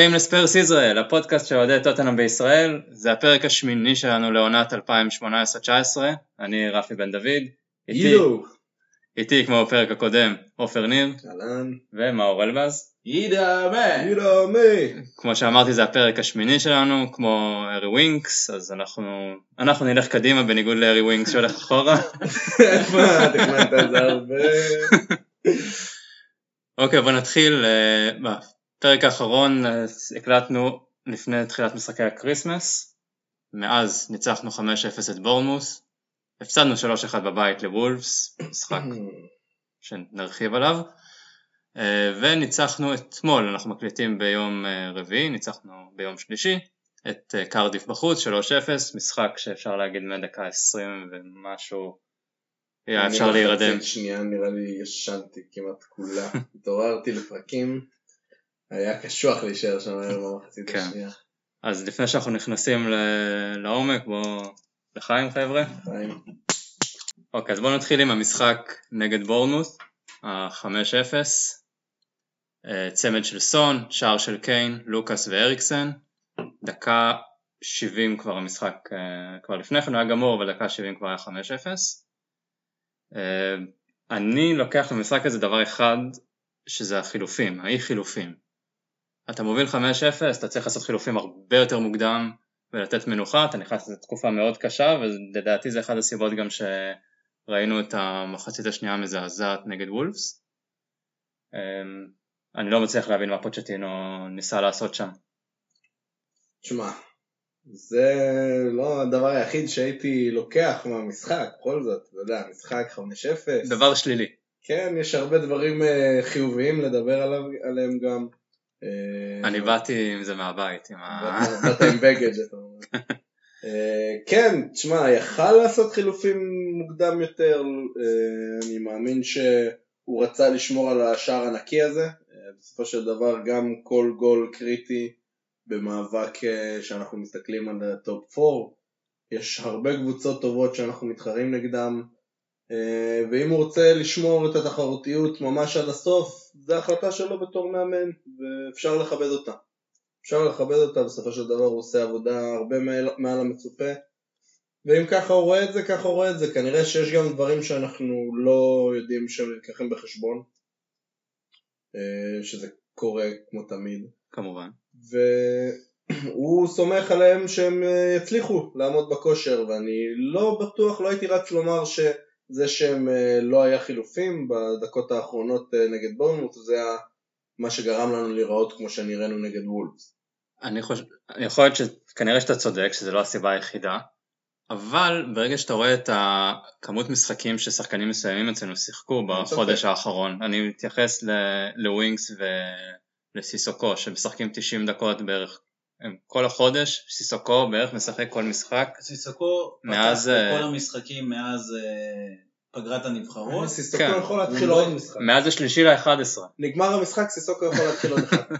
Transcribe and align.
הבאים 0.00 0.14
ל 0.14 0.21
Spurs 0.21 0.54
ישראל, 0.54 0.98
הפודקאסט 0.98 1.46
של 1.46 1.56
אוהדי 1.56 1.78
טוטנהאם 1.82 2.16
בישראל, 2.16 2.80
זה 2.90 3.12
הפרק 3.12 3.44
השמיני 3.44 3.96
שלנו 3.96 4.32
לעונת 4.32 4.72
2018-2019, 4.72 4.76
אני 6.40 6.70
רפי 6.70 6.94
בן 6.94 7.12
דוד, 7.12 7.42
איתי, 7.88 8.16
איתי 9.16 9.46
כמו 9.46 9.64
בפרק 9.64 9.90
הקודם, 9.90 10.34
עופר 10.56 10.86
ניר, 10.86 11.08
אהלן, 11.28 11.72
ומאור 11.92 12.44
אלבז, 12.44 12.94
ידמה. 13.04 13.86
ידעמי, 14.06 15.02
כמו 15.16 15.36
שאמרתי 15.36 15.72
זה 15.72 15.84
הפרק 15.84 16.18
השמיני 16.18 16.60
שלנו, 16.60 17.12
כמו 17.12 17.64
הארי 17.72 17.86
ווינקס, 17.86 18.50
אז 18.50 18.72
אנחנו, 18.72 19.34
אנחנו 19.58 19.86
נלך 19.86 20.08
קדימה 20.08 20.42
בניגוד 20.42 20.76
להארי 20.76 21.00
ווינקס 21.00 21.32
שהולך 21.32 21.56
אחורה. 21.56 22.00
מה, 22.92 23.28
תכננת 23.32 23.72
את 23.72 23.90
זה 23.90 23.98
הרבה, 23.98 24.34
אוקיי 26.78 27.02
בוא 27.02 27.12
נתחיל, 27.12 27.64
בפרק 28.80 29.04
האחרון 29.04 29.64
הקלטנו 30.16 30.80
לפני 31.06 31.46
תחילת 31.46 31.74
משחקי 31.74 32.02
הקריסמס, 32.02 32.96
מאז 33.52 34.10
ניצחנו 34.10 34.50
5-0 34.50 34.60
את 35.10 35.18
בורנמות', 35.18 35.82
הפסדנו 36.40 36.74
3-1 37.14 37.18
בבית 37.18 37.62
לוולפס, 37.62 38.38
משחק 38.50 38.82
שנרחיב 39.80 40.54
עליו, 40.54 40.80
אה, 41.76 42.12
וניצחנו 42.22 42.94
אתמול, 42.94 43.48
אנחנו 43.48 43.70
מקליטים 43.70 44.18
ביום 44.18 44.66
אה, 44.66 44.90
רביעי, 44.90 45.28
ניצחנו 45.28 45.72
ביום 45.96 46.18
שלישי, 46.18 46.58
את 47.10 47.34
אה, 47.34 47.44
קרדיף 47.44 47.86
בחוץ 47.86 48.26
3-0, 48.26 48.30
משחק 48.96 49.30
שאפשר 49.36 49.76
להגיד 49.76 50.02
מהדקה 50.02 50.46
20 50.46 51.10
ומשהו, 51.12 51.98
היה 52.86 53.06
אפשר 53.06 53.24
אני 53.24 53.32
להירדם. 53.32 53.80
שנייה 53.80 54.22
נראה 54.22 54.50
לי 54.50 54.82
ישנתי 54.82 55.40
כמעט 55.52 55.84
כולה, 55.88 56.30
התעוררתי 56.54 57.12
לפרקים, 57.12 57.86
היה 58.70 59.02
קשוח 59.02 59.42
להישאר 59.44 59.80
שם 59.80 59.98
היום 59.98 60.22
במחצית 60.40 60.70
כן. 60.70 60.78
השנייה, 60.78 61.10
אז 61.62 61.88
לפני 61.88 62.06
שאנחנו 62.06 62.30
נכנסים 62.30 62.88
ל- 62.88 63.56
לעומק, 63.56 64.04
בואו 64.04 64.54
לחיים 64.96 65.30
חבר'ה. 65.30 65.64
חיים. 65.84 66.18
אוקיי, 67.34 67.52
אז 67.52 67.60
בואו 67.60 67.76
נתחיל 67.76 68.00
עם 68.00 68.10
המשחק 68.10 68.72
נגד 68.92 69.26
בורנמוס, 69.26 69.78
ה-5-0. 70.22 71.14
אה, 72.66 72.90
צמד 72.92 73.24
של 73.24 73.38
סון, 73.40 73.84
שער 73.90 74.18
של 74.18 74.38
קיין, 74.38 74.82
לוקאס 74.86 75.28
ואריקסן. 75.28 75.90
דקה 76.64 77.12
70 77.64 78.16
כבר 78.18 78.36
המשחק, 78.36 78.76
אה, 78.92 78.98
כבר 79.42 79.56
לפני 79.56 79.82
כן 79.82 79.94
הוא 79.94 80.00
היה 80.00 80.10
גמור, 80.10 80.36
אבל 80.38 80.52
דקה 80.54 80.68
70 80.68 80.96
כבר 80.96 81.08
היה 81.08 81.16
5-0. 81.16 81.24
אה, 83.16 83.54
אני 84.10 84.54
לוקח 84.54 84.92
במשחק 84.92 85.26
הזה 85.26 85.38
דבר 85.38 85.62
אחד, 85.62 85.96
שזה 86.68 86.98
החילופים, 86.98 87.60
האי 87.60 87.78
חילופים. 87.78 88.34
אתה 89.30 89.42
מוביל 89.42 89.66
5-0, 89.66 89.74
אתה 90.38 90.48
צריך 90.48 90.66
לעשות 90.66 90.82
חילופים 90.82 91.16
הרבה 91.16 91.56
יותר 91.56 91.78
מוקדם 91.78 92.30
ולתת 92.72 93.06
מנוחה, 93.06 93.44
אתה 93.44 93.58
נכנס 93.58 93.88
לתקופה 93.88 94.30
מאוד 94.30 94.56
קשה, 94.56 94.98
ולדעתי 95.00 95.70
זה 95.70 95.80
אחת 95.80 95.96
הסיבות 95.96 96.32
גם 96.32 96.46
שראינו 96.50 97.80
את 97.80 97.94
המחצית 97.94 98.66
השנייה 98.66 98.94
המזעזעת 98.94 99.60
נגד 99.66 99.88
וולפס. 99.88 100.42
אמ, 101.54 102.06
אני 102.56 102.70
לא 102.70 102.80
מצליח 102.80 103.08
להבין 103.08 103.30
מה 103.30 103.42
פוצ'טינו 103.42 103.88
ניסה 104.28 104.60
לעשות 104.60 104.94
שם. 104.94 105.08
תשמע, 106.62 106.90
זה 107.64 108.14
לא 108.72 109.02
הדבר 109.02 109.26
היחיד 109.26 109.68
שהייתי 109.68 110.30
לוקח 110.30 110.82
מהמשחק, 110.84 111.48
בכל 111.60 111.82
זאת, 111.82 112.02
אתה 112.08 112.20
יודע, 112.20 112.42
משחק 112.50 112.86
5-0, 112.96 113.68
דבר 113.68 113.94
שלילי. 113.94 114.26
כן, 114.62 114.94
יש 114.98 115.14
הרבה 115.14 115.38
דברים 115.38 115.82
אה, 115.82 116.20
חיוביים 116.22 116.80
לדבר 116.80 117.22
עליו, 117.22 117.42
עליהם 117.62 117.98
גם. 117.98 118.39
אה, 118.82 119.48
אני 119.48 119.60
באתי 119.60 120.12
עם 120.12 120.22
זה 120.22 120.34
מהבית, 120.34 120.90
עם 120.90 120.98
ה... 121.00 121.40
באת 121.62 121.80
עם 121.82 122.00
בגד. 122.00 122.32
אה, 123.64 124.16
כן, 124.26 124.68
תשמע, 124.72 125.10
יכל 125.10 125.52
לעשות 125.52 125.92
חילופים 125.92 126.50
מוקדם 126.78 127.20
יותר, 127.20 127.62
אה, 128.00 128.66
אני 128.66 128.78
מאמין 128.78 129.22
שהוא 129.22 130.24
רצה 130.24 130.48
לשמור 130.48 130.90
על 130.90 131.00
השער 131.00 131.42
הנקי 131.42 131.82
הזה, 131.82 132.08
בסופו 132.58 132.84
של 132.84 133.04
דבר 133.04 133.36
גם 133.44 133.74
כל 133.82 134.12
גול 134.18 134.50
קריטי 134.52 135.12
במאבק 135.66 136.38
שאנחנו 136.82 137.18
מסתכלים 137.18 137.68
על 137.68 137.92
ה 137.92 138.03
top 138.03 138.38
4, 138.38 138.48
יש 139.30 139.60
הרבה 139.60 139.96
קבוצות 139.96 140.42
טובות 140.42 140.74
שאנחנו 140.74 141.06
מתחרים 141.06 141.54
נגדם, 141.54 142.02
ואם 143.30 143.50
הוא 143.50 143.64
רוצה 143.64 143.94
לשמור 143.94 144.50
את 144.50 144.56
התחרותיות 144.56 145.40
ממש 145.40 145.76
עד 145.76 145.88
הסוף, 145.88 146.50
זו 146.66 146.74
החלטה 146.74 147.12
שלו 147.12 147.40
בתור 147.40 147.72
מאמן, 147.72 148.10
ואפשר 148.38 148.96
לכבד 148.96 149.26
אותה. 149.26 149.52
אפשר 150.22 150.44
לכבד 150.44 150.76
אותה, 150.76 151.04
בסופו 151.04 151.32
של 151.32 151.44
דבר 151.44 151.64
הוא 151.64 151.78
עושה 151.78 152.02
עבודה 152.02 152.54
הרבה 152.54 152.78
מעל, 152.78 153.08
מעל 153.18 153.40
המצופה, 153.40 153.92
ואם 154.84 155.06
ככה 155.06 155.34
הוא 155.34 155.42
רואה 155.42 155.64
את 155.64 155.72
זה, 155.72 155.82
ככה 155.82 156.08
הוא 156.08 156.14
רואה 156.14 156.30
את 156.30 156.38
זה. 156.38 156.54
כנראה 156.54 156.84
שיש 156.84 157.12
גם 157.12 157.32
דברים 157.32 157.62
שאנחנו 157.62 158.36
לא 158.36 158.92
יודעים 158.96 159.28
שהם 159.28 159.52
נלקחים 159.52 159.90
בחשבון, 159.90 160.42
אה, 161.96 162.42
שזה 162.42 162.68
קורה 162.94 163.28
כמו 163.50 163.62
תמיד. 163.62 164.06
כמובן. 164.32 164.68
והוא 165.10 166.68
סומך 166.68 167.10
עליהם 167.10 167.48
שהם 167.48 167.82
אה, 167.82 168.16
יצליחו 168.16 168.72
לעמוד 168.74 169.10
בכושר 169.10 169.64
ואני 169.68 170.06
לא 170.32 170.58
בטוח, 170.60 171.00
לא 171.00 171.08
הייתי 171.08 171.26
רץ 171.26 171.50
לומר 171.50 171.84
שזה 172.50 172.68
שהם 172.68 173.08
אה, 173.08 173.40
לא 173.42 173.62
היה 173.62 173.78
חילופים 173.78 174.48
בדקות 174.48 175.10
האחרונות 175.10 175.74
אה, 175.74 175.88
נגד 175.88 176.16
בורנמוט 176.16 176.54
זה 176.54 176.74
היה 176.74 176.96
מה 177.58 177.70
שגרם 177.70 178.12
לנו 178.12 178.34
להיראות 178.34 178.72
כמו 178.76 178.88
שנראינו 178.88 179.38
נגד 179.38 179.66
וולפס. 179.66 180.16
אני 180.62 180.82
חושב, 180.82 181.04
יכול 181.38 181.64
להיות 181.64 181.76
שכנראה 181.76 182.40
שאתה 182.40 182.56
צודק, 182.56 182.88
שזו 182.92 183.12
לא 183.12 183.20
הסיבה 183.20 183.50
היחידה, 183.50 183.98
אבל 184.70 185.24
ברגע 185.34 185.58
שאתה 185.58 185.72
רואה 185.72 185.94
את 185.94 186.08
הכמות 186.12 187.10
משחקים 187.10 187.58
ששחקנים 187.58 188.08
מסוימים 188.08 188.48
אצלנו 188.48 188.76
שיחקו 188.76 189.26
בחודש 189.26 189.84
האחרון, 189.84 190.42
אני 190.42 190.68
מתייחס 190.68 191.22
ל- 191.22 191.70
לווינקס 191.76 192.30
ולסיסוקו 193.34 193.96
שמשחקים 193.96 194.50
90 194.54 194.86
דקות 194.86 195.22
בערך 195.22 195.60
כל 196.26 196.44
החודש, 196.44 197.06
סיסוקו 197.10 197.68
בערך 197.70 197.92
משחק 197.92 198.26
כל 198.30 198.42
משחק, 198.42 198.88
סיסוקו 199.00 199.78
מאז, 199.84 200.22
פתח 200.24 200.30
אה, 200.30 200.54
בכל 200.54 200.62
המשחקים 200.62 201.28
מאז 201.28 201.74
אה, 201.84 202.34
פגרת 202.80 203.06
הנבחרות. 203.06 203.68
סיסוקו 203.68 204.04
כן. 204.04 204.18
יכול 204.18 204.38
להתחיל 204.38 204.70
עוד 204.70 204.88
לא- 204.88 204.94
משחק. 204.94 205.16
מאז 205.20 205.46
השלישי 205.46 205.84
ל-11, 205.84 206.40
נגמר 206.58 206.94
המשחק, 206.94 207.28
סיסוקו 207.30 207.64
יכול 207.64 207.84
להתחיל 207.84 208.10
עוד 208.12 208.22
אחד. 208.22 208.42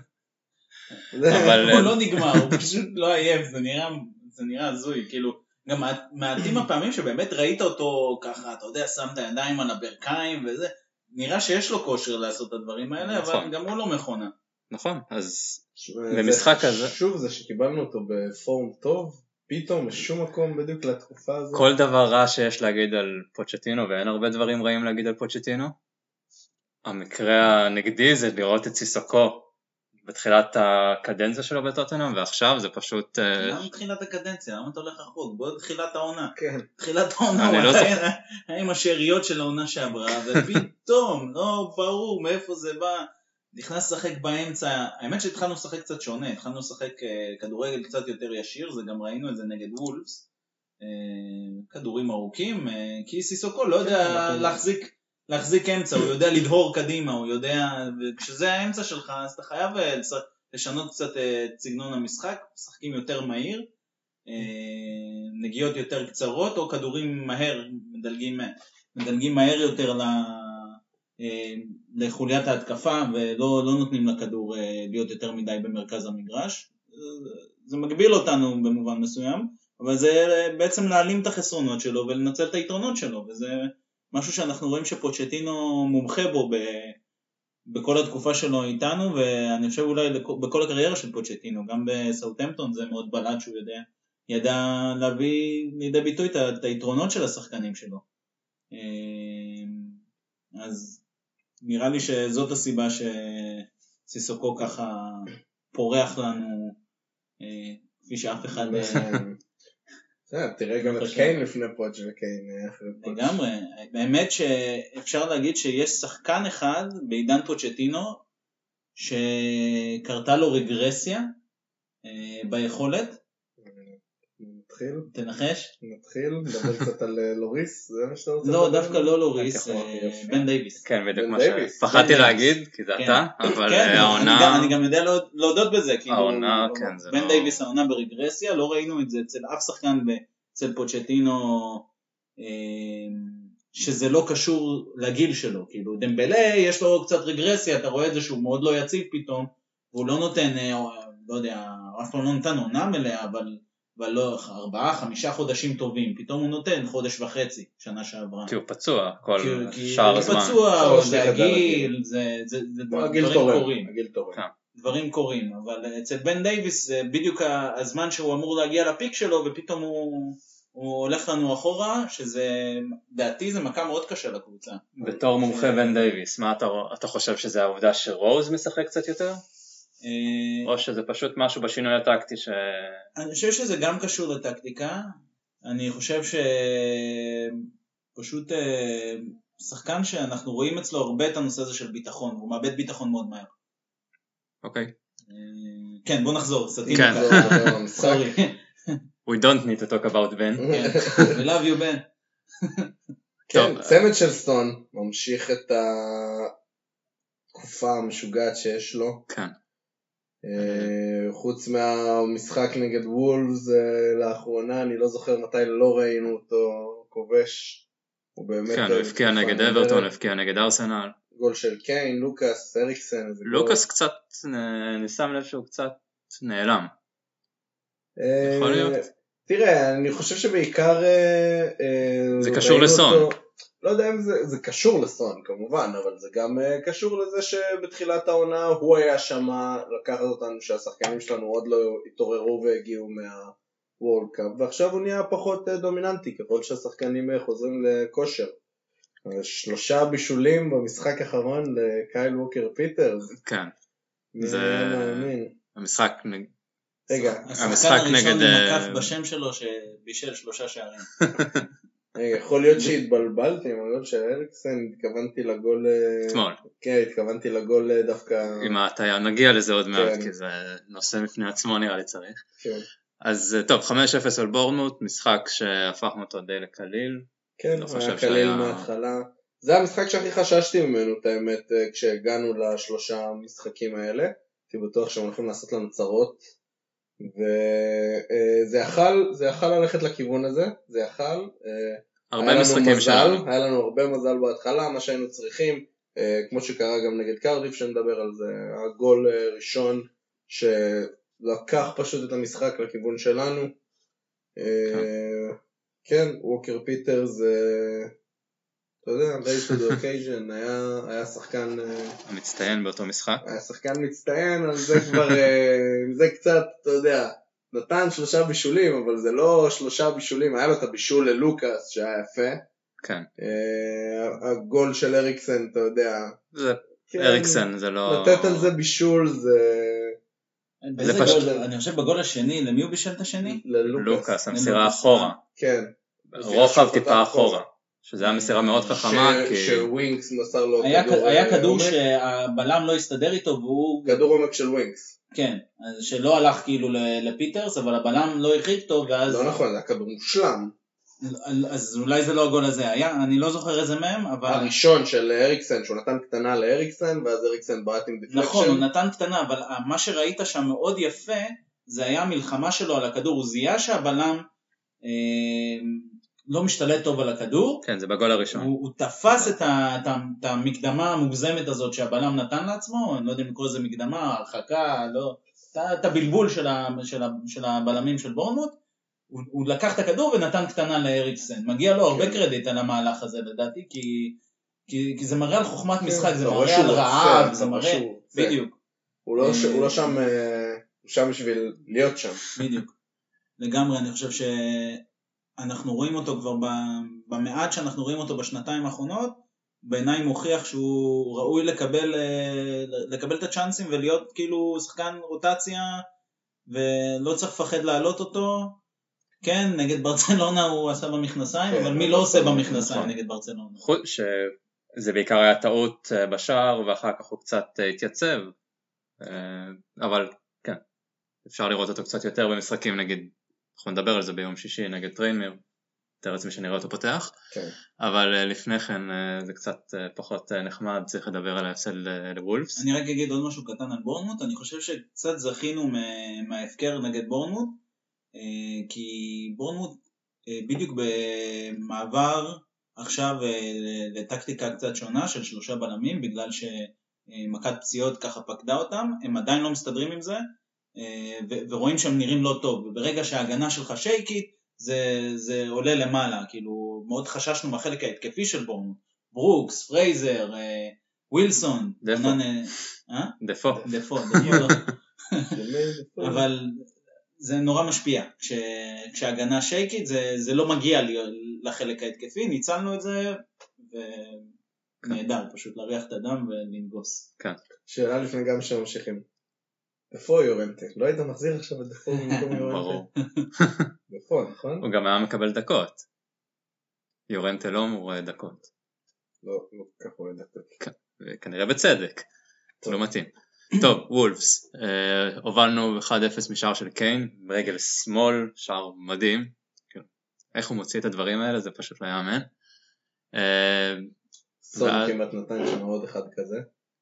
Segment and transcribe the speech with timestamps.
[1.45, 3.89] אבל הוא לא נגמר, הוא פשוט לא עייף, זה נראה
[4.33, 9.07] זה נראה הזוי, כאילו, גם מעט- מעטים הפעמים שבאמת ראית אותו ככה, אתה יודע, שם
[9.13, 10.69] את הידיים על הברכיים וזה,
[11.15, 13.51] נראה שיש לו כושר לעשות את הדברים האלה, אבל נכון.
[13.51, 14.29] גם הוא לא מכונה.
[14.71, 15.59] נכון, אז
[15.95, 21.59] זה במשחק הזה- שוב זה שקיבלנו אותו בפורום טוב, פתאום משום מקום בדיוק לתקופה הזאת.
[21.59, 25.69] כל דבר רע שיש להגיד על פוצ'טינו, ואין הרבה דברים רעים להגיד על פוצ'טינו,
[26.85, 29.43] המקרה הנגדי זה לראות את סיסוקו
[30.05, 33.19] בתחילת הקדנציה שלו בטוטנאם, ועכשיו זה פשוט...
[33.19, 34.57] אה, למה תחילת הקדנציה?
[34.57, 35.39] למה אתה הולך רחוק?
[35.39, 36.29] בוא תחילת העונה.
[36.37, 36.59] כן.
[36.77, 38.11] תחילת העונה, אני הוא לא היה
[38.49, 43.05] עם השאריות של העונה שעברה, ופתאום, לא ברור מאיפה זה בא,
[43.55, 48.73] נכנס לשחק באמצע, האמת שהתחלנו לשחק קצת שונה, התחלנו לשחק אה, כדורגל קצת יותר ישיר,
[48.73, 50.31] זה גם ראינו את זה נגד וולפס,
[50.83, 50.87] אה,
[51.71, 54.95] כדורים ארוכים, אה, כי סיסוקו לא יודע להחזיק,
[55.29, 57.69] להחזיק אמצע, הוא יודע לדהור קדימה, הוא יודע,
[58.01, 60.13] וכשזה האמצע שלך אז אתה חייב לש-
[60.55, 63.65] לשנות קצת את סגנון המשחק, משחקים יותר מהיר,
[65.43, 68.41] נגיעות יותר קצרות או כדורים מהר, מדלגים,
[68.97, 69.93] מדלגים מהר יותר
[71.95, 76.71] לחוליית ההתקפה ולא לא נותנים לכדור אה, להיות יותר מדי במרכז המגרש.
[76.95, 76.99] אה,
[77.65, 79.49] זה מגביל אותנו במובן מסוים,
[79.81, 83.53] אבל זה אה, בעצם להעלים את החסרונות שלו ולנצל את היתרונות שלו, וזה
[84.13, 86.57] משהו שאנחנו רואים שפוצ'טינו מומחה בו ב,
[87.67, 93.11] בכל התקופה שלו איתנו, ואני חושב אולי בכל הקריירה של פוצ'טינו, גם בסאוטהמפטון זה מאוד
[93.11, 93.81] בלט שהוא יודע,
[94.29, 97.99] ידע להביא לידי ביטוי את היתרונות של השחקנים שלו.
[98.73, 98.79] אה,
[100.65, 101.00] אז
[101.63, 102.87] נראה לי שזאת הסיבה
[104.07, 105.11] שסיסוקו ככה
[105.73, 106.75] פורח לנו,
[107.43, 108.75] אה, כפי שאף אחד...
[108.75, 108.81] אה,
[110.25, 111.03] בסדר, תראה גם את.
[111.15, 113.19] קיין לפני פוטש וקיין אה, אחרי פוטש.
[113.19, 113.49] לגמרי,
[113.93, 118.01] באמת שאפשר להגיד שיש שחקן אחד בעידן פוצ'טינו
[118.95, 121.21] שקרתה לו רגרסיה
[122.07, 123.20] אה, ביכולת,
[124.83, 125.01] נתחיל?
[125.13, 125.69] תנחש?
[125.83, 126.31] נתחיל?
[126.45, 127.89] נדבר קצת על אה, לוריס?
[127.89, 128.51] זה מה שאתה רוצה?
[128.53, 128.99] לא, דווקא?
[128.99, 130.11] לא לוריס, אוקיי, אה.
[130.29, 130.83] בן דייוויס.
[130.83, 131.39] כן, בדיוק מה.
[131.77, 132.15] שפחדתי.
[132.15, 133.05] להגיד, כי זה כן.
[133.05, 134.39] אתה, אבל כן, אה, אני העונה...
[134.43, 137.87] גם- אני גם יודע להוד- להודות בזה, כאילו, העונה, כן, זה בן לא- דייוויס העונה
[137.87, 139.99] ברגרסיה, לא ראינו את זה אצל אף שחקן
[140.55, 141.85] אצל פוצ'טינו,
[143.73, 148.21] שזה לא קשור לגיל שלו, כאילו דמבלה יש לו קצת רגרסיה, אתה רואה את זה
[148.21, 149.47] שהוא מאוד לא יציב פתאום,
[149.95, 150.51] והוא לא נותן,
[151.29, 151.67] לא יודע,
[152.03, 153.57] אף פעם לא נתן עונה מלאה, אבל,
[154.01, 158.49] אבל לא, ארבעה, חמישה חודשים טובים, פתאום הוא נותן חודש וחצי, שנה שעברה.
[158.49, 160.41] כי הוא פצוע כל כי- כי שאר הוא הזמן.
[160.41, 163.89] פצוע, או זה הגיל, זה זה- זה דברים תורם, קורים.
[163.89, 164.33] הגיל תורם.
[164.35, 164.43] כן.
[164.77, 167.43] דברים קורים, אבל אצל בן דייוויס זה בדיוק
[167.77, 170.35] הזמן שהוא אמור להגיע לפיק שלו, ופתאום הוא,
[170.73, 172.75] הוא הולך לנו אחורה, שזה,
[173.13, 174.71] דעתי זה מכה מאוד קשה לקבוצה.
[175.07, 179.33] בתור מומחה בן דייוויס, מה אתה, אתה חושב שזה העובדה שרוז משחק קצת יותר?
[180.05, 182.49] אה, או שזה פשוט משהו בשינוי הטקטי ש...
[183.17, 185.01] אני חושב שזה גם קשור לטקטיקה,
[185.65, 186.21] אני חושב
[188.15, 189.17] שפשוט אה,
[189.63, 193.45] שחקן שאנחנו רואים אצלו הרבה את הנושא הזה של ביטחון, הוא מאבד ביטחון מאוד מהר.
[194.65, 194.93] אוקיי.
[195.31, 195.35] אה,
[196.05, 197.13] כן, בוא נחזור, סטינו כן.
[197.87, 198.33] סורי.
[199.31, 200.57] We don't need to talk about Ben.
[200.73, 200.91] כן.
[201.17, 201.97] We love you בן.
[203.49, 203.83] כן.
[203.83, 205.73] צמד של סטון ממשיך את
[207.49, 209.25] התקופה המשוגעת שיש לו.
[209.29, 209.49] כן.
[210.45, 217.87] אה, חוץ מהמשחק נגד וולפס אה, לאחרונה, אני לא זוכר מתי לא ראינו אותו כובש.
[218.35, 218.77] הוא באמת...
[218.77, 219.61] כן, אה, הוא הבקיע נגד.
[219.61, 221.09] אברטון, הבקיע נגד ארסנל.
[221.39, 223.33] גול של קיין, לוקאס, אריקסן.
[223.41, 224.13] לוקאס קצת,
[224.99, 225.91] אני שם לב שהוא קצת
[226.43, 226.87] נעלם.
[228.57, 228.93] יכול להיות.
[229.47, 231.03] תראה, אני חושב שבעיקר...
[232.41, 233.15] זה קשור לסון.
[233.15, 233.50] אותו-
[233.83, 238.29] לא יודע אם זה, זה קשור לסון כמובן, אבל זה גם אה, קשור לזה שבתחילת
[238.29, 239.47] העונה הוא היה שם
[240.01, 241.77] לקחת אותנו שהשחקנים שלנו עוד לא
[242.13, 247.85] התעוררו והגיעו מה World Cup, ועכשיו הוא נהיה פחות אה, דומיננטי ככל שהשחקנים אה, חוזרים
[247.85, 248.47] לכושר.
[249.43, 253.43] שלושה בישולים במשחק האחרון לקייל ווקר פיטרס.
[253.47, 253.65] כן.
[254.41, 255.49] זה- מאמין?
[255.77, 256.13] המשחק,
[257.11, 261.01] רגע, המשחק השחקן הראשון נגד, עם אה, הכף בשם שלו שבישל שלושה שערים.
[262.19, 265.87] יכול להיות שהתבלבלתי עם הגול של אריקסן, התכוונתי לגול...
[265.87, 268.59] אה, אתמול, כן, התכוונתי לגול אה, דווקא...
[268.63, 270.23] עם ההטיה, נגיע לזה עוד מעט, כן.
[270.23, 270.47] כי זה
[270.89, 272.45] נושא בפני עצמו נראה לי צריך.
[272.63, 272.79] כן.
[273.21, 273.93] אז אה, טוב, 5-0
[274.41, 277.21] על בורנמוט, משחק שהפכנו אותו די לקליל.
[277.59, 279.21] כן, לא היה קליל שהיה- מההתחלה.
[279.61, 284.23] זה המשחק שהכי חששתי ממנו, את האמת, כשהגענו לשלושה המשחקים האלה.
[284.23, 286.60] הייתי בטוח שהם הולכים לעשות לנו צרות.
[287.21, 291.23] וזה יכל, זה יכל ללכת לכיוון הזה, זה יכל.
[291.67, 291.95] אה,
[292.33, 293.51] הרבה משחקים שלנו.
[293.51, 295.85] היה לנו הרבה מזל בהתחלה, מה שהיינו צריכים,
[296.19, 298.53] אה, כמו שקרה גם נגד קרדיף שנדבר על זה,
[298.85, 300.03] הגול אה, ראשון
[300.49, 303.69] שלקח פשוט את המשחק לכיוון שלנו.
[304.59, 305.49] אה,
[306.05, 308.09] כן, ווקר פיטרס, אה,
[309.15, 313.39] אתה יודע, rise to the occasion, היה, היה שחקן, אה, המצטיין באותו משחק.
[313.47, 315.79] היה שחקן מצטיין, על זה כבר, אה,
[316.13, 317.29] זה קצת, אתה יודע,
[317.73, 322.51] נתן שלושה בישולים, אבל זה לא שלושה בישולים, היה לו את הבישול ללוקאס שהיה יפה.
[323.03, 323.23] כן.
[323.43, 326.19] אה, הגול של אריקסן, אתה יודע.
[326.53, 326.75] זה
[327.09, 328.23] כן, אריקסן, זה לא...
[328.23, 329.59] לתת על זה בישול זה
[330.97, 331.49] באיזה פשוט- גול?
[331.63, 333.61] אני חושב בגול השני, למי הוא בישל את השני?
[333.65, 334.07] ללוקאס.
[334.07, 335.31] לוקאס, המסירה אחורה.
[335.57, 335.85] כן.
[336.33, 337.61] רוחב טיפה אחורה.
[338.03, 339.57] שזה היה מסירה מאוד חכמה, ש- כי...
[339.57, 341.91] שווינקס מסר לו היה כדור היה אה, כדור עומק.
[341.91, 345.21] שהבלם לא הסתדר איתו והוא, כדור עומק של ווינקס.
[345.35, 345.59] כן,
[346.01, 346.89] שלא הלך כאילו
[347.23, 349.35] לפיטרס, אבל הבלם לא הרחיק טוב, ואז...
[349.35, 350.69] לא נכון, זה היה כדור מושלם.
[351.71, 354.49] אז אולי זה לא הגול הזה היה, אני לא זוכר איזה מהם, אבל...
[354.49, 358.39] הראשון של אריקסן, שהוא נתן קטנה לאריקסן, ואז אריקסן בעט עם deflection.
[358.39, 361.43] נכון, הוא נתן קטנה, אבל מה שראית שם מאוד יפה,
[361.87, 364.39] זה היה המלחמה שלו על הכדור, הוא זיהה שהבלם
[365.05, 365.81] אה,
[366.51, 368.63] לא משתלט טוב על הכדור, כן, זה בגול הראשון.
[368.63, 373.27] הוא, הוא תפס את, ה, את, ה, את המקדמה המוגזמת הזאת שהבלם נתן לעצמו, אני
[373.27, 375.37] לא יודע אם לקרוא לזה מקדמה, הרחקה, לא,
[375.77, 378.71] את הבלבול של, ה, של, ה, של הבלמים של בורנמוט,
[379.27, 382.33] הוא, הוא לקח את הכדור ונתן קטנה לאריקסן, מגיע לו הרבה כן.
[382.33, 384.35] קרדיט על המהלך הזה לדעתי, כי,
[384.89, 388.01] כי, כי זה מראה על חוכמת משחק, זה רואה מראה על רעב, זה רואה מראה.
[388.37, 388.79] בדיוק,
[389.25, 392.33] הוא לא ש- אה, הוא לא שם, אה, הוא שם בשביל להיות שם.
[392.59, 392.95] בדיוק.
[393.59, 394.31] לגמרי, אני חושב
[395.61, 396.55] שאנחנו רואים אותו כבר
[397.29, 399.31] במעט שאנחנו רואים אותו בשנתיים האחרונות,
[399.83, 405.83] בעיניי מוכיח שהוא ראוי לקבל, אה, לקבל את הצ'אנסים ולהיות כאילו שחקן רוטציה
[406.69, 408.61] ולא צריך לפחד להעלות אותו.
[409.45, 412.43] כן, נגד ברצלונה הוא עשה במכנסיים, כן, אבל מי אבל לא עושה.
[412.43, 413.79] במכנסיים נגד ברצלונה?
[413.79, 418.41] חוץ שזה בעיקר היה טעות אה, בשער ואחר כך הוא קצת אה, התייצב
[420.01, 420.29] אבל
[420.65, 420.75] כן
[421.47, 423.29] אפשר לראות אותו קצת יותר במשחקים נגיד
[423.81, 425.53] אנחנו נדבר על זה ביום שישי נגד טרנמיר
[426.21, 427.69] יותר עצמי שנראה אותו פותח כן.
[428.01, 431.93] אבל אה, לפני כן אה, זה קצת אה, פחות נחמד צריך לדבר על ההפסד
[432.37, 436.99] לוולפס אני רק אגיד עוד משהו קטן על בורנמוט, אני חושב שקצת זכינו מה- מההפקר
[436.99, 437.69] נגד בורנמוט,
[438.89, 439.09] כי
[439.57, 439.99] בורנמוט
[440.69, 442.57] בדיוק במעבר
[442.97, 443.37] עכשיו
[444.15, 449.71] לטקטיקה קצת שונה של שלושה בלמים, בגלל שמכת פציעות ככה פקדה אותם, הם עדיין לא
[449.71, 450.37] מסתדרים עם זה,
[451.51, 456.43] ו- ורואים שהם נראים לא טוב, וברגע שההגנה שלך shaky ת, זה, זה עולה למעלה,
[456.49, 458.97] כאילו מאוד חששנו מהחלק ההתקפי של בורנמוט,
[459.33, 460.89] ברוקס, פרייזר, אה,
[461.33, 462.29] ווילסון, דפו.
[462.29, 462.63] אה,
[463.11, 463.27] אה?
[463.43, 464.67] דפו דפו, דפו.
[466.29, 466.61] אבל
[467.39, 468.25] זה נורא משפיע.
[468.39, 468.53] כש,
[469.15, 471.17] כשהגנה שייקית זה, זה לא מגיע לי,
[471.63, 473.35] לחלק ההתקפי, ניצלנו את זה,
[475.05, 477.37] ונהדר, פשוט להריח את הדם ולנגוס.
[477.87, 479.23] שאלה לפני גם שממשיכים.
[480.13, 480.87] איפה יורנטה?
[480.97, 482.79] לא היית מחזיר עכשיו את דפו במקום יורנטה?
[482.79, 483.13] ברור
[484.11, 484.83] דפו, נכון?
[484.83, 486.03] הוא גם היה מקבל דקות
[487.31, 488.67] יורנטה לא אמור דקות
[489.43, 490.95] לא, לא כל כך אוהד דקות.
[491.21, 492.21] וכנראה בצדק
[492.85, 493.25] זה לא מתאים
[493.81, 499.51] טוב, וולפס, אה, הובלנו 1-0 משער של קיין, ברגל שמאל, שער מדהים,
[499.91, 500.05] כאילו,
[500.55, 502.41] איך הוא מוציא את הדברים האלה זה פשוט לא יאמן.
[503.35, 503.95] אה,
[504.63, 506.57] סון כמעט נתן שם עוד אחד כזה.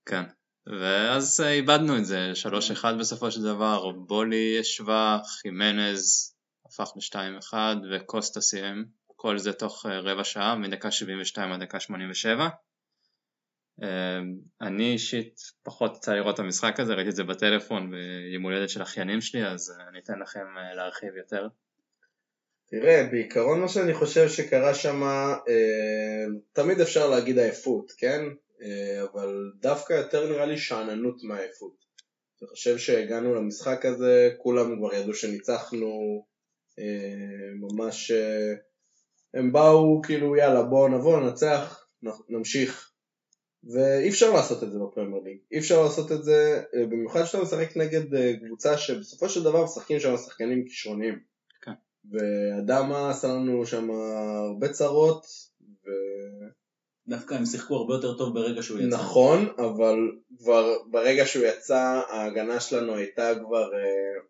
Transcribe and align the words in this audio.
כן, 0.07 0.23
ואז 0.69 1.41
אה, 1.41 1.53
איבדנו 1.53 1.97
את 1.97 2.05
זה, 2.07 2.33
3-1 2.83 2.85
בסופו 3.01 3.31
של 3.31 3.43
דבר, 3.43 3.91
בולי 3.91 4.57
ישבה, 4.61 5.19
חימנז 5.25 6.35
הפך 6.67 6.93
ל-2-1 6.97 7.55
וקוסטה 7.91 8.41
סיים, 8.41 8.85
כל 9.07 9.39
זה 9.39 9.53
תוך 9.53 9.87
אה, 9.87 10.01
רבע 10.01 10.25
שעה, 10.25 10.57
מדקה 10.57 10.91
72 10.91 11.53
עד 11.53 11.63
דקה 11.63 11.81
87. 11.81 12.49
אה, 13.83 13.89
אני 14.61 14.93
אישית 14.93 15.35
פחות 15.63 15.97
יצא 15.97 16.15
לראות 16.15 16.35
את 16.35 16.41
המשחק 16.41 16.81
הזה, 16.81 16.95
ראיתי 16.95 17.11
את 17.11 17.17
זה 17.17 17.25
בטלפון 17.25 17.91
ביום 17.91 18.43
הולדת 18.43 18.71
של 18.71 18.83
אחיינים 18.83 19.21
שלי, 19.21 19.47
אז 19.47 19.75
אני 19.89 19.99
אתן 19.99 20.19
לכם 20.19 20.47
להרחיב 20.77 21.17
יותר. 21.17 21.49
תראה, 22.71 23.09
בעיקרון 23.11 23.61
מה 23.61 23.69
שאני 23.69 23.95
חושב 23.95 24.29
שקרה 24.29 24.75
שם, 24.75 25.03
תמיד 26.53 26.81
אפשר 26.81 27.11
להגיד 27.11 27.39
עייפות, 27.39 27.93
כן? 27.99 28.21
אה, 28.62 29.05
אבל 29.12 29.53
דווקא 29.61 29.93
יותר 29.93 30.31
נראה 30.31 30.47
לי 30.47 30.59
שאננות 30.59 31.23
מהעייפות. 31.23 31.88
אני 32.43 32.49
חושב 32.49 32.79
שהגענו 32.79 33.35
למשחק 33.35 33.85
הזה, 33.85 34.31
כולם 34.38 34.79
כבר 34.79 34.95
ידעו 34.95 35.15
שניצחנו, 35.15 36.25
אה, 36.79 37.50
ממש... 37.61 38.11
אה, 38.11 38.55
הם 39.35 39.53
באו 39.53 40.03
כאילו 40.03 40.37
יאללה 40.37 40.62
בואו 40.62 40.88
נבוא 40.88 41.21
ננצח, 41.21 41.87
נמשיך. 42.29 42.93
ואי 43.75 44.09
אפשר 44.09 44.33
לעשות 44.33 44.62
את 44.62 44.73
זה 44.73 44.79
בפרמייר 44.79 45.23
ליג, 45.23 45.38
אי 45.53 45.59
אפשר 45.59 45.83
לעשות 45.83 46.12
את 46.12 46.25
זה 46.25 46.62
במיוחד 46.91 47.23
כשאתה 47.23 47.43
משחק 47.43 47.77
נגד 47.77 48.05
קבוצה 48.47 48.79
שבסופו 48.79 49.29
של 49.29 49.45
דבר 49.45 49.65
משחקים 49.65 50.00
שם 50.00 50.17
שחקנים 50.17 50.65
כישרוניים. 50.65 51.19
כן. 51.62 51.73
ואדמה 52.11 53.11
עשה 53.11 53.29
לנו 53.29 53.67
שם 53.67 53.91
הרבה 53.91 54.69
צרות, 54.69 55.25
ו... 55.61 55.88
דווקא 57.09 57.35
הם 57.35 57.47
שיחקו 57.47 57.77
הרבה 57.77 57.95
יותר 57.95 58.15
טוב 58.15 58.35
ברגע 58.35 58.62
שהוא 58.62 58.79
יצא. 58.79 58.97
נכון, 58.97 59.49
אבל 59.59 59.97
כבר 60.38 60.77
ברגע 60.87 61.27
שהוא 61.27 61.45
יצא 61.45 62.00
ההגנה 62.09 62.61
שלנו 62.61 62.95
הייתה 62.95 63.33
כבר, 63.47 63.75
אה, 63.75 64.21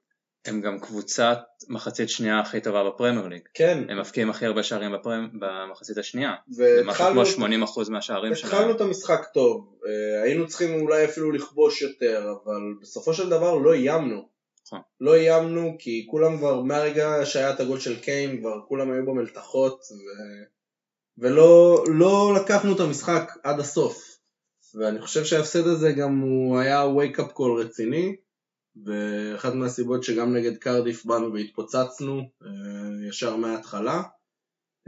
הם 0.45 0.61
גם 0.61 0.79
קבוצת 0.79 1.39
מחצית 1.69 2.09
שנייה 2.09 2.41
הכי 2.41 2.61
טובה 2.61 2.85
בפרמייר 2.85 3.29
ליג, 3.29 3.43
כן, 3.55 3.85
הם 3.89 3.99
מבקיעים 3.99 4.31
הכי 4.31 4.47
הרבה 4.47 4.63
שערים 4.63 4.93
בפרמ... 4.93 5.29
במחצית 5.41 5.99
השנייה, 5.99 6.33
זה 6.49 6.83
משהו 6.85 7.05
כמו 7.13 7.23
80% 7.67 7.91
מהשערים 7.91 8.33
התחלנו 8.33 8.63
שלהם. 8.63 8.77
את 8.77 8.81
המשחק 8.81 9.27
טוב, 9.35 9.75
אה, 9.87 10.23
היינו 10.23 10.47
צריכים 10.47 10.81
אולי 10.81 11.05
אפילו 11.05 11.33
לכבוש 11.33 11.83
יותר, 11.83 12.33
אבל 12.45 12.61
בסופו 12.83 13.15
של 13.15 13.29
דבר 13.29 13.55
לא 13.55 13.73
איימנו. 13.73 14.29
נכון. 14.67 14.81
לא 15.01 15.15
איימנו 15.15 15.77
כי 15.79 16.07
כולם 16.11 16.39
כבר, 16.39 16.61
מהרגע 16.61 17.21
שהיה 17.25 17.51
את 17.51 17.61
הגול 17.61 17.81
של 17.81 18.01
קיין, 18.01 18.41
כבר 18.41 18.61
כולם 18.69 18.93
היו 18.93 19.07
במלתחות, 19.07 19.81
ו... 19.93 20.05
ולא 21.19 21.85
לא 21.89 22.35
לקחנו 22.37 22.75
את 22.75 22.81
המשחק 22.81 23.33
עד 23.43 23.61
הסוף. 23.61 24.19
ואני 24.75 25.01
חושב 25.01 25.25
שההפסד 25.25 25.67
הזה 25.67 25.93
גם 25.93 26.19
הוא 26.19 26.59
היה 26.59 26.85
wake 26.85 27.17
up 27.19 27.33
call 27.39 27.61
רציני, 27.61 28.17
ואחת 28.85 29.55
מהסיבות 29.55 30.05
שגם 30.05 30.37
נגד 30.37 30.57
קרדיף 30.57 31.05
באנו 31.05 31.33
והתפוצצנו 31.33 32.21
אה, 32.43 33.09
ישר 33.09 33.37
מההתחלה. 33.37 34.03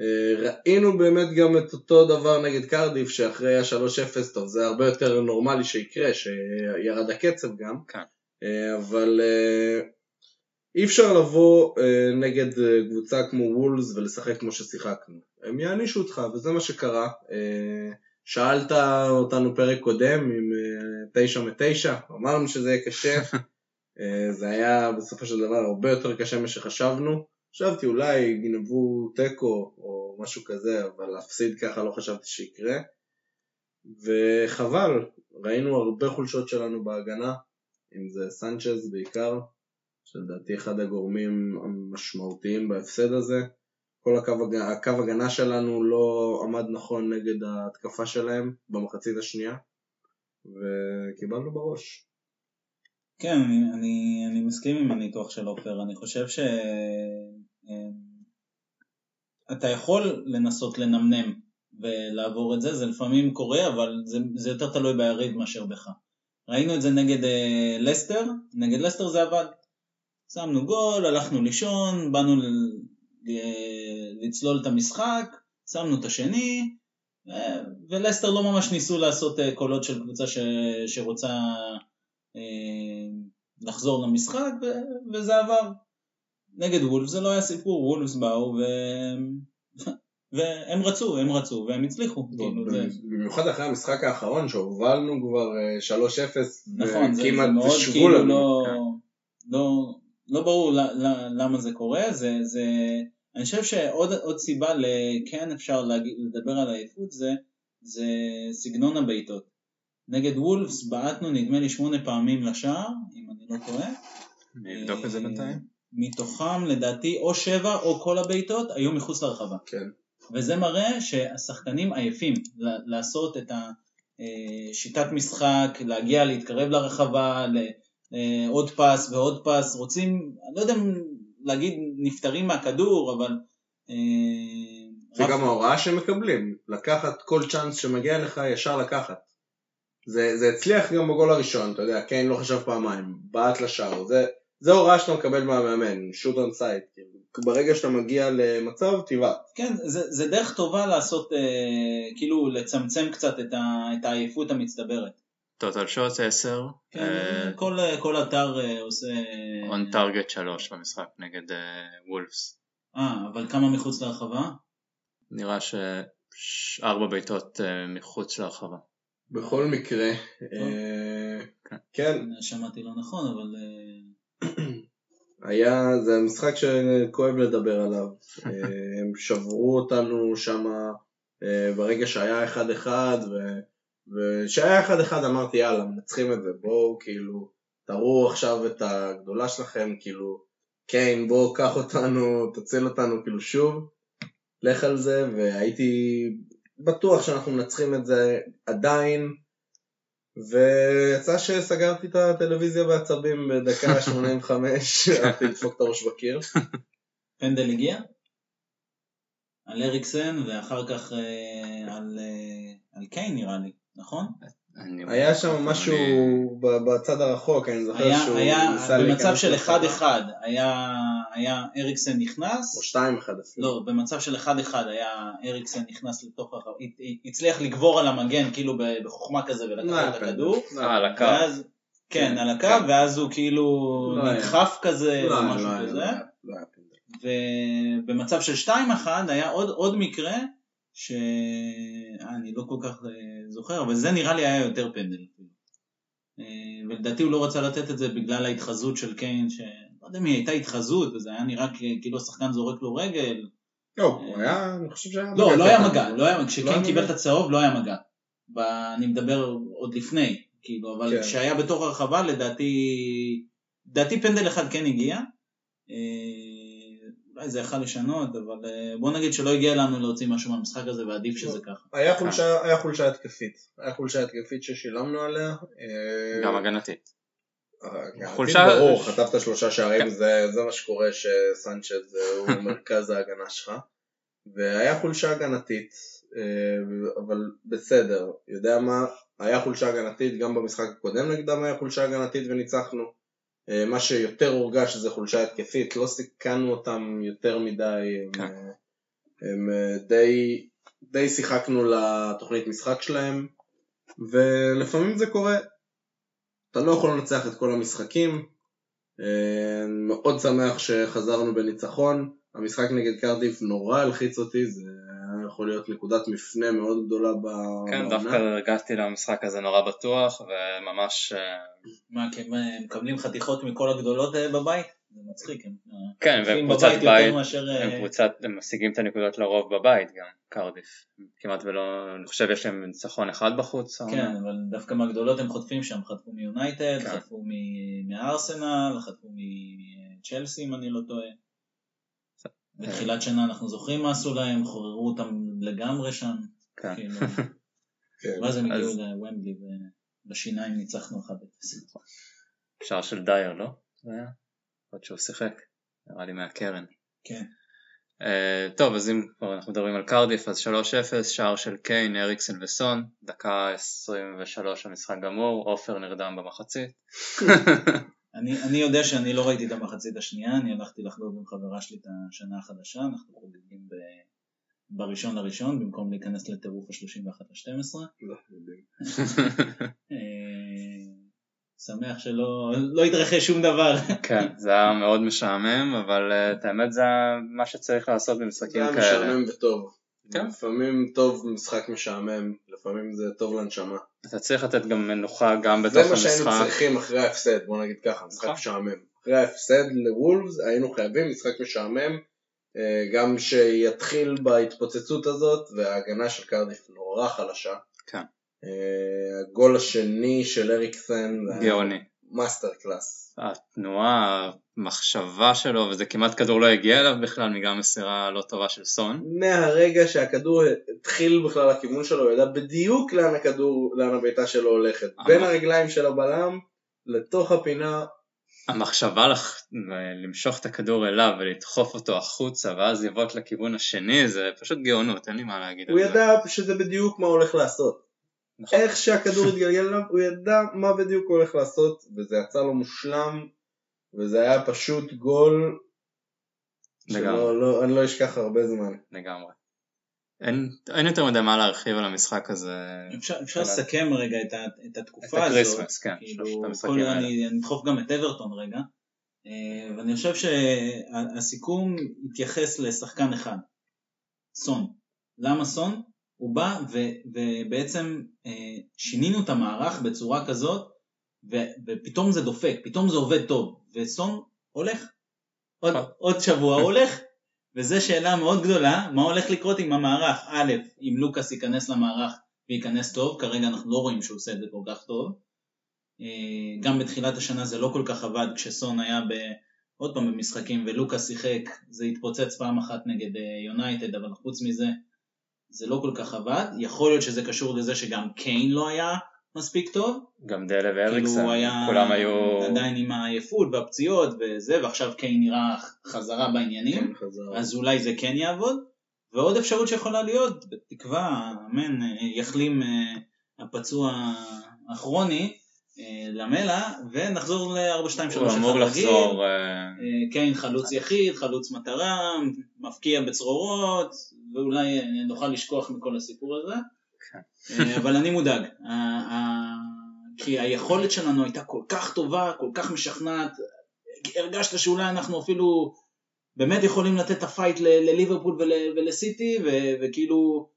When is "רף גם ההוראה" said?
135.25-135.79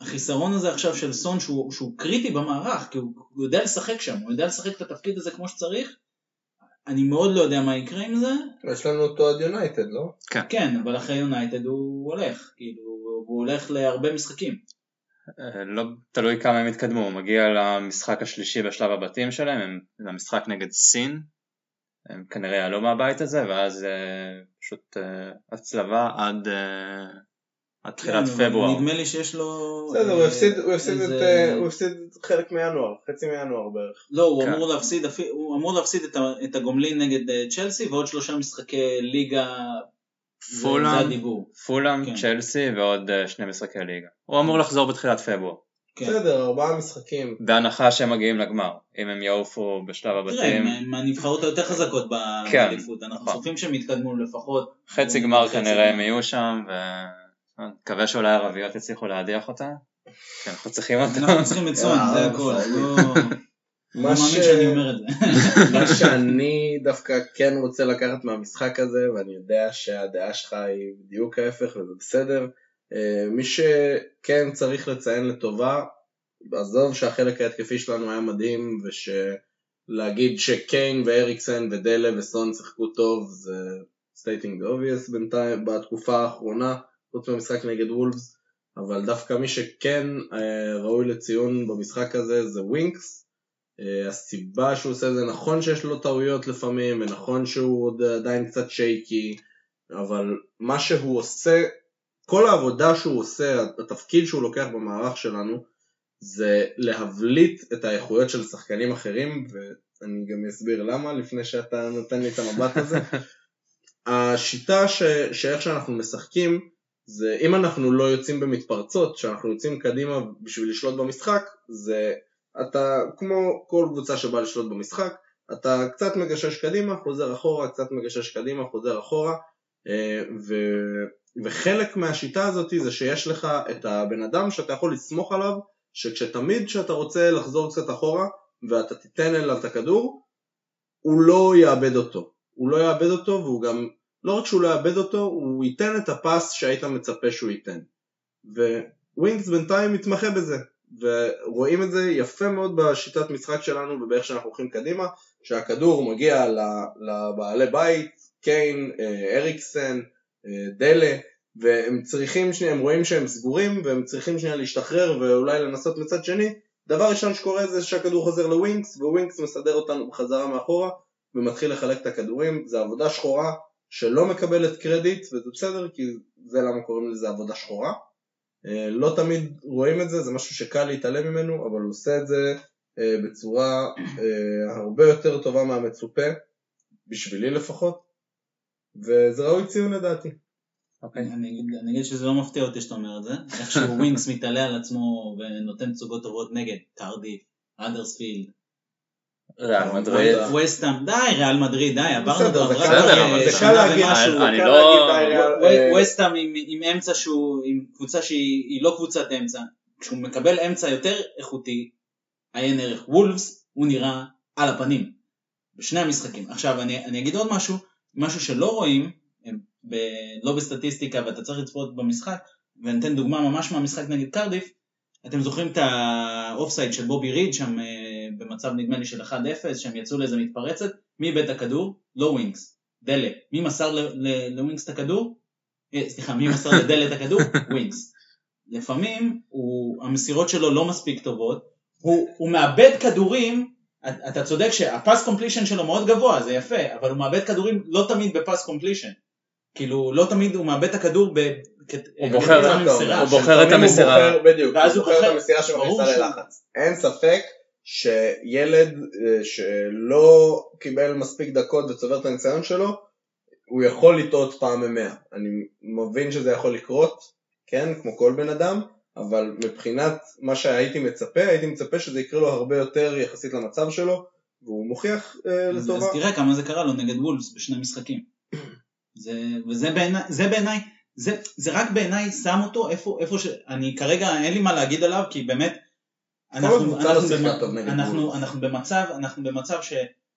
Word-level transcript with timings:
החיסרון 0.00 0.52
הזה 0.52 0.72
עכשיו 0.72 0.96
של 0.96 1.12
סון 1.12 1.40
שהוא, 1.40 1.72
שהוא 1.72 1.98
קריטי 1.98 2.30
במערך, 2.30 2.88
כי 2.90 2.98
הוא, 2.98 3.12
הוא 3.34 3.44
יודע 3.44 3.62
לשחק 3.62 4.00
שם, 4.00 4.16
הוא 4.22 4.30
יודע 4.30 4.46
לשחק 4.46 4.76
את 4.76 4.90
התפקיד 4.90 5.18
הזה 5.18 5.30
כמו 5.30 5.48
שצריך, 5.48 5.96
אני 6.90 7.04
מאוד 7.04 7.36
לא 7.36 7.40
יודע 7.40 7.62
מה 7.62 7.76
יקרה 7.76 8.06
עם 8.06 8.14
זה, 8.14 8.32
יש 8.72 8.86
לנו 8.86 9.02
אותו 9.02 9.28
עד 9.28 9.40
יונייטד, 9.40 9.90
לא? 9.90 10.14
כן, 10.48 10.76
אבל 10.84 10.96
אחרי 10.96 11.16
יונייטד 11.16 11.64
הוא 11.66 12.12
הולך, 12.12 12.52
כאילו, 12.56 12.82
הוא 13.26 13.38
הולך 13.38 13.70
להרבה 13.70 14.12
משחקים. 14.12 14.58
אה, 15.40 15.64
לא 15.64 15.84
תלוי 16.12 16.40
כמה 16.40 16.58
הם 16.58 16.66
יתקדמו, 16.66 17.04
הוא 17.04 17.12
מגיע 17.12 17.48
למשחק 17.48 18.22
השלישי 18.22 18.62
בשלב 18.62 18.90
הבתים 18.90 19.30
שלהם, 19.30 19.60
הם 19.60 19.80
למשחק 19.98 20.44
נגד 20.48 20.70
סין, 20.70 21.20
הם 22.08 22.24
כנראה 22.30 22.56
יעלו 22.56 22.80
מהבית 22.80 23.20
הזה, 23.20 23.48
ואז 23.48 23.84
אה, 23.84 24.40
פשוט 24.60 24.96
אה, 24.96 25.30
הצלבה 25.52 26.10
עד 26.16 26.48
עד 27.84 27.92
תחילת 27.92 28.28
כן, 28.28 28.34
פברואר. 28.34 28.74
נדמה 28.76 28.94
לי 28.94 29.06
שיש 29.06 29.34
לו... 29.34 29.88
בסדר, 29.94 30.12
הוא 30.12 30.20
אה, 30.22 30.26
הפסיד- 30.26 30.58
אה, 31.22 31.54
הוא 31.54 31.66
הפסיד 31.66 31.92
חלק 32.24 32.52
מינואר, 32.52 32.94
חצי 33.10 33.26
מינואר 33.26 33.68
בערך. 33.68 34.06
לא, 34.10 34.22
הוא 34.22 34.42
כן. 34.44 34.52
אמור 34.52 34.68
להפסיד, 34.74 35.04
אפי- 35.04 35.28
הוא 35.28 35.56
אמור 35.56 35.72
להפסיד 35.74 36.02
את 36.44 36.54
הגומלין 36.54 36.98
נגד 36.98 37.30
אה, 37.30 37.44
צ'לסי 37.50 37.86
ועוד 37.88 38.06
שלושה 38.06 38.36
משחקי 38.36 38.98
ליגה, 39.00 39.56
פולאם, 41.66 42.04
כן. 42.04 42.14
צ'לסי 42.14 42.66
ועוד 42.76 43.10
שני 43.26 43.46
משחקי 43.46 43.78
ליגה. 43.78 44.08
הוא 44.26 44.40
אמור 44.40 44.58
לחזור 44.58 44.86
בתחילת 44.86 45.20
פברואר, 45.20 45.54
כן. 45.96 46.06
בסדר, 46.06 46.42
ארבעה 46.46 46.76
משחקים. 46.78 47.36
בהנחה 47.40 47.90
שהם 47.90 48.10
מגיעים 48.10 48.38
לגמר, 48.38 48.70
אם 48.98 49.08
הם 49.08 49.22
יעופו 49.22 49.82
בשלב 49.86 50.12
תראה, 50.30 50.46
הבתים, 50.46 50.66
הם 50.66 50.90
מהנבחרות 50.90 51.42
היותר 51.44 51.62
חזקות 51.62 52.08
כן, 52.50 52.66
באליפות, 52.68 53.02
אנחנו 53.02 53.24
נכון. 53.24 53.34
צופים 53.36 53.56
שהם 53.56 53.74
יתקדמו 53.74 54.16
לפחות. 54.16 54.72
חצי 54.88 55.20
גמר 55.20 55.48
כנראה 55.48 55.90
הם. 55.90 56.00
יהיו 56.00 56.22
שם, 56.22 56.62
ונקווה 57.60 58.06
שאולי 58.06 58.28
הערביות 58.28 58.74
יצליחו 58.74 59.06
להדיח 59.06 59.48
אותה, 59.48 59.70
כי 60.44 60.50
אנחנו 60.50 60.70
צריכים 60.70 60.98
אותה. 61.00 61.18
אנחנו 61.18 61.44
צריכים 61.44 61.68
את 61.68 61.74
סון, 61.76 61.98
זה 62.14 62.18
אה, 62.18 62.26
הכל. 62.26 62.54
לא 63.94 64.02
מאמין 64.02 64.16
שאני 64.16 64.66
אומר 64.66 64.90
את 64.90 64.96
זה. 64.96 65.04
מה 65.78 65.86
שאני 65.86 66.80
דווקא 66.84 67.18
כן 67.34 67.54
רוצה 67.60 67.84
לקחת 67.84 68.24
מהמשחק 68.24 68.80
הזה, 68.80 69.12
ואני 69.14 69.34
יודע 69.34 69.68
שהדעה 69.72 70.34
שלך 70.34 70.52
היא 70.52 70.92
בדיוק 70.98 71.38
ההפך 71.38 71.76
וזה 71.76 71.92
בסדר, 71.98 72.46
אה, 72.92 73.26
מי 73.30 73.44
שכן 73.44 74.52
צריך 74.52 74.88
לציין 74.88 75.28
לטובה, 75.28 75.84
עזוב 76.52 76.94
שהחלק 76.94 77.40
ההתקפי 77.40 77.78
שלנו 77.78 78.10
היה 78.10 78.20
מדהים, 78.20 78.82
ושלהגיד 78.84 80.38
שקיין 80.38 81.02
ואריקסן 81.06 81.68
ודלה 81.72 82.18
וסון 82.18 82.54
שיחקו 82.54 82.86
טוב 82.86 83.30
זה 83.30 83.78
stating 84.18 84.62
the 84.62 84.66
obvious 84.66 85.12
בינתיים 85.12 85.64
בתקופה 85.64 86.16
האחרונה, 86.16 86.76
חוץ 87.12 87.28
מהמשחק 87.28 87.64
נגד 87.64 87.90
וולפס, 87.90 88.36
אבל 88.76 89.06
דווקא 89.06 89.34
מי 89.34 89.48
שכן 89.48 90.06
אה, 90.32 90.76
ראוי 90.82 91.08
לציון 91.08 91.66
במשחק 91.66 92.14
הזה 92.14 92.48
זה 92.48 92.62
ווינקס. 92.62 93.26
אה, 93.80 94.08
הסיבה 94.08 94.76
שהוא 94.76 94.92
עושה 94.92 95.08
את 95.08 95.14
זה 95.14 95.24
נכון 95.24 95.62
שיש 95.62 95.84
לו 95.84 95.98
טעויות 95.98 96.46
לפעמים 96.46 97.00
ונכון 97.00 97.46
שהוא 97.46 97.86
עוד 97.86 98.02
עדיין 98.02 98.46
קצת 98.46 98.70
שייקי 98.70 99.36
אבל 99.92 100.36
מה 100.60 100.78
שהוא 100.78 101.18
עושה 101.18 101.68
כל 102.26 102.46
העבודה 102.46 102.96
שהוא 102.96 103.20
עושה 103.20 103.66
התפקיד 103.78 104.26
שהוא 104.26 104.42
לוקח 104.42 104.66
במערך 104.72 105.16
שלנו 105.16 105.64
זה 106.20 106.66
להבליט 106.76 107.72
את 107.72 107.84
האיכויות 107.84 108.30
של 108.30 108.42
שחקנים 108.42 108.92
אחרים 108.92 109.46
ואני 109.50 110.26
גם 110.26 110.46
אסביר 110.48 110.82
למה 110.82 111.12
לפני 111.12 111.44
שאתה 111.44 111.90
נותן 111.90 112.20
לי 112.20 112.28
את 112.28 112.38
המבט 112.38 112.76
הזה 112.76 112.98
השיטה 114.06 114.88
ש... 114.88 115.02
שאיך 115.32 115.62
שאנחנו 115.62 115.92
משחקים 115.92 116.68
זה 117.10 117.36
אם 117.40 117.54
אנחנו 117.54 117.92
לא 117.92 118.04
יוצאים 118.04 118.40
במתפרצות 118.40 119.18
שאנחנו 119.18 119.52
יוצאים 119.52 119.78
קדימה 119.78 120.20
בשביל 120.40 120.70
לשלוט 120.70 120.94
במשחק 120.94 121.42
זה 121.68 122.14
אתה 122.60 123.02
כמו 123.16 123.64
כל 123.68 123.86
קבוצה 123.92 124.16
שבאה 124.16 124.40
לשלוט 124.40 124.70
במשחק, 124.70 125.14
אתה 125.52 125.88
קצת 125.92 126.16
מגשש 126.16 126.60
קדימה, 126.60 126.96
חוזר 126.96 127.34
אחורה, 127.34 127.68
קצת 127.68 127.92
מגשש 127.92 128.36
קדימה, 128.36 128.64
חוזר 128.70 128.98
אחורה, 128.98 129.36
אה, 129.88 130.22
וחלק 131.44 131.96
מהשיטה 131.96 132.46
הזאת 132.46 132.72
זה 132.82 132.90
שיש 132.90 133.26
לך 133.26 133.48
את 133.70 133.84
הבן 133.84 134.22
אדם 134.22 134.50
שאתה 134.50 134.72
יכול 134.72 134.92
לסמוך 134.92 135.32
עליו, 135.32 135.58
שכשתמיד 135.92 136.66
כשאתה 136.66 136.92
רוצה 136.92 137.30
לחזור 137.30 137.70
קצת 137.70 137.90
אחורה 137.90 138.26
ואתה 138.70 138.94
תיתן 138.94 139.34
אליו 139.34 139.58
את 139.58 139.64
הכדור, 139.64 140.26
הוא 141.00 141.20
לא 141.20 141.52
יאבד 141.56 141.96
אותו. 141.96 142.32
הוא 142.54 142.70
לא 142.70 142.76
יאבד 142.76 143.10
אותו 143.10 143.32
והוא 143.32 143.62
גם, 143.62 143.88
לא 144.24 144.32
רק 144.32 144.46
שהוא 144.46 144.60
לא 144.60 144.68
יאבד 144.68 144.96
אותו, 144.96 145.18
הוא 145.18 145.64
ייתן 145.64 145.96
את 145.96 146.08
הפס 146.08 146.52
שהיית 146.52 146.84
מצפה 146.84 147.30
שהוא 147.30 147.50
ייתן. 147.50 147.78
ווינקס 149.16 149.48
בינתיים 149.48 149.92
מתמחה 149.92 150.30
בזה, 150.30 150.56
ורואים 151.00 151.82
את 151.82 151.90
זה 151.90 152.10
יפה 152.10 152.48
מאוד 152.48 152.76
בשיטת 152.76 153.30
משחק 153.30 153.62
שלנו 153.62 154.02
ובאיך 154.02 154.24
שאנחנו 154.24 154.48
הולכים 154.48 154.70
קדימה, 154.70 155.06
שהכדור 155.42 156.12
מגיע 156.12 156.46
לבעלי 157.00 157.66
בית, 157.66 158.10
קיין, 158.42 158.92
אה, 159.00 159.38
אריקסן, 159.38 160.00
אה, 160.46 160.70
דלה, 160.78 161.16
והם 161.56 162.02
צריכים 162.02 162.52
שנייה, 162.52 162.72
הם 162.72 162.80
רואים 162.80 163.04
שהם 163.04 163.26
סגורים 163.26 163.82
והם 163.84 164.04
צריכים 164.04 164.38
שנייה 164.38 164.56
להשתחרר 164.56 165.18
ואולי 165.20 165.60
לנסות 165.60 165.98
מצד 165.98 166.24
שני, 166.24 166.54
דבר 166.88 167.10
ראשון 167.10 167.34
שקורה 167.34 167.66
זה 167.66 167.82
שהכדור 167.82 168.24
חוזר 168.24 168.46
לווינקס 168.46 168.96
וווינקס 168.96 169.40
מסדר 169.40 169.74
אותנו 169.74 170.08
בחזרה 170.08 170.46
מאחורה 170.46 170.90
ומתחיל 171.34 171.72
לחלק 171.72 172.00
את 172.00 172.06
הכדורים, 172.06 172.62
זה 172.66 172.80
עבודה 172.80 173.10
שחורה 173.10 173.52
שלא 173.90 174.26
מקבלת 174.26 174.78
קרדיט 174.78 175.26
וזה 175.32 175.50
בסדר 175.52 175.88
כי 175.88 176.02
זה 176.46 176.58
למה 176.60 176.82
קוראים 176.82 177.10
לזה 177.10 177.28
עבודה 177.28 177.54
שחורה. 177.54 177.92
אה, 178.66 178.90
לא 178.90 179.12
תמיד 179.16 179.58
רואים 179.62 180.00
את 180.00 180.10
זה, 180.10 180.22
זה 180.22 180.30
משהו 180.32 180.54
שקל 180.54 180.84
להתעלם 180.84 181.32
ממנו, 181.32 181.66
אבל 181.66 181.80
הוא 181.80 181.90
עושה 181.90 182.18
את 182.22 182.26
זה 182.26 182.54
אה, 182.98 183.16
בצורה 183.24 183.92
אה, 184.18 184.76
הרבה 184.76 185.08
יותר 185.08 185.42
טובה 185.42 185.64
מהמצופה, 185.64 186.26
בשבילי 187.06 187.50
לפחות, 187.50 188.02
וזה 188.96 189.42
ראוי 189.42 189.66
ציון 189.66 189.92
לדעתי. 189.92 190.30
אוקיי. 191.02 191.22
אני, 191.22 191.62
אגיד, 191.90 192.04
שזה 192.04 192.26
לא 192.26 192.34
מפתיע 192.34 192.62
אותי 192.62 192.80
שאתה 192.80 192.94
אומר 192.94 193.18
את 193.18 193.24
זה, 193.24 193.32
איכשהו 193.60 193.82
ווינקס 193.98 194.28
מתעלה 194.28 194.66
על 194.66 194.80
עצמו 194.80 195.36
ונותן 195.38 195.92
תצוגות 195.92 196.22
טובות 196.22 196.50
נגד 196.52 196.76
קרדיף, 196.94 197.42
האדרספילד, 197.76 198.46
ריאל 199.58 199.92
מדריד. 199.92 200.36
ווסטהאם, 200.50 201.04
די 201.04 201.12
ריאל 201.36 201.56
מדריד, 201.56 201.94
די, 201.94 202.14
עברנו 202.14 202.60
רק 202.68 202.76
קל 202.76 202.82
בסדר, 202.82 203.26
אבל 203.26 203.38
זה 203.44 203.50
קל 203.50 203.56
שנה 203.58 203.72
להגיד. 203.72 204.06
משהו, 204.12 204.42
אני 204.46 204.58
לא- 204.58 205.66
אה, 205.66 205.88
ווסטהאם 205.92 206.32
עם, 206.54 206.82
אמצע 206.82 207.14
שהוא, 207.14 207.62
עם 207.64 207.84
קבוצה 207.94 208.22
שהיא 208.22 208.82
לא 208.82 208.94
קבוצת 208.96 209.32
אמצע, 209.32 209.60
כשהוא 210.00 210.18
מקבל 210.18 210.60
אמצע 210.60 210.88
יותר 210.88 211.16
איכותי, 211.38 211.90
עיין 212.54 212.80
ערך 212.80 213.08
וולפס, 213.08 213.64
הוא 213.72 213.86
נראה 213.86 214.24
על 214.56 214.68
הפנים, 214.68 215.12
בשני 215.76 216.00
המשחקים. 216.00 216.46
עכשיו 216.50 216.80
אני, 216.80 217.04
אני 217.04 217.18
אגיד 217.18 217.36
עוד 217.36 217.48
משהו, 217.52 217.76
משהו 218.14 218.40
שלא 218.40 218.70
רואים, 218.70 219.10
ב, 219.88 219.96
לא 220.42 220.52
בסטטיסטיקה 220.52 221.22
ואתה 221.26 221.42
צריך 221.42 221.58
לצפות 221.58 221.96
במשחק, 221.96 222.38
ואני 222.84 222.98
אתן 222.98 223.16
דוגמה 223.16 223.40
ממש 223.40 223.72
מהמשחק 223.72 224.08
נגד 224.08 224.30
קרדיף, 224.30 224.70
אתם 225.26 225.40
זוכרים 225.40 225.66
את 225.66 225.78
האופסייד 225.80 226.92
של 226.92 227.04
בובי 227.04 227.32
ריד 227.32 227.54
שם 227.54 227.80
אה, 227.80 227.84
במצב 228.40 228.72
נדמה 228.76 228.98
לי 228.98 229.04
של 229.04 229.22
1-0, 229.22 229.34
שהם 229.74 229.96
יצאו 229.96 230.18
לאיזה 230.18 230.36
מתפרצת, 230.36 230.90
מי 231.18 231.26
איבד 231.28 231.42
את 231.44 231.50
הכדור? 231.50 231.94
לא 232.16 232.26
ווינקס, 232.26 232.76
דלה. 233.02 233.28
מי 233.52 233.60
מסר 233.60 233.96
לווינקס 234.50 234.84
את 234.84 234.88
הכדור? 234.88 235.38
אה, 235.94 236.02
סליחה, 236.08 236.34
מי 236.34 236.48
מסר 236.48 236.70
לדלה 236.70 237.06
את 237.06 237.12
הכדור? 237.12 237.40
ווינקס. 237.70 238.12
לפעמים 238.70 239.40
הוא, 239.48 240.04
המסירות 240.04 240.48
שלו 240.48 240.70
לא 240.74 240.84
מספיק 240.84 241.22
טובות, 241.24 241.64
הוא, 242.02 242.28
הוא 242.36 242.50
מאבד 242.50 242.90
כדורים, 243.00 243.72
אתה 244.28 244.44
צודק 244.44 244.68
שה 244.70 244.93
pass 244.93 245.24
completion 245.24 245.66
שלו 245.66 245.84
מאוד 245.84 246.06
גבוה, 246.06 246.42
זה 246.42 246.52
יפה, 246.52 246.76
אבל 247.00 247.10
הוא 247.10 247.18
מאבד 247.18 247.44
כדורים 247.44 247.82
לא 247.88 248.06
תמיד 248.08 248.36
ב 248.36 248.42
pass 248.42 248.64
completion. 248.64 249.08
כאילו, 249.74 250.12
לא 250.12 250.26
תמיד 250.30 250.54
הוא 250.54 250.66
מאבד 250.66 250.88
את 250.88 250.94
הכדור 250.94 251.30
ב... 251.34 251.38
הוא 252.18 252.30
בוחר- 252.32 252.60
כתוצאה 252.62 252.74
הוא 252.74 252.82
ממסירה. 252.82 253.24
בוחר 253.24 253.68
את 253.68 253.72
המסירה. 253.72 254.32
הוא 254.32 254.42
בדיוק, 254.42 254.76
הוא 254.76 254.82
הוא 254.84 254.94
בוחר 254.94 255.18
את 255.26 255.32
המסירה 255.32 255.62
שהוא- 255.62 256.02
ללחץ. 256.02 256.64
אין 256.74 256.96
ספק 256.96 257.40
שילד 257.84 258.88
אה, 258.98 259.44
שלא 259.44 260.62
קיבל 260.80 261.12
מספיק 261.12 261.48
דקות 261.48 261.90
וצובר 261.90 262.20
את 262.20 262.26
הניסיון 262.26 262.62
שלו, 262.62 263.00
הוא 263.68 263.82
יכול 263.82 264.20
לטעות 264.20 264.54
פעם 264.60 264.80
במאה. 264.80 265.14
אני 265.32 265.48
מבין 265.82 266.32
שזה 266.32 266.50
יכול 266.50 266.74
לקרות, 266.74 267.20
כן, 267.66 267.94
כמו 268.02 268.16
כל 268.16 268.34
בן 268.36 268.48
אדם, 268.48 268.80
אבל 269.16 269.56
מבחינת 269.64 270.18
מה 270.40 270.56
שהייתי 270.56 270.98
מצפה, 270.98 271.40
הייתי 271.40 271.66
מצפה 271.66 271.98
שזה 271.98 272.20
יקרה 272.20 272.40
לו 272.40 272.48
הרבה 272.48 272.76
יותר 272.76 273.18
יחסית 273.18 273.52
למצב 273.52 273.90
שלו, 273.90 274.26
והוא 274.62 274.86
מוכיח 274.86 275.36
אה, 275.46 275.72
לטובה. 275.72 276.06
אז 276.06 276.12
תראה 276.12 276.32
כמה 276.32 276.54
זה 276.54 276.62
קרה 276.62 276.84
לו 276.84 276.92
נגד 276.92 277.18
וולפס 277.18 277.54
בשני 277.54 277.78
משחקים. 277.78 278.24
זה, 279.14 279.42
וזה 279.68 279.90
בעיניי, 279.90 280.22
זה 280.28 280.48
בעיניי, 280.48 280.78
זה, 281.14 281.36
זה 281.56 281.72
רק 281.72 281.90
בעיניי 281.90 282.32
שם 282.32 282.58
אותו 282.64 282.90
איפה, 282.90 283.18
איפה 283.20 283.38
ש... 283.38 283.46
אני 283.68 283.96
כרגע 283.96 284.42
אין 284.42 284.54
לי 284.54 284.60
מה 284.60 284.72
להגיד 284.72 285.04
עליו 285.04 285.24
כי 285.30 285.42
באמת 285.42 285.78
אנחנו, 288.28 288.60
במצב, 288.60 289.04
אנחנו 289.16 289.42
במצב 289.42 289.78
ש, 289.82 289.92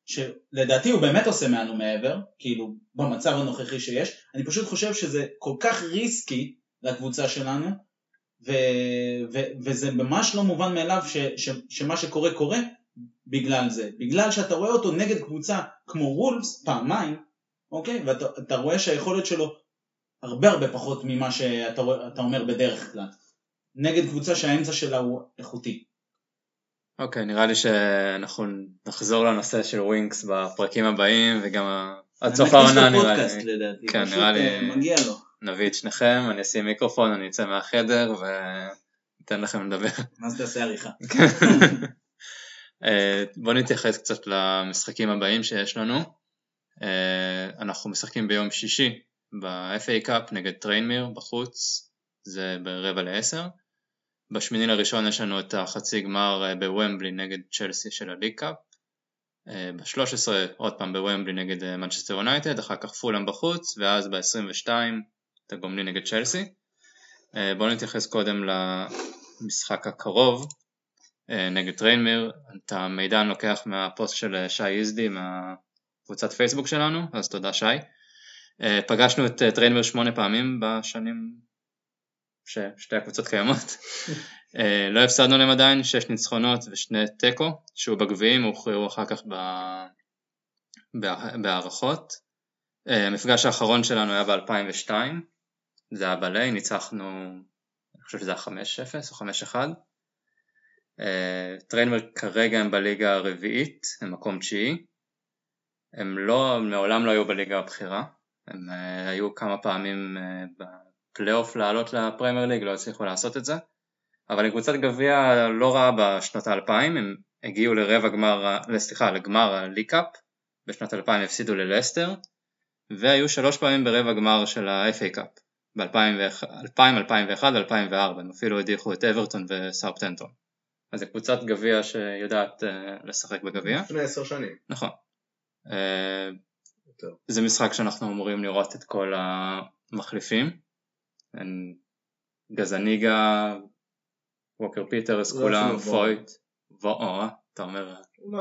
שלדעתי 0.05 0.91
הוא 0.91 1.01
באמת 1.01 1.27
עושה 1.27 1.47
מעל 1.47 1.71
ומעבר, 1.71 2.19
כאילו 2.39 2.75
במצב 2.95 3.31
הנוכחי 3.31 3.79
שיש, 3.79 4.11
אני 4.35 4.43
פשוט 4.45 4.67
חושב 4.67 4.93
שזה 4.93 5.27
כל 5.39 5.55
כך 5.59 5.83
ריסקי 5.83 6.55
לקבוצה 6.83 7.29
שלנו, 7.29 7.67
ו, 8.47 8.51
ו, 9.33 9.39
וזה 9.65 9.91
ממש 9.91 10.35
לא 10.35 10.43
מובן 10.43 10.73
מאליו 10.73 11.03
ש, 11.07 11.17
ש, 11.17 11.49
שמה 11.69 11.97
שקורה 11.97 12.33
קורה 12.33 12.59
בגלל 13.27 13.69
זה, 13.69 13.89
בגלל 13.99 14.31
שאתה 14.31 14.55
רואה 14.55 14.69
אותו 14.69 14.91
נגד 14.91 15.21
קבוצה 15.21 15.59
כמו 15.87 16.03
וולפס 16.03 16.63
פעמיים, 16.63 17.15
אוקיי? 17.71 18.01
ואתה 18.05 18.25
אתה 18.39 18.55
רואה 18.55 18.79
שהיכולת 18.79 19.25
שלו 19.25 19.55
הרבה 20.23 20.49
הרבה 20.49 20.67
פחות 20.67 21.01
ממה 21.03 21.31
שאתה 21.31 22.21
אומר 22.21 22.45
בדרך 22.45 22.91
כלל. 22.91 23.07
נגד 23.75 24.03
קבוצה 24.09 24.35
שהאמצע 24.35 24.73
שלה 24.73 24.97
הוא 24.97 25.21
איכותי. 25.39 25.83
אוקיי, 26.99 27.25
נראה 27.25 27.45
לי 27.45 27.55
שאנחנו 27.55 28.45
נחזור 28.87 29.25
לנושא 29.25 29.63
של 29.63 29.81
ווינקס 29.81 30.23
בפרקים 30.23 30.85
הבאים 30.85 31.39
וגם 31.43 31.93
עד 32.21 32.35
סוף 32.35 32.53
העונה 32.53 32.89
נראה 32.89 33.15
לי. 33.27 33.43
לדעתי. 33.43 33.87
כן, 33.87 34.03
נראה 34.03 34.31
לי- 34.31 34.47
אה, 34.49 34.61
מגיע 34.61 34.95
לו. 35.07 35.17
נביא 35.41 35.67
את 35.67 35.73
שניכם, 35.73 36.21
אני 36.31 36.41
אשים 36.41 36.65
מיקרופון, 36.65 37.11
אני 37.11 37.27
אצא 37.27 37.45
מהחדר 37.45 38.13
וניתן 38.19 39.41
לכם 39.41 39.71
לדבר. 39.71 39.87
אז 40.25 40.37
תעשה 40.37 40.63
עריכה. 40.63 40.89
אה, 42.85 43.23
בואו 43.37 43.55
נתייחס 43.55 43.97
קצת 43.97 44.27
למשחקים 44.27 45.09
הבאים 45.09 45.43
שיש 45.43 45.77
לנו. 45.77 45.99
אה, 46.83 47.49
אנחנו 47.59 47.89
משחקים 47.89 48.27
ביום 48.27 48.51
שישי 48.51 48.99
ב- 49.41 49.73
FA 49.73 50.05
Cup 50.05 50.31
נגד 50.31 50.51
טריינמיר 50.51 51.07
בחוץ, 51.15 51.89
זה 52.27 52.57
ברבע 52.63 53.01
לעשר. 53.01 53.47
בשמיני 54.33 54.67
לראשון 54.67 55.07
יש 55.07 55.21
לנו 55.21 55.39
את 55.39 55.53
החצי 55.53 56.01
גמר 56.01 56.43
אה, 56.45 56.55
בוומבלי 56.55 57.11
נגד 57.11 57.37
צ'לסי 57.51 57.91
של 57.91 58.09
ה 58.09 58.12
League 58.12 58.33
Cup. 58.35 58.55
אה, 59.47 59.71
ב-13 59.75 60.27
עוד 60.57 60.73
פעם 60.77 60.93
בוומבלי 60.93 61.33
נגד 61.33 61.63
אה, 61.63 61.77
מנצ'סטר 61.77 62.13
יונייטד, 62.13 62.59
אחר 62.59 62.75
כך 62.75 62.93
פולאם 62.93 63.25
בחוץ, 63.25 63.77
ואז 63.77 64.07
ב-22 64.07 64.69
את 65.47 65.53
הגומלין 65.53 65.87
נגד 65.87 66.03
צ'לסי. 66.05 66.45
בואו 67.57 67.69
נתייחס 67.69 68.07
קודם 68.07 68.43
למשחק 68.43 69.87
הקרוב 69.87 70.47
נגד 71.29 71.73
טריינמיר, 71.73 72.31
את 72.55 72.71
המידע 72.71 73.21
אני 73.21 73.29
לוקח 73.29 73.61
מהפוסט 73.65 74.15
של 74.15 74.45
שי 74.47 74.65
איזדי 74.65 75.07
מהקבוצת 75.09 76.33
פייסבוק 76.33 76.67
שלנו, 76.67 77.01
אז 77.13 77.29
תודה 77.29 77.53
שי. 77.53 77.65
פגשנו 78.87 79.25
את 79.25 79.41
טריינמיר 79.55 79.81
שמונה 79.81 80.11
פעמים 80.11 80.59
בשנים 80.59 81.33
ששתי 82.45 82.95
הקבוצות 82.95 83.27
קיימות. 83.27 83.77
אה, 84.59 84.89
לא 84.91 84.99
הפסדנו 84.99 85.37
להם 85.37 85.49
עדיין, 85.49 85.83
שש 85.83 86.09
ניצחונות 86.09 86.59
ושני 86.71 87.05
תיקו, 87.19 87.61
שהוא 87.75 87.97
בגביעים, 87.97 88.43
הוכרעו 88.43 88.87
אחר 88.87 89.05
כך 89.05 89.21
ב... 89.27 89.33
בה- 90.93 91.37
בהארכות. 91.41 92.13
אה, 92.89 93.07
המפגש 93.07 93.45
האחרון 93.45 93.83
שלנו 93.83 94.11
היה 94.11 94.23
ב-2002, 94.23 94.91
זה 95.93 96.05
היה 96.05 96.15
בליין, 96.15 96.51
ניצחנו, 96.51 97.09
אני 97.95 98.03
חושב 98.03 98.19
שזה 98.19 98.31
היה 98.31 98.39
5-0 98.39 98.49
או 99.11 99.27
5-1. 99.53 99.55
אה, 100.99 101.55
טריינמר 101.67 101.99
כרגע 102.15 102.59
הם 102.59 102.71
בליגה 102.71 103.13
הרביעית, 103.13 103.87
הם 104.01 104.11
מקום 104.11 104.39
תשיעי. 104.39 104.85
הם 105.93 106.17
לא, 106.17 106.59
מעולם 106.61 107.05
לא 107.05 107.11
היו 107.11 107.27
בליגה 107.27 107.59
הבכירה. 107.59 108.03
הם 108.47 108.69
היו 109.07 109.35
כמה 109.35 109.57
פעמים 109.57 110.17
בפלייאוף 111.13 111.55
לעלות 111.55 111.93
לפרמייר 111.93 112.45
ליג, 112.45 112.63
לא 112.63 112.73
הצליחו 112.73 113.05
לעשות 113.05 113.37
את 113.37 113.45
זה. 113.45 113.53
אבל 114.29 114.45
הם 114.45 114.51
קבוצת 114.51 114.73
גביע 114.73 115.47
לא 115.47 115.75
רעה 115.75 115.91
בשנות 115.97 116.47
האלפיים, 116.47 116.97
הם 116.97 117.15
הגיעו 117.43 117.73
לרבע 117.73 118.09
גמר, 118.09 118.57
סליחה, 118.77 119.11
לגמר 119.11 119.53
ה 119.53 119.58
League 119.58 119.89
Cup, 119.89 120.05
בשנת 120.67 120.93
2000 120.93 121.21
הפסידו 121.21 121.55
ללסטר, 121.55 122.13
והיו 122.99 123.29
שלוש 123.29 123.57
פעמים 123.57 123.83
ברבע 123.83 124.13
גמר 124.13 124.45
של 124.45 124.67
ה- 124.67 124.88
FA 124.88 125.09
Cup, 125.13 125.29
ב-2000, 125.75 125.97
2001 126.97 127.53
ו-2004, 127.53 127.95
הם 127.95 128.29
אפילו 128.29 128.59
הדיחו 128.59 128.93
את 128.93 129.03
אברטון 129.03 129.45
וסאות'המפטון. 129.49 130.31
אז 130.91 130.99
זו 130.99 131.05
קבוצת 131.07 131.43
גביע 131.43 131.83
שיודעת 131.83 132.63
אה, 132.63 132.97
לשחק 133.03 133.43
בגביע. 133.43 133.81
לפני 133.81 134.01
עשר 134.01 134.23
שנים. 134.23 134.55
נכון. 134.69 134.89
יותר. 136.87 137.15
זה 137.27 137.41
משחק 137.41 137.73
שאנחנו 137.73 138.07
אמורים 138.07 138.43
לראות 138.43 138.75
את 138.75 138.83
כל 138.83 139.13
המחליפים. 139.15 140.63
גזניגה, 142.53 143.55
ווקר 144.59 144.83
פיטרס, 144.89 145.35
לא 145.35 145.41
כולם. 145.41 145.77
פויט, 145.77 146.31
וואו, 146.71 147.25
אתה 147.53 147.63
אומר 147.63 147.93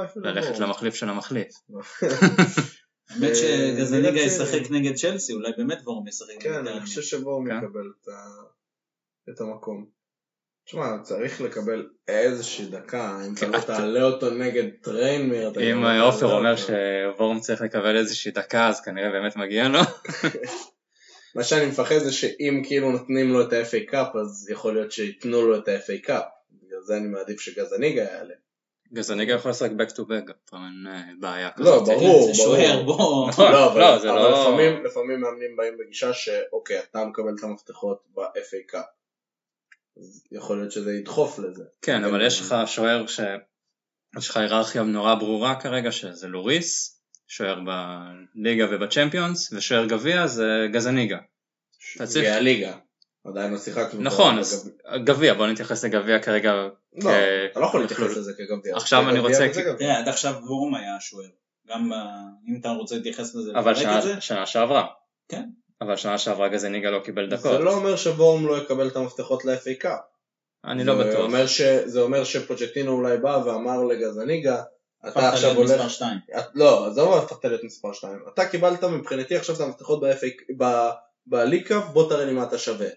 אפילו 0.04 0.24
ללכת 0.24 0.58
לא. 0.58 0.66
למחליף 0.66 0.94
של 0.94 1.08
המחליף. 1.08 1.48
האמת 3.10 3.30
אה, 3.30 3.34
שגזניגה 3.34 4.20
ישחק. 4.20 4.70
נגד 4.70 4.94
צ'לסי, 4.94 5.32
אולי 5.32 5.52
באמת 5.56 5.78
וורם 5.84 6.08
ישחק 6.08 6.34
כן, 6.40 6.66
אני. 6.66 6.80
חושב 6.80 7.02
שבואו 7.02 7.44
כן. 7.46 7.56
מקבל 7.58 7.92
את 9.30 9.40
המקום. 9.40 9.86
תשמע, 10.64 10.98
צריך 11.02 11.40
לקבל 11.40 11.88
איזושהי 12.08 12.66
דקה, 12.66 13.18
אם 13.26 13.32
אתה 13.34 13.40
כן, 13.40 13.52
לא 13.52 13.58
אתה- 13.58 13.66
תעלה 13.66 14.02
אותו 14.02 14.30
נגד 14.30 14.64
טריינמר, 14.82 15.52
אם 15.72 15.82
לא 15.82 16.08
עופר 16.08 16.26
אותו. 16.26 16.38
אומר 16.38 16.54
שוורם 16.56 17.40
צריך 17.40 17.60
לקבל 17.62 17.96
איזושהי 17.96 18.30
דקה 18.32 18.68
אז 18.68 18.80
כנראה 18.80 19.10
באמת 19.10 19.36
מגיע 19.36 19.68
לו. 19.68 19.78
מה 21.34 21.44
שאני 21.44 21.66
מפחד 21.66 21.98
זה 21.98 22.12
שאם 22.12 22.62
כאילו 22.66 22.92
נותנים 22.92 23.32
לו 23.32 23.42
את 23.42 23.52
ה- 23.52 23.71
FA 23.71 23.90
Cup, 23.90 24.16
אז 24.16 24.50
יכול 24.50 24.74
להיות 24.74 24.92
שייתנו 24.92 25.42
לו 25.42 25.58
את 25.58 25.68
ה- 25.68 25.83
FA 25.83 25.98
Cup. 26.02 26.24
בגלל 26.50 26.80
זה 26.82 26.96
אני 26.96 27.08
מעדיף 27.08 27.40
שגזניגה 27.40 28.02
יעלה. 28.02 28.34
גזניגה 28.92 29.34
יכול 29.34 29.50
לשחק 29.50 29.70
back 29.70 29.90
to 29.92 30.00
back, 30.00 30.32
פה 30.50 30.56
אין 30.56 30.86
אה, 30.92 31.02
בעיה 31.20 31.50
כזאת. 31.50 31.88
לא, 31.88 31.94
ברור, 31.94 32.26
זה 32.26 32.34
שוער. 32.34 32.82
בוא. 32.82 33.28
נכון, 33.28 33.52
לא, 33.52 33.72
אבל, 33.72 33.80
לא, 33.80 34.14
לא- 34.14 34.40
לפעמים, 34.40 34.84
לפעמים 34.84 35.20
מאמנים 35.20 35.56
באים 35.56 35.78
בגישה 35.78 36.12
שאוקיי, 36.12 36.78
אתה 36.78 37.04
מקבל 37.04 37.34
את 37.38 37.44
המפתחות 37.44 38.02
ב- 38.14 38.40
FA 38.40 38.66
Cup. 38.66 38.84
אז 39.96 40.24
יכול 40.32 40.58
להיות 40.58 40.72
שזה 40.72 40.92
ידחוף 40.92 41.38
לזה. 41.38 41.64
כן, 41.82 42.04
אבל 42.04 42.26
יש 42.26 42.40
לך 42.40 42.54
שוער 42.66 43.06
ש... 43.06 43.20
יש 44.18 44.28
לך 44.28 44.36
היררכיה 44.36 44.82
נורא 44.82 45.14
ברורה 45.14 45.60
כרגע 45.60 45.92
שזה 45.92 46.28
לוריס, 46.28 47.01
שוער 47.32 47.58
בליגה 48.34 48.66
ובצ'מפיונס, 48.70 49.52
ושוער 49.52 49.86
גביע 49.86 50.26
זה 50.26 50.44
גזניגה. 50.72 51.18
צריך- 51.98 52.10
גביע 52.10 52.34
הליגה. 52.36 52.72
עדיין 53.24 53.52
לא 53.52 53.58
שיחקנו. 53.58 54.00
נכון. 54.02 54.38
אז 54.38 54.70
גביע, 55.04 55.34
בוא 55.34 55.46
נתייחס 55.46 55.84
לגביע 55.84 56.18
כרגע. 56.18 56.52
לא, 56.52 57.10
אתה 57.50 57.60
לא 57.60 57.66
יכול 57.66 57.80
להתייחס. 57.80 58.16
לזה 58.16 58.32
כגביע. 58.38 58.76
עכשיו 58.76 59.04
זה 59.04 59.10
אני 59.10 59.18
רוצה-. 59.18 59.48
תראה, 59.78 59.98
עד 59.98 60.08
עכשיו 60.08 60.34
וורם 60.46 60.74
היה 60.74 60.96
השוער. 60.96 61.28
גם 61.68 61.90
ב- 61.90 61.94
אם 62.48 62.56
אתה 62.60 62.68
רוצה 62.70 62.96
להתייחס 62.96 63.34
לזה, 63.34 63.52
אבל 63.54 63.74
שנה- 63.74 64.00
זה, 64.00 64.14
שעברה. 64.46 64.86
כן. 65.28 65.42
אבל 65.80 65.96
שנה 65.96 66.18
שעברה 66.18 66.48
גזניגה 66.48 66.90
לא 66.90 66.98
קיבל 66.98 67.30
זה 67.30 67.36
דקות. 67.36 67.60
לא 67.60 67.74
אומר 67.74 67.96
שוורם 67.96 68.46
לא 68.46 68.58
יקבל 68.62 68.86
את 68.88 68.96
המפתחות 68.96 69.44
ל-FA 69.44 69.74
קאפ. 69.78 70.00
אני 70.64 70.84
לא 70.84 70.96
זה 70.96 71.04
בטוח. 71.10 71.20
אומר 71.24 71.46
ש- 71.46 71.60
זה 71.84 72.00
אומר 72.00 72.24
שפוצ'טינו 72.24 72.92
אולי 72.92 73.18
בא 73.18 73.40
ואמר 73.46 73.82
לגזניגה, 73.84 74.62
אתה 75.08 75.08
הפכת 75.20 75.32
עכשיו 75.32 75.50
להיות 75.54 75.64
מספר 75.64 75.80
הולך... 75.80 75.90
2. 75.92 76.18
את- 76.38 76.44
לא, 76.54 76.86
עזוב 76.86 77.14
הפכת 77.14 77.44
להיות 77.44 77.64
מספר 77.64 77.92
2. 77.92 78.18
אתה 78.34 78.44
קיבלת 78.46 78.84
מבחינתי 78.84 79.36
עכשיו 79.36 79.56
את 79.56 79.60
המפתחות 79.60 80.00
ב-FA 80.00 80.54
ב- 80.58 80.90
ב 81.26 81.32
League 81.32 81.66
Cup, 81.68 81.84
בוא 81.92 82.08
תראה 82.08 82.24
לי 82.24 82.32
מה 82.32 82.42
אתה 82.44 82.58
שווה. 82.58 82.88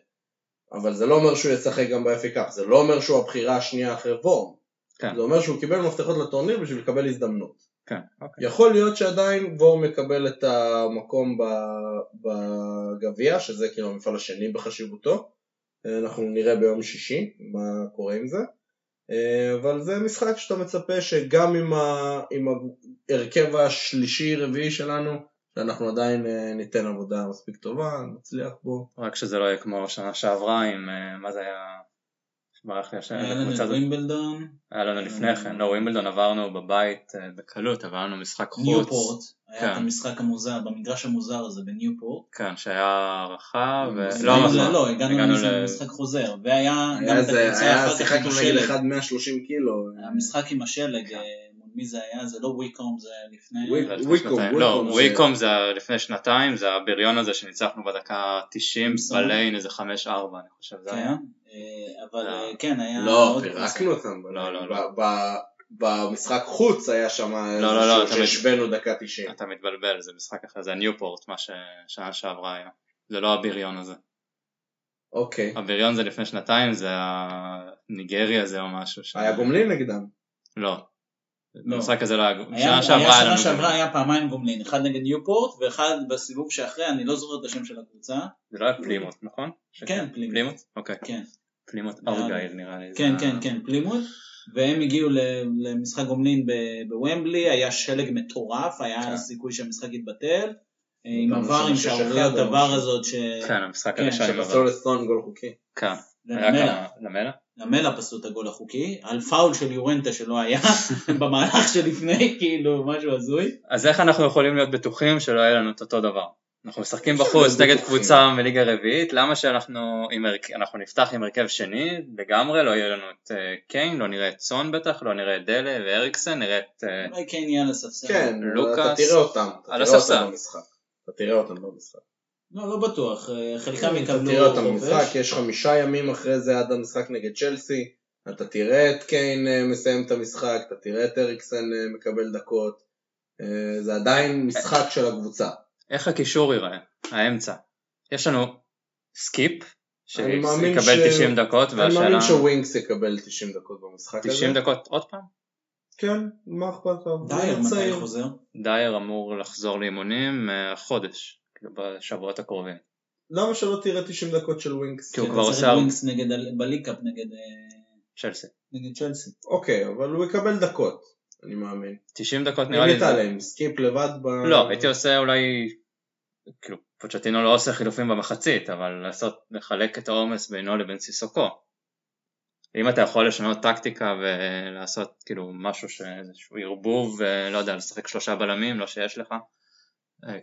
אבל 0.73 0.93
זה 0.93 1.05
לא 1.05 1.15
אומר 1.15 1.35
שהוא 1.35 1.51
ישחק 1.53 1.87
גם 1.89 2.03
ב- 2.03 2.16
FA 2.16 2.29
Cup, 2.33 2.51
זה 2.51 2.65
לא 2.65 2.81
אומר 2.81 2.99
שהוא 2.99 3.19
הבחירה 3.19 3.55
השנייה 3.57 3.93
אחרי 3.93 4.13
וורם. 4.13 4.53
כן. 4.99 5.15
זה 5.15 5.21
אומר 5.21 5.41
שהוא 5.41 5.59
קיבל 5.59 5.81
מפתחות 5.81 6.17
לטורניר 6.17 6.59
בשביל 6.59 6.79
לקבל 6.79 7.07
הזדמנות. 7.07 7.75
כן, 7.85 7.99
אוקיי. 8.21 8.45
יכול 8.45 8.71
להיות 8.71 8.97
שעדיין 8.97 9.55
וורם 9.59 9.83
יקבל 9.85 10.27
את 10.27 10.43
המקום 10.43 11.37
בגביע, 12.23 13.39
שזה 13.39 13.69
כאילו 13.69 13.89
המפעל 13.89 14.15
השני 14.15 14.51
בחשיבותו. 14.51 15.31
אנחנו 15.85 16.23
נראה 16.23 16.55
ביום 16.55 16.83
שישי 16.83 17.33
מה 17.39 17.59
קורה 17.95 18.15
עם 18.15 18.27
זה. 18.27 18.37
אה, 19.11 19.55
אבל 19.55 19.81
זה 19.81 19.99
משחק 19.99 20.37
שאתה 20.37 20.61
מצפה 20.61 21.01
שגם 21.01 21.55
עם, 21.55 21.73
ההרכב 23.09 23.55
השלישי-רביעי 23.55 24.71
שלנו, 24.71 25.11
שאנחנו 25.55 25.89
עדיין 25.89 26.25
אה, 26.25 26.53
ניתן 26.53 26.85
עבודה 26.85 27.27
מספיק 27.29 27.55
טובה, 27.57 28.01
נצליח 28.17 28.53
בו. 28.63 28.89
רק 28.97 29.15
שזה 29.15 29.39
לא 29.39 29.45
יהיה 29.45 29.57
כמו 29.57 29.89
שנה 29.89 30.13
שעברה 30.13 30.61
עם, 30.61 30.89
אה, 30.89 31.17
מה 31.17 31.31
זה 31.31 31.39
היה? 31.39 31.65
ברח 32.65 32.93
לי 32.93 32.99
השם. 32.99 33.15
היה 33.15 33.33
לנו 33.35 33.53
את. 33.53 33.59
ווימבלדון, 33.59 34.47
היה 34.71 34.83
לנו 34.83 35.01
לפני 35.01 35.35
כן, 35.35 35.55
לא 35.55 35.65
ווימבלדון 35.65 36.07
עברנו 36.07 36.53
בבית 36.53 37.11
אה, 37.15 37.29
בקלות, 37.37 37.85
אבל 37.85 37.97
היה 37.97 38.07
לנו 38.07 38.17
משחק 38.17 38.51
חוץ. 38.51 38.65
ניופורט, 38.65 39.19
היה 39.49 39.61
כן. 39.61 39.71
את 39.71 39.77
המשחק 39.77 40.19
המוזר, 40.19 40.59
במגרש 40.59 41.05
המוזר 41.05 41.45
הזה 41.45 41.61
בניופורט. 41.65 42.25
כן, 42.37 42.57
שהיה 42.57 42.83
הערכה, 42.85 43.89
ו... 43.95 44.07
הגענו 44.09 44.25
לא 44.25 44.33
הגענו 44.47 44.59
הערכה. 44.59 44.69
ל- 44.69 44.71
לא, 44.73 44.89
הגענו 44.89 45.33
למשחק- 45.61 45.87
חוזר, 45.87 46.35
והיה 46.43 46.73
גם 47.07 47.15
היה, 47.15 47.19
את 47.21 47.23
הקבוצה 47.29 47.59
היה 47.65 47.85
אחר 47.85 47.91
כך 47.91 47.97
שיחקנו 47.97 48.17
עם 48.31 48.37
נגד 48.37 48.55
השלג. 48.57 48.63
אחד 48.63 48.83
130 48.83 49.45
קילו. 49.47 49.73
המשחק 50.13 50.51
עם 50.51 50.61
השלג, 50.61 51.13
אה, 51.13 51.19
מי 51.75 51.85
זה 51.85 51.99
היה? 52.03 52.25
זה 52.25 52.37
לא 52.41 52.47
וויקום, 52.47 52.97
זה 52.99 53.09
לפני... 53.31 53.59
וויקום. 54.05 54.39
לא, 54.59 54.83
וויקום 54.91 55.35
זה- 55.35 55.47
לפני 55.75 55.99
שנתיים, 55.99 56.55
זה 56.55 56.71
הבריון 56.73 57.17
הזה 57.17 57.33
שניצחנו 57.33 57.83
בדקה 57.83 58.41
90 58.51 58.97
סון. 58.97 59.23
בליין, 59.23 59.55
איזה 59.55 59.69
5-4 59.69 59.79
אני 60.39 60.49
חושב, 60.57 60.75
זה 60.83 60.89
כן, 60.89 60.95
היה. 60.97 61.09
אה, 61.09 62.05
אבל. 62.11 62.27
אה, 62.27 62.51
כן, 62.59 62.79
היה... 62.79 63.01
לא, 63.01 63.39
פירקנו 63.43 63.91
אותם. 63.91 64.21
לא, 64.33 64.53
לא, 64.53 64.69
לא. 64.69 64.75
ב- 64.87 65.01
ב- 65.01 65.35
במשחק 65.71 66.43
חוץ 66.45 66.89
היה 66.89 67.09
שם 67.09 67.31
לא, 67.35 67.75
לא, 67.75 67.87
לא, 67.99 68.07
שהשווינו 68.07 68.67
דקה 68.67 68.95
90. 68.99 69.31
אתה 69.31 69.45
מתבלבל, 69.45 70.01
זה 70.01 70.11
משחק 70.15 70.43
אחר, 70.45 70.61
זה 70.61 70.71
הניופורט, 70.71 71.27
מה 71.27 71.35
ששנה 71.37 72.13
שעברה 72.13 72.55
היה. 72.55 72.69
זה 73.09 73.19
לא 73.19 73.33
הבריון 73.33 73.77
הזה. 73.77 73.93
אוקיי. 75.13 75.53
הבריון 75.55 75.95
זה 75.95 76.03
לפני 76.03 76.25
שנתיים, 76.25 76.73
זה 76.73 76.87
הניגרי 76.91 78.39
הזה 78.39 78.61
או 78.61 78.67
משהו. 78.67 79.03
ש- 79.03 79.15
היה 79.15 79.31
גומלין 79.35 79.71
נגדם. 79.71 80.05
לא. 80.57 80.85
לא. 81.65 81.75
במשחק 81.77 82.01
הזה 82.01 82.17
לא 82.17 82.21
היה... 82.21 82.37
היה, 82.51 82.59
שנה 82.61 82.83
שעברה 82.83 82.97
היה 82.97 83.13
היה 83.13 83.21
שנה 83.21 83.29
לנו... 83.29 83.37
שעברה 83.37 83.55
גומלין. 83.61 83.75
היה 83.81 83.91
פעמיים 83.91 84.29
גומלין, 84.29 84.61
אחד 84.61 84.81
נגד 84.81 85.01
ניופורט 85.01 85.61
ואחד 85.61 85.97
בסיבוב 86.09 86.51
שאחרי, 86.51 86.87
אני 86.87 87.03
לא 87.05 87.15
זוכר 87.15 87.39
את 87.39 87.51
השם 87.51 87.65
של 87.65 87.79
הקבוצה. 87.79 88.19
זה 88.49 88.57
לא 88.59 88.65
היה 88.65 88.73
פלימוט, 88.83 89.15
נכון? 89.23 89.51
כן, 89.85 90.07
פלימוט. 90.13 90.31
פלימוט? 90.33 90.55
אוקיי. 90.75 90.95
כן. 91.05 91.23
פלימוט 91.71 91.95
ארגייל 92.07 92.53
נראה 92.53 92.79
לי. 92.79 92.85
כן, 92.95 93.15
ה- 93.15 93.19
כן, 93.19 93.35
כן, 93.41 93.57
פלימוט. 93.65 94.03
והם 94.53 94.81
הגיעו 94.81 95.09
ל- 95.09 95.19
למשחק 95.67 96.05
גומלין 96.05 96.45
ב- 96.45 96.51
בוומבלי, 96.89 97.49
היה 97.49 97.71
שלג 97.71 98.09
מטורף, 98.13 98.81
היה 98.81 99.03
כן. 99.03 99.17
סיכוי 99.17 99.51
שהמשחק 99.53 99.93
יתבטל. 99.93 100.53
אה, 101.05 101.11
עם 101.23 101.33
עבר, 101.33 101.65
עם 101.67 101.75
עבר 102.39 102.63
משהו. 102.65 102.75
הזאת, 102.75 103.05
ש... 103.05 103.15
כן, 103.47 103.53
המשחק 103.63 103.97
כן, 103.97 104.03
הראשון 104.03 104.29
עבר. 104.39 104.63
לסטון 104.63 105.05
גול 105.05 105.21
חוקי. 105.25 105.53
כן. 105.75 105.93
היה 106.29 106.87
למלה. 107.57 107.97
פסלו 107.97 108.19
את 108.19 108.25
הגול 108.25 108.47
החוקי, 108.47 108.99
על 109.03 109.21
פאול 109.21 109.53
של 109.53 109.71
יורנטה 109.71 110.13
שלא 110.13 110.39
היה, 110.39 110.59
במהלך 111.19 111.73
שלפני, 111.73 112.35
כאילו, 112.39 112.83
משהו 112.87 113.15
הזוי. 113.15 113.51
אז 113.69 113.87
איך 113.87 113.99
אנחנו 113.99 114.25
יכולים 114.25 114.55
להיות 114.55 114.71
בטוחים 114.71 115.19
שלא 115.19 115.39
יהיה 115.39 115.53
לנו 115.53 115.69
את 115.71 115.81
אותו 115.81 116.01
דבר? 116.01 116.25
אנחנו 116.65 116.81
משחקים 116.81 117.17
בחוץ 117.17 117.59
נגד. 117.59 117.77
קבוצה 117.79 118.29
מליגה 118.29 118.63
רביעית, 118.73 119.13
למה 119.13 119.35
שאנחנו 119.35 120.07
עם 120.11 120.25
הרכ- 120.25 120.51
אנחנו 120.55 120.79
נפתח 120.79 121.09
עם 121.13 121.23
הרכב 121.23 121.47
שני 121.47 121.89
לגמרי, 122.17 122.63
לא 122.63 122.71
יהיה 122.71 122.87
לנו 122.89 123.03
את 123.23 123.31
אה, 123.31 123.37
קיין, 123.67 123.97
לא 123.97 124.07
נראה 124.07 124.29
את 124.29 124.39
סון 124.39 124.71
בטח, 124.71 125.03
לא 125.03 125.13
נראה 125.13 125.35
את 125.35 125.45
דלה 125.45 125.77
ואריקסן, 125.85 126.39
נראה 126.39 126.57
את... 126.59 126.83
אה, 126.83 127.05
אולי 127.11 127.25
כן 127.27 127.37
יהיה 127.37 127.61
על 127.63 127.69
הספסל. 127.69 128.07
כן, 128.07 128.39
לוקאס. 128.41 128.79
אתה 128.99 129.05
תראה 129.07 129.15
אותם. 129.21 129.49
אתה 129.65 129.85
תראה. 129.85 129.97
אותם 129.97 130.31
במשחק. 130.31 130.59
אתה 131.03 131.11
תראה 131.17 131.33
אותם 131.33 131.55
במשחק. 131.55 131.99
לא, 132.55 132.69
לא 132.69 132.77
בטוח, 132.77 133.29
אה, 133.29 133.59
חלקם 133.59 133.87
אתה 133.87 133.97
יקבלו 133.97 134.31
תראה 134.31 134.45
אותם 134.47 134.63
במשחק, 134.65 135.03
חופש. 135.05 135.15
יש 135.15 135.33
חמישה 135.33 135.77
ימים 135.77 136.09
אחרי 136.09 136.39
זה 136.39 136.59
עד 136.59 136.71
המשחק 136.71 137.09
נגד 137.09 137.35
צ'לסי. 137.35 137.93
אתה 138.29 138.47
תראה 138.47 138.91
את 138.91 139.03
קיין 139.03 139.47
אה, 139.47 139.63
מסיים 139.63 140.05
את 140.05 140.11
המשחק, 140.11 140.59
אתה 140.67 140.75
תראה 140.75 141.05
את 141.05 141.17
אריקסן 141.17 141.73
אה, 141.73 141.89
מקבל 141.95 142.31
דקות. 142.31 142.85
זה 143.81 143.95
עדיין 143.95 144.47
משחק 144.47 144.89
של 144.89 145.05
הקבוצה. 145.05 145.49
איך 145.89 146.07
הקישור 146.07 146.53
ייראה, 146.53 146.77
האמצע. 147.11 147.53
יש 148.11 148.27
לנו 148.27 148.45
סקיפ, 149.15 149.75
שיקבל 150.05 150.81
ש- 150.81 151.13
90 151.13 151.35
דקות, 151.35 151.69
אני 151.69 151.77
מאמין 151.77 151.97
והשאלה... 151.97 152.21
שווינקס 152.21 152.75
יקבל 152.75 153.19
90 153.19 153.51
דקות 153.51 153.81
במשחק 153.81 154.25
הזה. 154.25 154.35
90 154.35 154.53
דקות 154.53 154.87
עוד 154.87 155.09
פעם? 155.09 155.21
כן, 155.97 156.19
מה 156.47 156.69
אכפת 156.69 157.05
לך? 157.05 157.37
דייר 157.37 157.59
מתי. 157.59 157.91
חוזר? 157.99 158.25
דייר 158.63 158.97
אמור 158.97 159.37
לחזור 159.37 159.79
לאימונים 159.79 160.49
החודש, 160.73 161.41
כאילו 161.41 161.44
בשבועות 161.63 162.39
הקרובים. 162.39 162.75
למה 163.29 163.55
שלא 163.55 163.79
תראה 163.83 164.07
90 164.07 164.31
דקות 164.31 164.59
של 164.59 164.73
ווינקס? 164.73 165.11
כי 165.13 165.19
הוא 165.19 165.27
כן, 165.27 165.33
כבר 165.33 165.41
עושה 165.41 165.67
ווינקס 165.67 166.03
נגד 166.03 166.25
ב 166.57 166.61
League 166.61 166.85
Cup 166.85 166.97
נגד 167.03 167.33
אה, 167.33 167.77
צ'לסי. 168.21 168.47
נגד 168.71 168.97
צ'לסי. 168.97 169.31
אוקיי, 169.45 169.87
אבל 169.87 170.09
הוא 170.09 170.25
יקבל 170.25 170.59
דקות, 170.59 171.01
אני 171.43 171.55
מאמין. 171.55 171.97
90 172.13 172.43
דקות 172.43 172.69
נראה 172.69 172.85
לי... 172.85 172.99
זה- 172.99 173.05
נתעלם, 173.05 173.39
סקיפ 173.39 173.79
לבד 173.79 174.09
ב... 174.21 174.27
לא, 174.27 174.69
הייתי 174.69 174.87
עושה 174.87 175.17
אולי, 175.17 175.69
כאילו, 176.61 176.77
פוצ'טינו 176.97 177.43
לא 177.43 177.53
עושה 177.53 177.73
חילופים 177.73 178.07
במחצית, 178.07 178.69
אבל 178.69 178.89
לעשות, 178.91 179.39
לחלק 179.51 179.97
את 179.97 180.07
העומס 180.07 180.49
בינו 180.49 180.77
לבין 180.77 180.99
סיסוקו. 180.99 181.47
אם 182.75 182.89
אתה 182.89 183.01
יכול 183.01 183.27
לשנות 183.27 183.57
טקטיקה 183.61 184.15
ולעשות 184.21 185.23
כאילו 185.25 185.51
משהו 185.53 185.89
שאיזשהו 185.89 186.57
ערבוב, 186.57 187.21
אה, 187.21 187.49
לא 187.49 187.57
יודע, 187.57 187.75
לשחק 187.75 188.07
שלושה 188.07 188.35
בלמים, 188.35 188.79
לא 188.79 188.87
שיש 188.87 189.17
לך, 189.17 189.33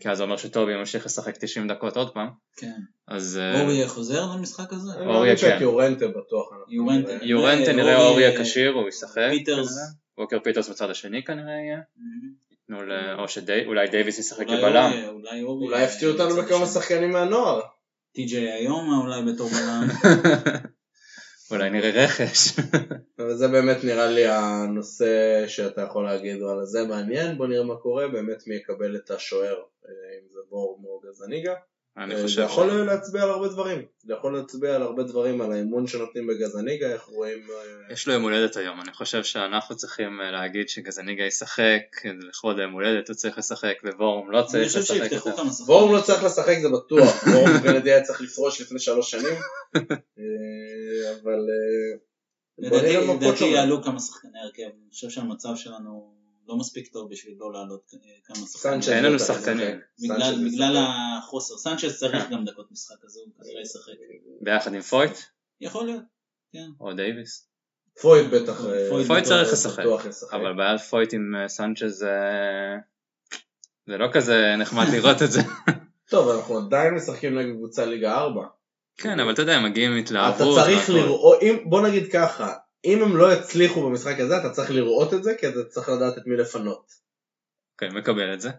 כי 0.01 0.09
אז 0.11 0.17
זה 0.17 0.23
אומר 0.23 0.37
שטובי 0.37 0.77
ממשיך 0.77 1.07
לשחק 1.07 1.37
90 1.37 1.69
דקות 1.69 1.97
עוד 1.97 2.15
פעם, 2.15 2.29
כן. 2.57 2.73
אז 3.09 3.39
אה, 3.43 3.61
אוריה 3.61 3.89
חוזר 3.89 4.27
למשחק 4.37 4.73
הזה? 4.73 4.93
אוריה, 5.07 5.37
כן. 5.37 5.57
שיורנטה 5.59 6.09
בטוח. 6.09 6.53
אנחנו 6.53 6.75
יורנטה. 6.75 7.13
יורנטה 7.25 7.73
נראה 7.73 7.97
אורי, 7.97 8.09
אוריה 8.09 8.43
כשיר, 8.43 8.73
הוא 8.73 8.89
ישחק, 8.89 9.29
פיטרס. 9.31 9.79
ווקר 10.19 10.39
פיטרס 10.45 10.69
בצד 10.69 10.91
השני 10.91 11.25
כנראה 11.25 11.53
יהיה. 11.53 11.79
ייתנו 12.51 12.87
ל- 12.87 13.15
או 13.19 13.29
שאולי 13.29 13.89
דייוויס 13.89 14.19
ישחק 14.19 14.47
כבלם, 14.47 14.91
אולי 15.09 15.43
אוריה. 15.43 15.69
אולי 15.69 15.85
יפתיעו 15.85 16.13
אותנו 16.13 16.37
בכמה. 16.43 16.67
שחקנים 16.67 17.11
מהנוער. 17.13 17.61
טי.ג'יי 18.15 18.53
היום 18.53 19.01
אולי 19.03 19.33
בתור 19.33 19.49
בלם. 19.51 19.89
אולי 21.53 21.71
נראה 21.71 21.91
רכש. 22.05 22.59
אבל 23.19 23.35
זה 23.35 23.49
באמת 23.49 23.85
נראה 23.85 24.07
לי 24.07 24.27
הנושא 24.27 25.45
שאתה 25.47 25.83
יכול 25.83 26.05
להגיד, 26.05 26.43
וואלה 26.43 26.65
זה 26.65 26.85
מעניין, 26.85 27.39
בוא 27.39 27.47
נראה 27.47 27.65
מה 27.65 27.77
קורה, 27.77 28.09
באמת 28.09 28.47
מי 28.47 28.55
יקבל 28.55 28.97
את 28.97 29.11
השוער, 29.11 29.57
אה, 29.89 29.91
אם 30.19 30.29
זה 30.33 30.41
בורם 30.51 30.85
או 30.85 31.01
גזניגה. 31.01 31.55
אני 31.97 32.15
אה, 32.15 32.19
זה 32.19 32.25
חושב 32.25 32.43
יכול 32.43 32.71
ש- 32.71 32.73
להצביע 32.73 33.23
על 33.23 33.31
הרבה 33.31 33.49
דברים, 33.49 33.83
זה 33.99 34.13
יכול 34.13 34.37
להצביע 34.37 34.75
על 34.75 34.83
הרבה 34.83 35.03
דברים, 35.03 35.41
על 35.41 35.53
האמון 35.53 35.87
שנותנים 35.87 36.27
בגזניגה, 36.27 36.93
איך 36.93 37.03
רואים... 37.03 37.39
אה, 37.51 37.93
יש 37.93 38.07
לו 38.09 38.15
יום 38.15 38.23
הולדת 38.23 38.57
היום, 38.57 38.81
אני 38.81 38.93
חושב 38.93 39.25
שאנחנו 39.25 39.77
צריכים 39.77 40.21
אה, 40.21 40.31
להגיד 40.31 40.69
שגזניגה 40.69 41.25
ישחק, 41.25 41.83
לכבוד 42.29 42.59
היום 42.59 42.73
הולדת 42.73 43.09
הוא 43.09 43.17
צריך 43.17 43.39
לשחק, 43.39 43.75
ובורום 43.85 44.31
לא 44.31 44.39
אני 44.39 44.47
צריך 44.49 44.67
חושב 44.67 44.79
לשחק 44.79 45.09
שיפתחו 45.09 45.29
יותר. 45.29 45.43
כמה 45.43 45.51
שחקנים. 45.51 45.67
וורם 45.67 45.95
לא 45.95 46.01
צריך 46.01 46.25
לשחק 46.25 46.57
זה 46.63 46.69
בטוח, 46.69 47.25
וורם 47.33 47.59
גנדי 47.63 47.93
היה 47.93 48.03
צריך 48.03 48.21
לפרוש 48.21 48.61
לפני 48.61 48.79
שלוש 48.79 49.11
שנים, 49.11 49.35
אבל 51.23 51.39
לדעתי. 52.59 53.45
יעלו 53.45 53.83
כמה 53.83 54.01
שחקני 54.01 54.39
הרכב, 54.45 54.63
אני 54.63 54.91
חושב 54.91 55.11
שהמצב 55.11 55.57
שלנו 55.57 56.22
לא 56.53 56.59
מספיק 56.59 56.93
טוב 56.93 57.11
בשביל 57.11 57.35
לא 57.39 57.53
לעלות 57.53 57.91
אה, 57.95 57.99
כמה 58.25 58.47
שחקנים. 58.47 58.81
אין 58.97 59.05
לנו 59.05 59.19
שחקנים. 59.19 59.81
ישחק. 59.99 60.17
בגלל-. 60.53 60.77
החוסר. 61.19 61.59
סנצ'ס 61.59 61.99
צריך 61.99 62.31
גם 62.31 62.45
דקות 62.45 62.73
משחק 62.73 63.05
אז 63.05 63.17
הוא 63.17 63.35
כנראה 63.43 63.63
ישחק. 63.63 63.93
ביחד 64.41 64.75
עם 64.75 64.81
פויט 64.81 65.13
יכול 65.61 65.87
להיות. 65.87 66.03
או 66.81 66.93
דייוויס. 66.93 67.49
פויט 68.01 68.27
בטח, 68.33 68.65
אה, 68.65 68.87
פויט 68.91 69.07
פויט 69.07 69.25
צריך 69.25 69.53
לשחק. 69.53 69.85
אבל 70.33 70.57
בעיית 70.57 70.81
פויט 70.81 71.15
עם 71.15 71.35
אה, 71.35 71.49
סנצ'ז 71.49 71.91
זה... 71.91 72.11
זה 73.87 73.99
לא 73.99 74.07
כזה 74.13 74.55
נחמד 74.59 74.87
לראות 74.95 75.23
את 75.23 75.33
זה. 75.33 75.41
טוב, 76.11 76.29
אנחנו 76.29 76.59
עדיין 76.59 76.95
משחקים 76.95 77.39
נגד 77.39 77.53
קבוצה 77.57 77.87
ליגה 77.87 78.15
4. 78.15 78.43
כן, 78.97 79.21
אבל 79.21 79.33
אתה 79.33 79.43
יודע, 79.43 79.57
הם 79.57 79.65
מגיעים 79.65 79.93
עם 79.93 79.99
אתה 79.99 80.05
התלהבות. 80.05 80.59
צריך. 80.65 80.91
לראות, 80.91 81.39
בוא 81.65 81.89
נגיד 81.89 82.13
ככה, 82.13 82.53
אם 82.85 83.03
הם 83.03 83.17
לא 83.17 83.33
יצליחו 83.33 83.83
במשחק 83.83 84.21
הזה, 84.21 84.39
אתה 84.39 84.51
צריך 84.51 84.71
לראות 84.71 85.15
את 85.15 85.25
זה, 85.25 85.35
כי 85.41 85.49
אתה 85.49 85.65
צריך 85.65 85.89
לדעת 85.89 86.19
את 86.19 86.27
מי 86.27 86.37
לפנות. 86.37 86.93
אוקיי, 87.75 87.89
מקבל 87.89 88.35
את 88.35 88.41
זה. 88.41 88.51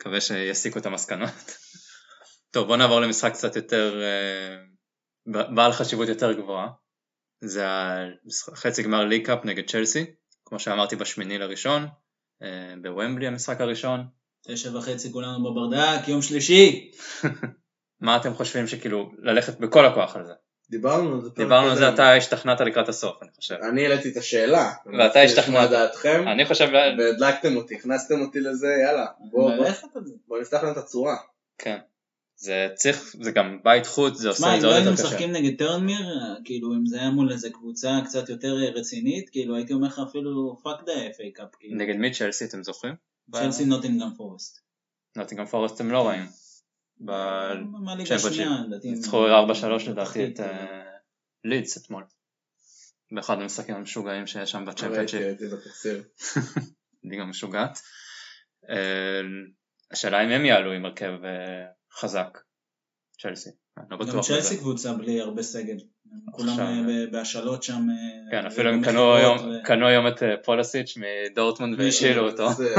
מקווה 0.00 0.20
שיסיקו 0.20 0.78
את 0.78 0.86
המסקנות. 0.86 1.30
טוב, 2.50 2.66
בוא 2.66 2.76
נעבור 2.76 3.00
למשחק 3.00 3.32
קצת 3.32 3.56
יותר... 3.56 4.02
אה, 4.02 4.56
בעל 5.54 5.72
חשיבות 5.72 6.08
יותר 6.08 6.32
גבוהה. 6.32 6.68
זה 7.40 7.66
החצי 8.52 8.82
גמר 8.82 9.04
ליג 9.04 9.26
קאפ 9.26 9.44
נגד 9.44 9.70
צ'לסי, 9.70 10.04
כמו 10.44 10.60
שאמרתי 10.60 10.96
בשמיני 10.96 11.38
לראשון, 11.38 11.86
אה, 12.42 12.74
בוומבלי 12.82 13.26
המשחק 13.26 13.60
הראשון. 13.60 14.06
תשע 14.46 14.76
וחצי 14.76 15.12
כולנו 15.12 15.44
בברדק, 15.44 16.08
יום 16.08 16.22
שלישי. 16.22 16.90
מה 18.00 18.16
אתם 18.16 18.34
חושבים 18.34 18.66
שכאילו 18.66 19.10
ללכת 19.18 19.58
בכל 19.58 19.86
הכוח 19.86 20.16
על 20.16 20.26
זה? 20.26 20.32
דיברנו 20.70 21.14
על 21.14 21.22
זה. 21.22 21.30
דיברנו 21.36 21.70
על 21.70 21.76
זה. 21.76 21.88
אתה 21.88 22.14
השתכנעת 22.14 22.60
לקראת 22.60 22.88
הסוף, 22.88 23.22
אני 23.22 23.30
חושב. 23.36 23.54
אני 23.54 23.86
העליתי 23.86 24.08
את 24.08 24.16
השאלה. 24.16 24.72
ואתה 24.86 25.18
אני 25.18 25.24
השתכנעת. 25.24 25.64
את 25.64 25.70
דעתכם, 25.70 26.24
אני 26.28 26.46
חושב, 26.46 26.68
והדלקתם 26.98 27.56
אותי, 27.56 27.74
הכנסתם 27.74 28.20
אותי 28.20 28.40
לזה, 28.40 28.68
יאללה, 28.82 29.06
בוא, 29.30 29.56
בוא, 29.56 29.64
ללכת 29.64 29.96
על 29.96 30.04
זה. 30.04 30.14
בוא 30.28 30.38
נפתח 30.40 30.62
להם 30.62 30.72
את 30.72 30.76
הצורה. 30.76 31.16
כן. 31.58 31.78
זה 32.36 32.68
צריך, 32.74 33.16
זה 33.22 33.30
גם 33.30 33.58
בית 33.64 33.86
חוץ, 33.86 34.16
זה 34.16 34.28
עושה 34.28 34.48
את 34.50 34.54
אם 34.54 34.60
זה 34.60 34.66
לא 34.66 34.70
עוד 34.70 34.76
היינו 34.76 34.90
יותר 34.90 35.02
קשה. 35.02 35.10
משחקים 35.10 35.32
נגד 35.32 35.58
טרנמיר, 35.58 36.06
כאילו 36.44 36.74
אם 36.74 36.86
זה 36.86 37.00
היה 37.00 37.10
מול 37.10 37.32
איזה 37.32 37.50
קבוצה 37.50 37.90
קצת 38.04 38.28
יותר 38.28 38.54
רצינית, 38.74 39.30
כאילו 39.30 39.56
הייתי 39.56 39.72
אומר 39.72 39.86
לך 39.86 40.00
אפילו 40.08 40.58
fuck 40.62 40.84
the 40.86 40.92
FA 40.92 41.34
Cup. 41.34 41.48
נגד 41.70 41.96
מי 41.96 42.10
צ'לסי 42.10 42.44
אתם 42.44 42.62
זוכרים? 42.62 42.94
צ'לסי 43.32 43.64
נוטינגאם 43.64 44.14
פורסט. 44.16 44.58
נוטינגהאם 45.16 45.46
פורסט 45.46 45.80
הם 45.80 45.90
לא 45.90 46.08
רעים. 46.08 46.26
ניצחו 48.84 49.26
4-3 49.26 49.30
לדעתי 49.90 50.26
את 50.26 50.40
אה, 50.40 50.82
לידס 51.44 51.78
אתמול. 51.78 52.04
באחד 53.12 53.40
המשחקים 53.40 53.74
המשוגעים 53.74 54.26
שיש 54.26 54.50
שם 54.50 54.64
בצ'מפיונשיפ. 54.64 55.22
בתקציר. 55.40 56.02
ליגה 57.04 57.24
משוגעת. 57.24 57.78
אה, 58.70 59.20
השאלה 59.90 60.24
אם 60.24 60.28
הם 60.30 60.44
יעלו 60.44 60.72
עם 60.72 60.84
הרכב 60.84 61.12
אה, 61.24 61.64
חזק. 61.92 62.38
צ'לסי. 63.20 63.50
אני 63.78 63.86
לא 63.90 63.98
גם 64.06 64.20
צ'לסי. 64.20 64.56
קבוצה 64.58 64.92
בלי 64.92 65.20
הרבה 65.20 65.42
סגל. 65.42 65.76
כולם 66.30 66.86
ב- 66.88 67.12
בהשאלות 67.12 67.62
שם. 67.62 67.86
כן, 68.30 68.46
אפילו 68.46 68.70
הם 68.70 68.84
קנו 69.64 69.86
היום- 69.86 70.06
את 70.06 70.22
פולסיץ' 70.44 70.94
מדורטמונד 70.96 71.80
והשאילו 71.80 72.30
אותו. 72.30 72.52
זה 72.52 72.74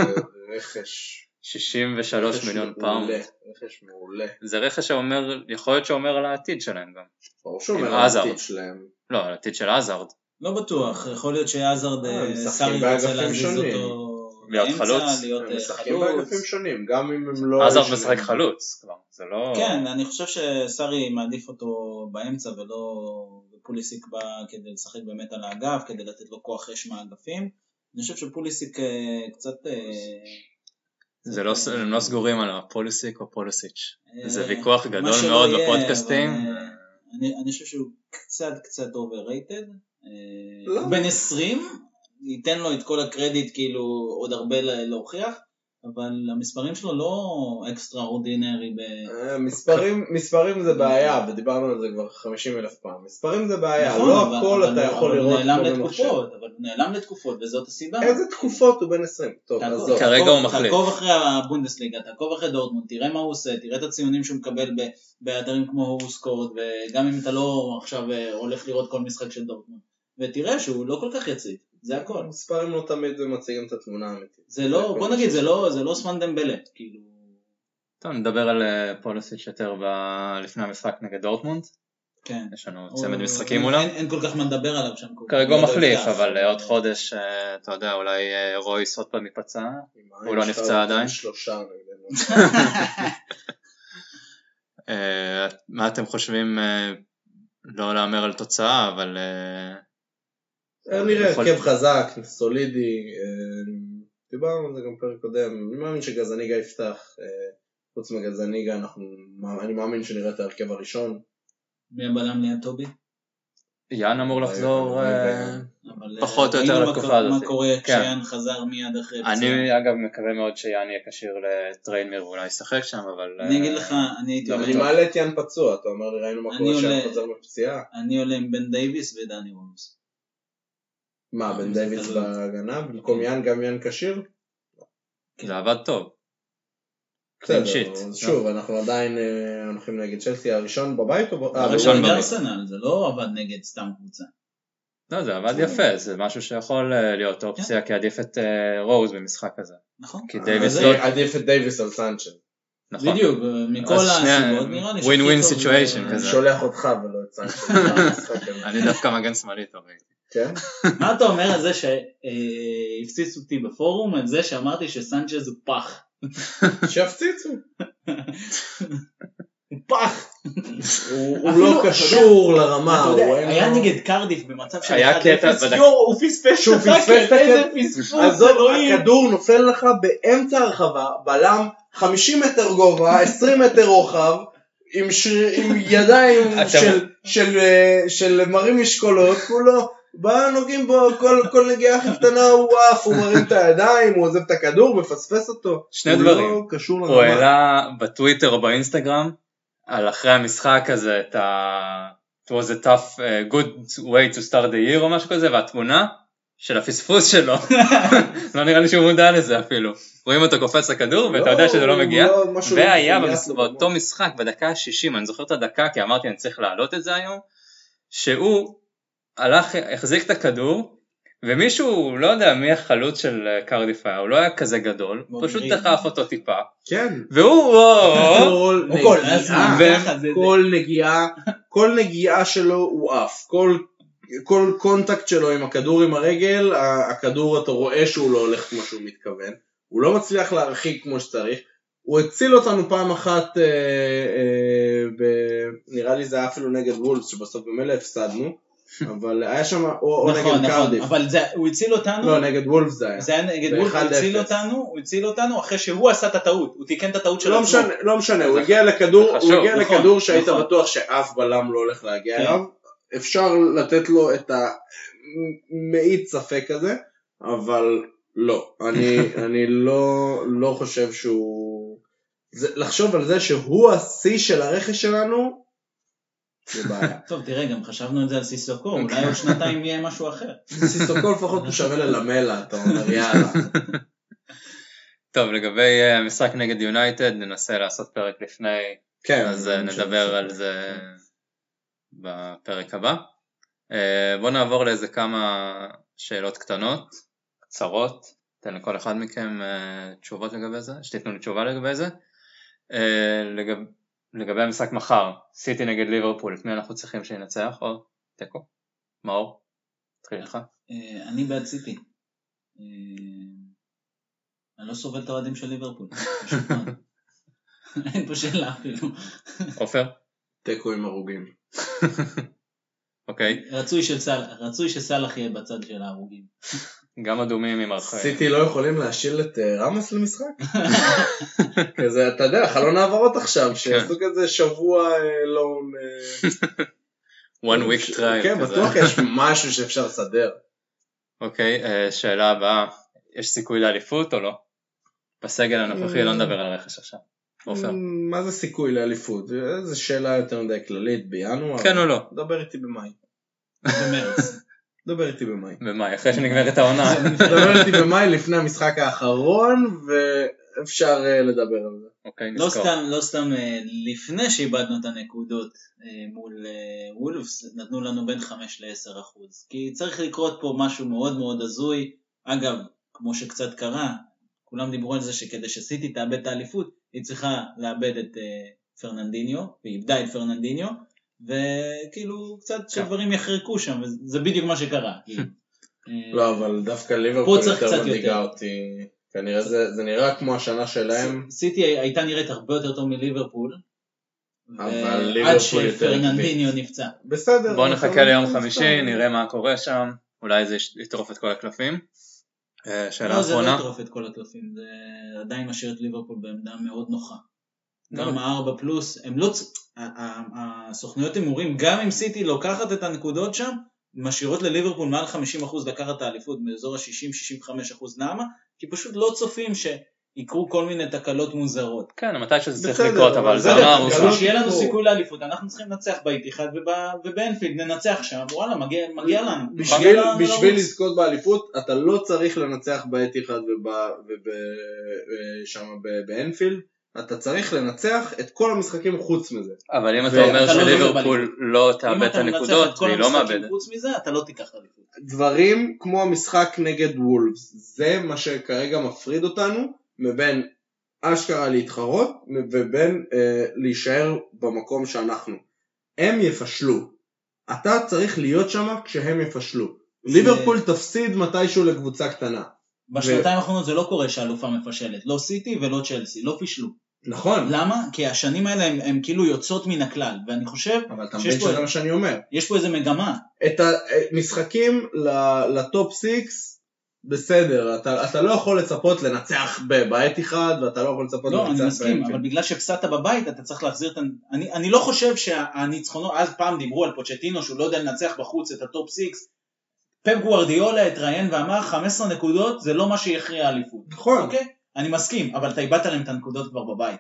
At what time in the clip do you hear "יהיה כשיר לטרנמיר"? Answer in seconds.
120.90-122.26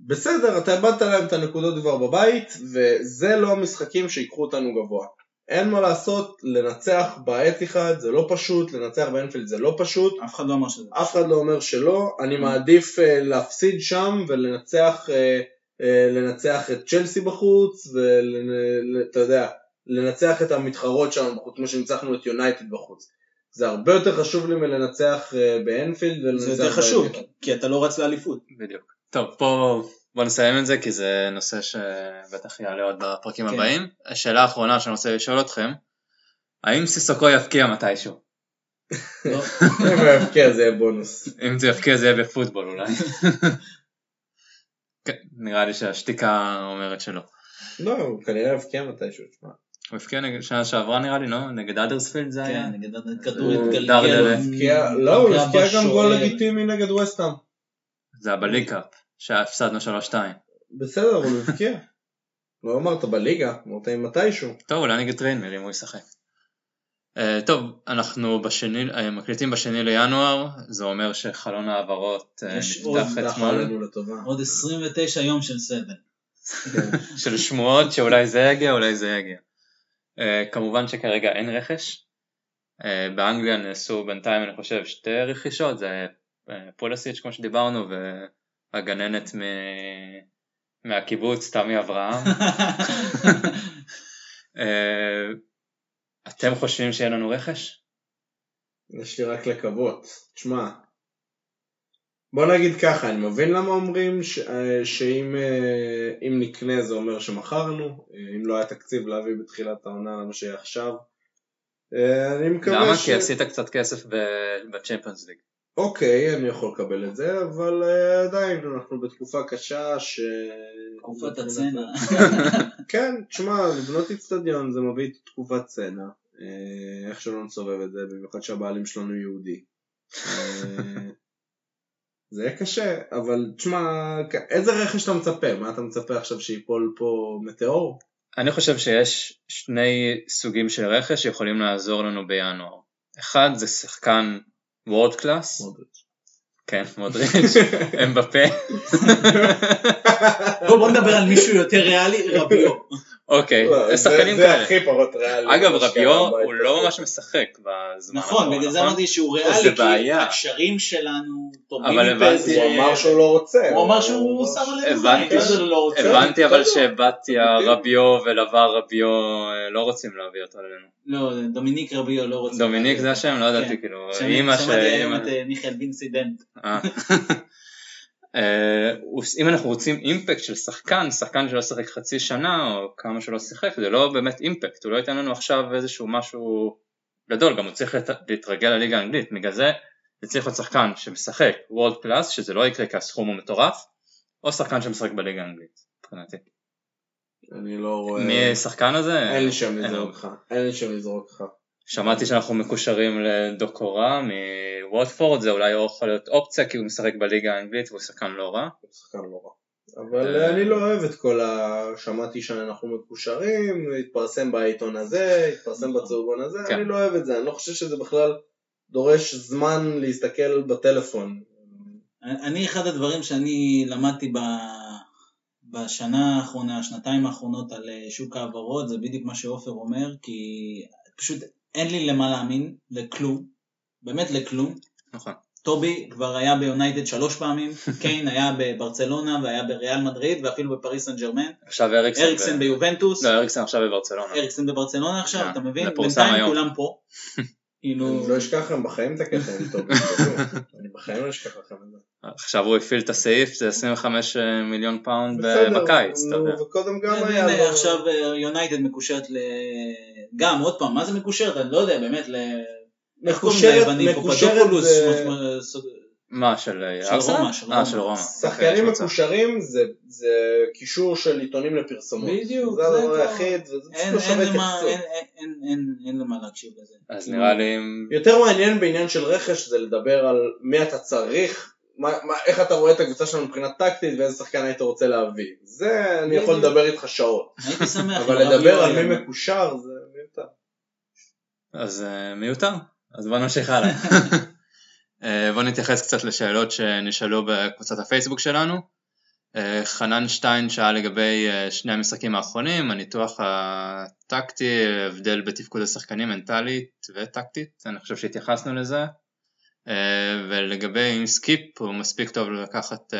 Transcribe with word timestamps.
בסדר, 0.00 0.58
אתה 0.58 0.76
איבדת 0.76 1.02
להם 1.02 1.24
את 1.26 1.32
הנקודות 1.32 1.74
כבר 1.80 1.96
בבית, 1.96 2.52
וזה 2.72 3.36
לא 3.36 3.52
המשחקים 3.52 4.08
שיקחו 4.08 4.42
אותנו 4.42 4.74
גבוה. 4.74 5.06
אין 5.48 5.70
מה 5.70 5.80
לעשות, 5.80 6.36
לנצח 6.42 7.18
באתיחאד 7.24 8.00
זה 8.00 8.10
לא 8.10 8.26
פשוט, 8.30 8.72
לנצח 8.72 9.08
באנפילד 9.08 9.46
זה 9.46 9.58
לא 9.58 9.74
פשוט, 9.78 10.14
אף 10.24 10.34
אחד 10.34 10.46
לא 10.46 10.54
אמר 10.54 10.68
שזה. 10.68 10.88
אף 10.92 11.12
אחד 11.12 11.28
לא 11.28 11.36
אומר 11.36 11.60
שלא, 11.60 12.16
אני 12.20 12.36
מעדיף 12.36 12.98
אה, 12.98 13.20
להפסיד 13.20 13.80
שם 13.80 14.24
ולנצח 14.28 15.10
אה, 15.12 15.40
אה, 15.80 16.08
לנצח 16.12 16.70
את 16.70 16.86
צ'לסי 16.86 17.20
בחוץ, 17.20 17.86
ואתה 17.86 19.20
יודע, 19.20 19.48
לנצח 19.86 20.42
את 20.42 20.52
המתחרות 20.52 21.12
שם 21.12 21.36
בחוץ, 21.36 21.56
כמו 21.56 21.66
שניצחנו 21.66 22.14
את 22.14 22.26
יונייטד 22.26 22.70
בחוץ. 22.70 23.12
זה 23.50 23.68
הרבה 23.68 23.94
יותר 23.94 24.16
חשוב 24.16 24.48
לי 24.48 24.54
מלנצח 24.54 25.34
אה, 25.36 25.58
באנפילד 25.64 26.24
ולנצח 26.24 26.44
זה 26.44 26.62
יותר 26.62 26.70
חשוב, 26.70 27.02
באנפילד. 27.02 27.26
כי 27.40 27.54
אתה 27.54 27.68
לא 27.68 27.84
רץ 27.84 27.98
לאליפות. 27.98 28.44
בדיוק. 28.58 28.94
טוב, 29.10 29.34
פה 29.38 29.82
בוא 30.14 30.24
נסיים 30.24 30.58
את 30.58 30.66
זה 30.66 30.78
כי 30.78 30.92
זה 30.92 31.28
נושא 31.32 31.60
שבטח 31.60 32.60
יעלה 32.60 32.82
עוד 32.82 32.96
בפרקים 32.98 33.48
כן. 33.48 33.54
הבאים. 33.54 33.88
השאלה 34.06 34.42
האחרונה 34.42 34.80
שאני 34.80 34.90
רוצה 34.92 35.14
לשאול 35.14 35.40
אתכם, 35.40 35.72
האם 36.64 36.86
סיסוקו 36.86 37.30
יפקיע 37.30 37.66
מתישהו? 37.66 38.20
אם 39.26 39.98
הוא 39.98 40.08
יבקיע 40.08 40.52
זה 40.52 40.62
יהיה 40.62 40.72
בונוס. 40.72 41.28
אם 41.42 41.58
זה 41.58 41.68
יפקיע 41.68 41.96
זה 41.96 42.06
יהיה 42.06 42.16
בפוטבול 42.16 42.70
אולי. 42.70 42.92
כן, 45.04 45.16
נראה 45.36 45.64
לי 45.64 45.74
שהשתיקה 45.74 46.58
אומרת 46.72 47.00
שלא. 47.00 47.22
לא, 47.80 47.92
הוא 47.92 48.22
כנראה 48.22 48.52
יבקיע 48.52 48.82
מתישהו, 48.84 49.24
תשמע. 49.30 49.50
הוא 49.90 49.96
הבקיע 49.96 50.20
נגד 50.20 50.40
שנה 50.40 50.64
שעברה 50.64 50.98
נראה 50.98 51.18
לי, 51.18 51.26
לא? 51.26 51.50
נגד 51.50 51.78
האדרספילד 51.78 52.30
זה 52.30 52.44
היה? 52.44 52.62
כן, 52.62 52.70
נגד 52.70 52.90
הכדור 53.20 53.52
הוא 53.52 53.64
התגלגל. 53.64 53.86
דרדלה. 53.86 54.38
הבקיע- 54.38 54.94
לא, 54.94 55.16
הוא 55.16 55.34
הבקיע 55.34 55.66
גם 55.74 55.88
גול. 55.88 56.12
לגיטימי 56.14 56.64
נגד 56.64 56.90
ווסטהאם. 56.90 57.32
זה 58.20 58.30
היה 58.30 58.36
בליג 58.40 58.62
קאפ, 58.62 58.84
שהפסדנו 59.18 59.78
3-2. 59.80 60.14
בסדר, 60.78 61.14
הוא 61.14 61.38
הבקיע. 61.48 61.78
לא 62.64 62.76
אמרת 62.76 63.04
בליגה, 63.04 63.54
אמרת 63.66 63.88
אם 63.88 64.02
מתישהו. 64.02 64.50
טוב, 64.66 64.78
אולי 64.78 65.04
נגד 65.04 65.16
טרנמיר 65.18 65.54
אם 65.54 65.62
הוא 65.62 65.70
ישחק. 65.70 66.00
Uh, 67.18 67.46
טוב, 67.46 67.80
אנחנו 67.88 68.42
בשני, 68.42 68.90
uh, 68.90 69.10
מקליטים 69.12 69.50
בשני 69.50 69.82
לינואר, 69.82 70.48
זה 70.68 70.84
אומר 70.84 71.12
שחלון 71.12 71.68
ההעברות 71.68 72.42
uh, 72.42 72.86
עוד 72.86 72.98
נפתח 72.98 73.20
דחה 73.20 73.30
אתמול. 73.32 73.90
עוד 74.24 74.40
29 74.40 75.20
יום 75.20 75.42
של 75.42 75.58
סבל. 75.58 75.94
של 77.22 77.36
שמועות 77.38 77.92
שאולי 77.92 78.26
זה 78.26 78.40
יגיע, 78.40 78.72
אולי 78.72 78.96
זה 78.96 79.08
יגיע. 79.08 79.36
Uh, 80.20 80.52
כמובן 80.52 80.88
שכרגע 80.88 81.32
אין 81.32 81.48
רכש. 81.48 82.06
Uh, 82.82 82.86
באנגליה 83.16 83.56
נעשו 83.56 84.04
בינתיים 84.06 84.42
אני 84.42 84.56
חושב 84.56 84.84
שתי 84.84 85.22
רכישות, 85.22 85.78
זה 85.78 86.06
uh, 86.50 86.52
פולסיץ' 86.76 87.20
כמו 87.20 87.32
שדיברנו 87.32 87.88
והגננת 88.74 89.34
מ... 89.34 89.40
מהקיבוץ 90.84 91.50
תמי 91.50 91.78
אברהם. 91.78 92.24
uh, 94.56 94.62
אתם 96.28 96.54
חושבים 96.54 96.92
שיהיה 96.92 97.10
לנו 97.10 97.28
רכש? 97.28 97.84
יש 98.90 99.20
לי 99.20 99.26
רק 99.26 99.46
לקוות. 99.46 100.06
תשמע, 100.34 100.70
בוא 102.34 102.46
נגיד 102.46 102.76
ככה, 102.76 103.10
אני 103.10 103.26
מבין 103.26 103.52
למה 103.52 103.68
אומרים 103.68 104.22
ש... 104.22 104.38
אה, 104.38 104.84
שאם 104.84 105.36
אה, 105.36 106.12
אם 106.28 106.40
נקנה 106.40 106.82
זה 106.82 106.94
אומר 106.94 107.18
שמכרנו, 107.18 108.06
אה, 108.14 108.36
אם 108.36 108.46
לא 108.46 108.56
היה 108.56 108.66
תקציב 108.66 109.06
להביא 109.06 109.34
בתחילת 109.40 109.86
העונה 109.86 110.10
למה 110.10 110.32
שיהיה 110.32 110.54
עכשיו. 110.54 110.94
אני 112.36 112.48
מקווה 112.48 112.84
למה? 112.84 112.96
ש... 112.96 113.04
כי 113.04 113.12
עשית 113.12 113.42
קצת 113.42 113.68
כסף 113.68 114.06
בצ'מפיונס 114.72 115.28
ליג. 115.28 115.36
אוקיי, 115.76 116.36
אני 116.36 116.48
יכול 116.48 116.72
לקבל 116.74 117.04
את 117.08 117.16
זה, 117.16 117.42
אבל 117.42 117.82
עדיין 118.28 118.60
אנחנו 118.74 119.00
בתקופה 119.00 119.42
קשה 119.42 120.00
ש... 120.00 120.20
תקופת 120.98 121.38
הצנע. 121.38 121.82
כן, 122.88 123.14
תשמע, 123.28 123.68
לבנות 123.78 124.10
איצטדיון 124.10 124.72
זה 124.72 124.80
מביא 124.80 125.10
תקופת 125.24 125.66
צנע. 125.66 126.06
איך 127.08 127.20
שלא 127.20 127.44
נסובב 127.44 127.80
את 127.80 127.92
זה, 127.92 128.00
במיוחד 128.10 128.42
שהבעלים 128.42 128.86
שלנו 128.86 129.14
יהודי. 129.14 129.64
זה 132.34 132.42
יהיה 132.44 132.56
קשה, 132.56 132.98
אבל 133.12 133.52
תשמע, 133.56 133.80
איזה 134.50 134.72
רכש 134.72 135.04
אתה 135.04 135.12
מצפה? 135.12 135.54
מה 135.54 135.70
אתה 135.70 135.80
מצפה 135.80 136.16
עכשיו 136.16 136.40
שיפול 136.40 136.94
פה 136.96 137.38
מטאור? 137.42 137.98
אני 138.38 138.52
חושב 138.52 138.78
שיש 138.78 139.40
שני 139.48 140.20
סוגים 140.28 140.68
של 140.68 140.86
רכש 140.86 141.22
שיכולים 141.22 141.60
לעזור 141.60 142.02
לנו 142.02 142.26
בינואר. 142.26 142.78
אחד 143.18 143.50
זה 143.54 143.66
שחקן 143.66 144.38
וורד 144.86 145.14
קלאס, 145.14 145.62
כן, 146.66 146.82
מודריץ', 146.98 147.56
אמבפה, 148.04 148.44
בוא 150.68 150.90
נדבר 150.90 151.14
על 151.16 151.28
מישהו 151.28 151.56
יותר 151.56 151.80
ריאלי, 151.80 152.38
רביו. 152.38 152.70
אוקיי, 153.28 153.64
לא, 153.70 153.86
זה 153.86 153.96
זה- 153.96 154.10
שחקנים 154.10 154.36
זה 154.36 154.42
כאלה. 154.42 154.62
הכי 154.62 154.80
פחות 154.80 155.16
ריאלי. 155.16 155.54
אגב, 155.54 155.74
רביו 155.74 156.12
הוא 156.28 156.54
לא. 156.54 156.82
ממש 156.84 157.00
משחק 157.00 157.58
בזמן 157.58 158.20
נכון, 158.20 158.50
בגלל 158.58 158.70
זה 158.70 158.78
נכון? 158.78 158.88
אמרתי 158.88 159.06
שהוא 159.06 159.38
זה 159.38 159.44
ריאלי, 159.48 160.02
כי. 160.04 160.12
הקשרים 160.12 160.78
שלנו 160.78 161.50
טובים 161.68 161.98
אבל 161.98 162.08
הבנתי- 162.10 162.60
הוא 162.62 162.74
אמר 162.74 162.94
שהוא 162.94 163.18
לא 163.18 163.30
רוצה. 163.30 163.70
הוא 163.74 163.84
אמר 163.84 164.00
שהוא 164.00 164.46
שם 164.46 164.60
עלינו 164.72 165.00
הבנתי 165.00 165.40
זה 165.40 165.62
לא? 165.62 165.90
הבנתי 165.98 166.44
אבל. 166.44 166.64
שבתיה, 166.64 167.58
רביו 167.58 168.18
ולבר 168.24 168.76
רביו 168.78 169.08
אה, 169.08 169.70
לא 169.70 169.80
רוצים 169.80 170.10
להביא 170.16 170.42
אותו 170.42 170.58
אלינו. 170.58 170.86
לא, 171.06 171.42
דומיניק 171.52 171.92
רביו 171.92 172.26
לא 172.26 172.36
רוצה. 172.36 172.58
דומיניק 172.58 172.98
זה 172.98 173.10
השם? 173.10 173.36
לא 173.40 173.44
ידעתי 173.44 173.68
כן. 173.68 173.76
כאילו, 173.80 174.08
שמעתי 174.12 174.34
אימא 174.34 174.56
ש... 174.56 174.60
שמעתי 174.60 174.80
היום 174.80 175.14
את 175.16 175.26
אה, 175.28 175.42
מיכאל 175.46 175.74
וינסינדנט. 175.78 176.42
אה. 178.34 178.94
אם 179.38 179.48
אנחנו 179.48 179.68
רוצים 179.68 179.96
אימפקט 179.96 180.42
של 180.42 180.54
שחקן, 180.54 181.10
שחקן 181.10 181.48
שלא 181.48 181.62
שיחק 181.62 181.86
חצי 181.86 182.20
שנה 182.20 182.76
או 182.76 182.96
כמה 182.96 183.20
שלא 183.20 183.38
שיחק, 183.38 183.72
זה 183.76 183.90
לא 183.90 184.12
באמת 184.12 184.40
אימפקט, 184.40 184.84
הוא 184.84 184.92
לא 184.92 184.96
ייתן 184.96 185.16
לנו 185.16 185.32
עכשיו 185.32 185.74
איזשהו 185.74 186.06
משהו 186.08 186.76
גדול, 187.30 187.56
גם 187.56 187.64
הוא 187.64 187.72
צריך 187.74 187.94
לת- 187.94 188.10
להתרגל 188.28 188.68
לליגה 188.68 188.98
האנגלית, 188.98 189.32
בגלל 189.32 189.52
זה 189.52 189.72
זה 190.22 190.28
צריך 190.30 190.46
להיות 190.46 190.56
שחקן 190.56 190.92
שמשחק 190.96 191.56
וורד 191.70 192.02
קלאס, 192.02 192.28
שזה 192.28 192.54
לא 192.54 192.66
יקרה 192.66 192.86
כי 192.86 192.96
הסכום 192.96 193.28
הוא 193.28 193.36
מטורף, 193.36 193.84
או 194.44 194.52
שחקן 194.52 194.82
שמשחק 194.82 195.10
בליגה 195.12 195.42
האנגלית, 195.42 195.80
מבחינתי. 195.98 196.36
אני 197.52 197.78
לא 197.78 197.96
רואה... 197.96 198.24
מי 198.24 198.50
השחקן 198.52 198.94
הזה? 198.94 199.30
אין 199.30 199.44
לי 199.44 199.52
שם 199.52 199.78
לזרוק 199.78 200.10
לך. 200.10 200.28
אין 200.50 200.66
לי 200.66 200.72
שם 200.72 200.92
לזרוק 200.92 201.30
לך. 201.30 201.44
שמעתי 201.86 202.26
שאנחנו 202.26 202.54
מקושרים 202.54 203.20
לדוקורה 203.20 204.22
מווטפורד, 204.90 205.40
זה 205.40 205.50
אולי 205.50 205.84
יכול 205.84 206.08
להיות 206.08 206.28
אופציה 206.28 206.68
כי 206.68 206.76
הוא 206.76 206.86
משחק 206.86 207.12
בליגה 207.18 207.54
האנגלית 207.54 207.90
והוא 207.90 208.00
שחקן 208.00 208.30
לא 208.30 208.54
רע. 208.54 208.68
הוא 208.80 208.90
שחקן 208.92 209.18
לא 209.18 209.40
רע. 209.44 209.50
אבל 209.96 210.36
אה, 210.36 210.50
אני 210.50 210.64
לא 210.64 210.76
אוהב 210.76 211.04
את 211.04 211.14
כל 211.14 211.40
ה... 211.40 211.84
שמעתי 211.96 212.42
שאנחנו 212.42 212.88
מקושרים, 212.88 213.92
התפרסם 214.00 214.52
בעיתון 214.52 214.96
הזה, 214.96 215.50
התפרסם 215.52 215.90
נכון. 215.90 216.02
בצהובון 216.02 216.40
הזה, 216.40 216.58
כן. 216.68 216.74
אני 216.74 216.84
לא 216.84 216.94
אוהב 216.94 217.14
את 217.14 217.26
זה, 217.26 217.38
אני 217.38 217.46
לא 217.46 217.50
חושב 217.50 217.72
שזה 217.72 217.96
בכלל 217.96 218.32
דורש 218.90 219.34
זמן 219.34 220.00
להסתכל 220.00 220.62
בטלפון. 220.62 221.40
אני 222.22 222.64
אחד 222.64 222.86
הדברים 222.86 223.22
שאני 223.22 223.84
למדתי 223.88 224.28
ב... 224.28 224.38
בשנה 225.70 226.36
האחרונה, 226.36 226.78
השנתיים 226.78 227.26
האחרונות 227.26 227.72
על 227.72 227.90
אה, 227.90 228.10
שוק 228.10 228.36
ההעברות, 228.36 228.88
זה 228.88 228.98
בדיוק 228.98 229.24
מה 229.24 229.34
שעופר 229.34 229.70
אומר, 229.70 230.14
כי 230.22 230.32
פשוט 231.16 231.38
אין 231.74 231.90
לי 231.90 232.06
למה 232.06 232.30
להאמין, 232.30 232.74
לכלום, 232.90 233.44
באמת 234.02 234.30
לכלום. 234.30 234.74
נכון. 235.14 235.32
טובי 235.62 236.08
כבר 236.10 236.36
היה 236.36 236.56
ביונייטד 236.56 237.06
שלוש 237.06 237.36
פעמים, 237.36 237.70
קיין 238.02 238.28
היה 238.28 238.54
בברצלונה 238.58 239.38
והיה 239.42 239.62
בריאל 239.64 240.00
מדריד 240.00 240.44
ואפילו 240.44 240.78
בפריס 240.78 241.04
סן 241.04 241.16
ג'רמן, 241.16 241.50
עכשיו 241.66 241.94
אריקסן. 241.94 242.22
אריקסן 242.22 242.56
ב- 242.56 242.58
ביובנטוס, 242.58 243.24
לא, 243.24 243.30
אריקסן 243.38 243.62
עכשיו 243.62 243.80
בברצלונה. 243.80 244.32
אריקסן 244.34 244.66
בברצלונה 244.66 245.20
עכשיו, 245.20 245.44
כן, 245.44 245.50
אתה 245.50 245.60
מבין? 245.60 245.88
בינתיים 245.96 246.34
היום. 246.34 246.48
כולם 246.48 246.68
פה. 246.74 246.96
כאילו, 247.84 248.08
אני 248.08 248.28
לא 248.28 248.38
אשכח 248.38 248.58
לכם 248.58 248.82
בחיים 248.82 249.14
את 249.14 249.20
הקטע 249.20 249.52
עם 249.60 249.68
טובי. 249.72 249.80
אני 250.80 250.88
בחיים 250.94 251.24
לא 251.24 251.30
אשכח 251.30 251.56
לכם 251.56 251.74
את 251.74 251.90
זה. 251.90 251.96
עכשיו 252.22 252.64
הוא 252.64 252.76
הפעיל 252.76 253.00
את 253.00 253.10
הסעיף, 253.10 253.54
זה 253.54 253.68
25 253.68 254.36
מיליון 254.70 254.98
פאונד 255.02 255.38
בסדר, 255.38 255.82
בקיץ, 255.82 256.24
אתה 256.28 256.36
יודע. 256.36 256.62
וקודם 256.62 257.00
גם 257.00 257.14
הנה, 257.14 257.46
היה 257.46 257.64
לו... 257.64 257.70
עכשיו 257.70 257.98
יונייטד 258.36 258.80
מקושרת 258.80 259.30
ל... 259.30 259.38
גם, 260.36 260.60
עוד 260.60 260.78
פעם, 260.78 260.94
מה 260.94 261.04
זה 261.04 261.12
מקושרת? 261.12 261.56
אני 261.56 261.72
לא 261.72 261.78
יודע, 261.78 261.98
באמת, 261.98 262.28
ל... 262.28 262.36
מקושרת-? 263.22 263.86
מקושרת 264.16 264.66
מה, 266.30 266.56
של 266.56 266.84
של 267.02 267.14
ארסנל? 267.14 267.34
רומא, 267.36 267.52
של 267.52 267.72
אה, 267.72 267.76
רומא. 267.78 267.84
של 267.90 267.98
רומא. 268.00 268.16
שחקנים 268.16 268.88
אוקיי. 268.88 269.04
מקושרים 269.04 269.60
זה- 269.60 269.84
זה 270.08 270.28
קישור 270.74 271.16
של 271.16 271.40
עיתונים 271.40 271.76
לפרסומות. 271.76 272.30
בדיוק, 272.30 272.80
זה 272.80 272.86
הדבר 272.86 273.14
היחיד, 273.14 273.66
זה 273.66 273.74
פשוט 273.80 273.94
אין- 273.94 274.14
לא 274.14 274.18
אין 274.20 274.28
שווה 274.28 274.44
למה- 274.44 274.78
התייחסות. 274.80 275.06
אין- 276.06 276.18
למה 276.20 276.36
להקשיב 276.42 276.72
לזה. 276.82 276.94
אז 277.10 277.28
נראה 277.28 277.54
לי... 277.54 277.76
יותר 278.10 278.38
מעניין 278.44 278.80
בעניין 278.80 279.08
של 279.08 279.24
רכש 279.24 279.68
זה 279.68 279.78
לדבר 279.78 280.26
על 280.26 280.36
מי 280.60 280.82
אתה 280.82 280.98
צריך, 280.98 281.74
מה, 281.98 282.10
מה, 282.22 282.34
איך 282.46 282.60
אתה 282.60 282.74
רואה 282.74 282.92
את 282.92 283.00
הקבוצה 283.00 283.26
שלנו 283.26 283.44
מבחינה 283.44 283.68
טקטית 283.78 284.18
ואיזה 284.18 284.36
שחקן 284.36 284.64
היית 284.64 284.80
רוצה 284.80 285.06
להביא. 285.06 285.46
זה 285.62 286.20
אני 286.22 286.36
יכול. 286.36 286.56
לדבר 286.56 286.86
איתך 286.86 287.08
שעות. 287.08 287.54
הייתי 287.66 287.86
שמח. 287.86 288.22
אבל 288.22 288.42
לדבר 288.42 288.82
על 288.82 289.02
מי 289.02 289.16
מקושר 289.16 289.76
זה 289.76 289.90
מיותר. 290.16 290.48
אז 291.74 292.02
אה, 292.02 292.34
מיותר, 292.34 292.70
אז 293.18 293.26
בוא 293.26 293.38
נמשיך 293.38 293.70
הלאה. 293.70 293.90
אה, 295.24 295.52
בוא 295.52 295.62
נתייחס 295.62 296.02
קצת 296.02 296.24
לשאלות 296.24 296.70
שנשאלו 296.72 297.46
בקבוצת 297.46 297.98
הפייסבוק 297.98 298.40
שלנו. 298.40 298.80
אה, 299.56 299.82
חנן 299.84 300.28
שטיין 300.28 300.68
שאל 300.68 300.92
לגבי 300.92 301.48
אה, 301.48 301.70
שני 301.70 301.92
המשחקים 301.92 302.34
האחרונים, 302.34 302.90
הניתוח 302.90 303.36
הטקטי, 303.38 304.86
הבדל 305.06 305.40
בתפקוד 305.40 305.82
השחקנים 305.82 306.28
מנטלית 306.28 307.06
וטקטית, 307.14 307.82
אני 307.86 308.00
חושב 308.00 308.16
שהתייחסנו 308.16 308.74
לזה. 308.74 309.04
ולגבי 310.50 311.18
אם 311.18 311.26
סקיפ 311.26 311.80
הוא 311.80 311.94
מספיק 311.94 312.30
טוב 312.30 312.50
לקחת 312.50 313.14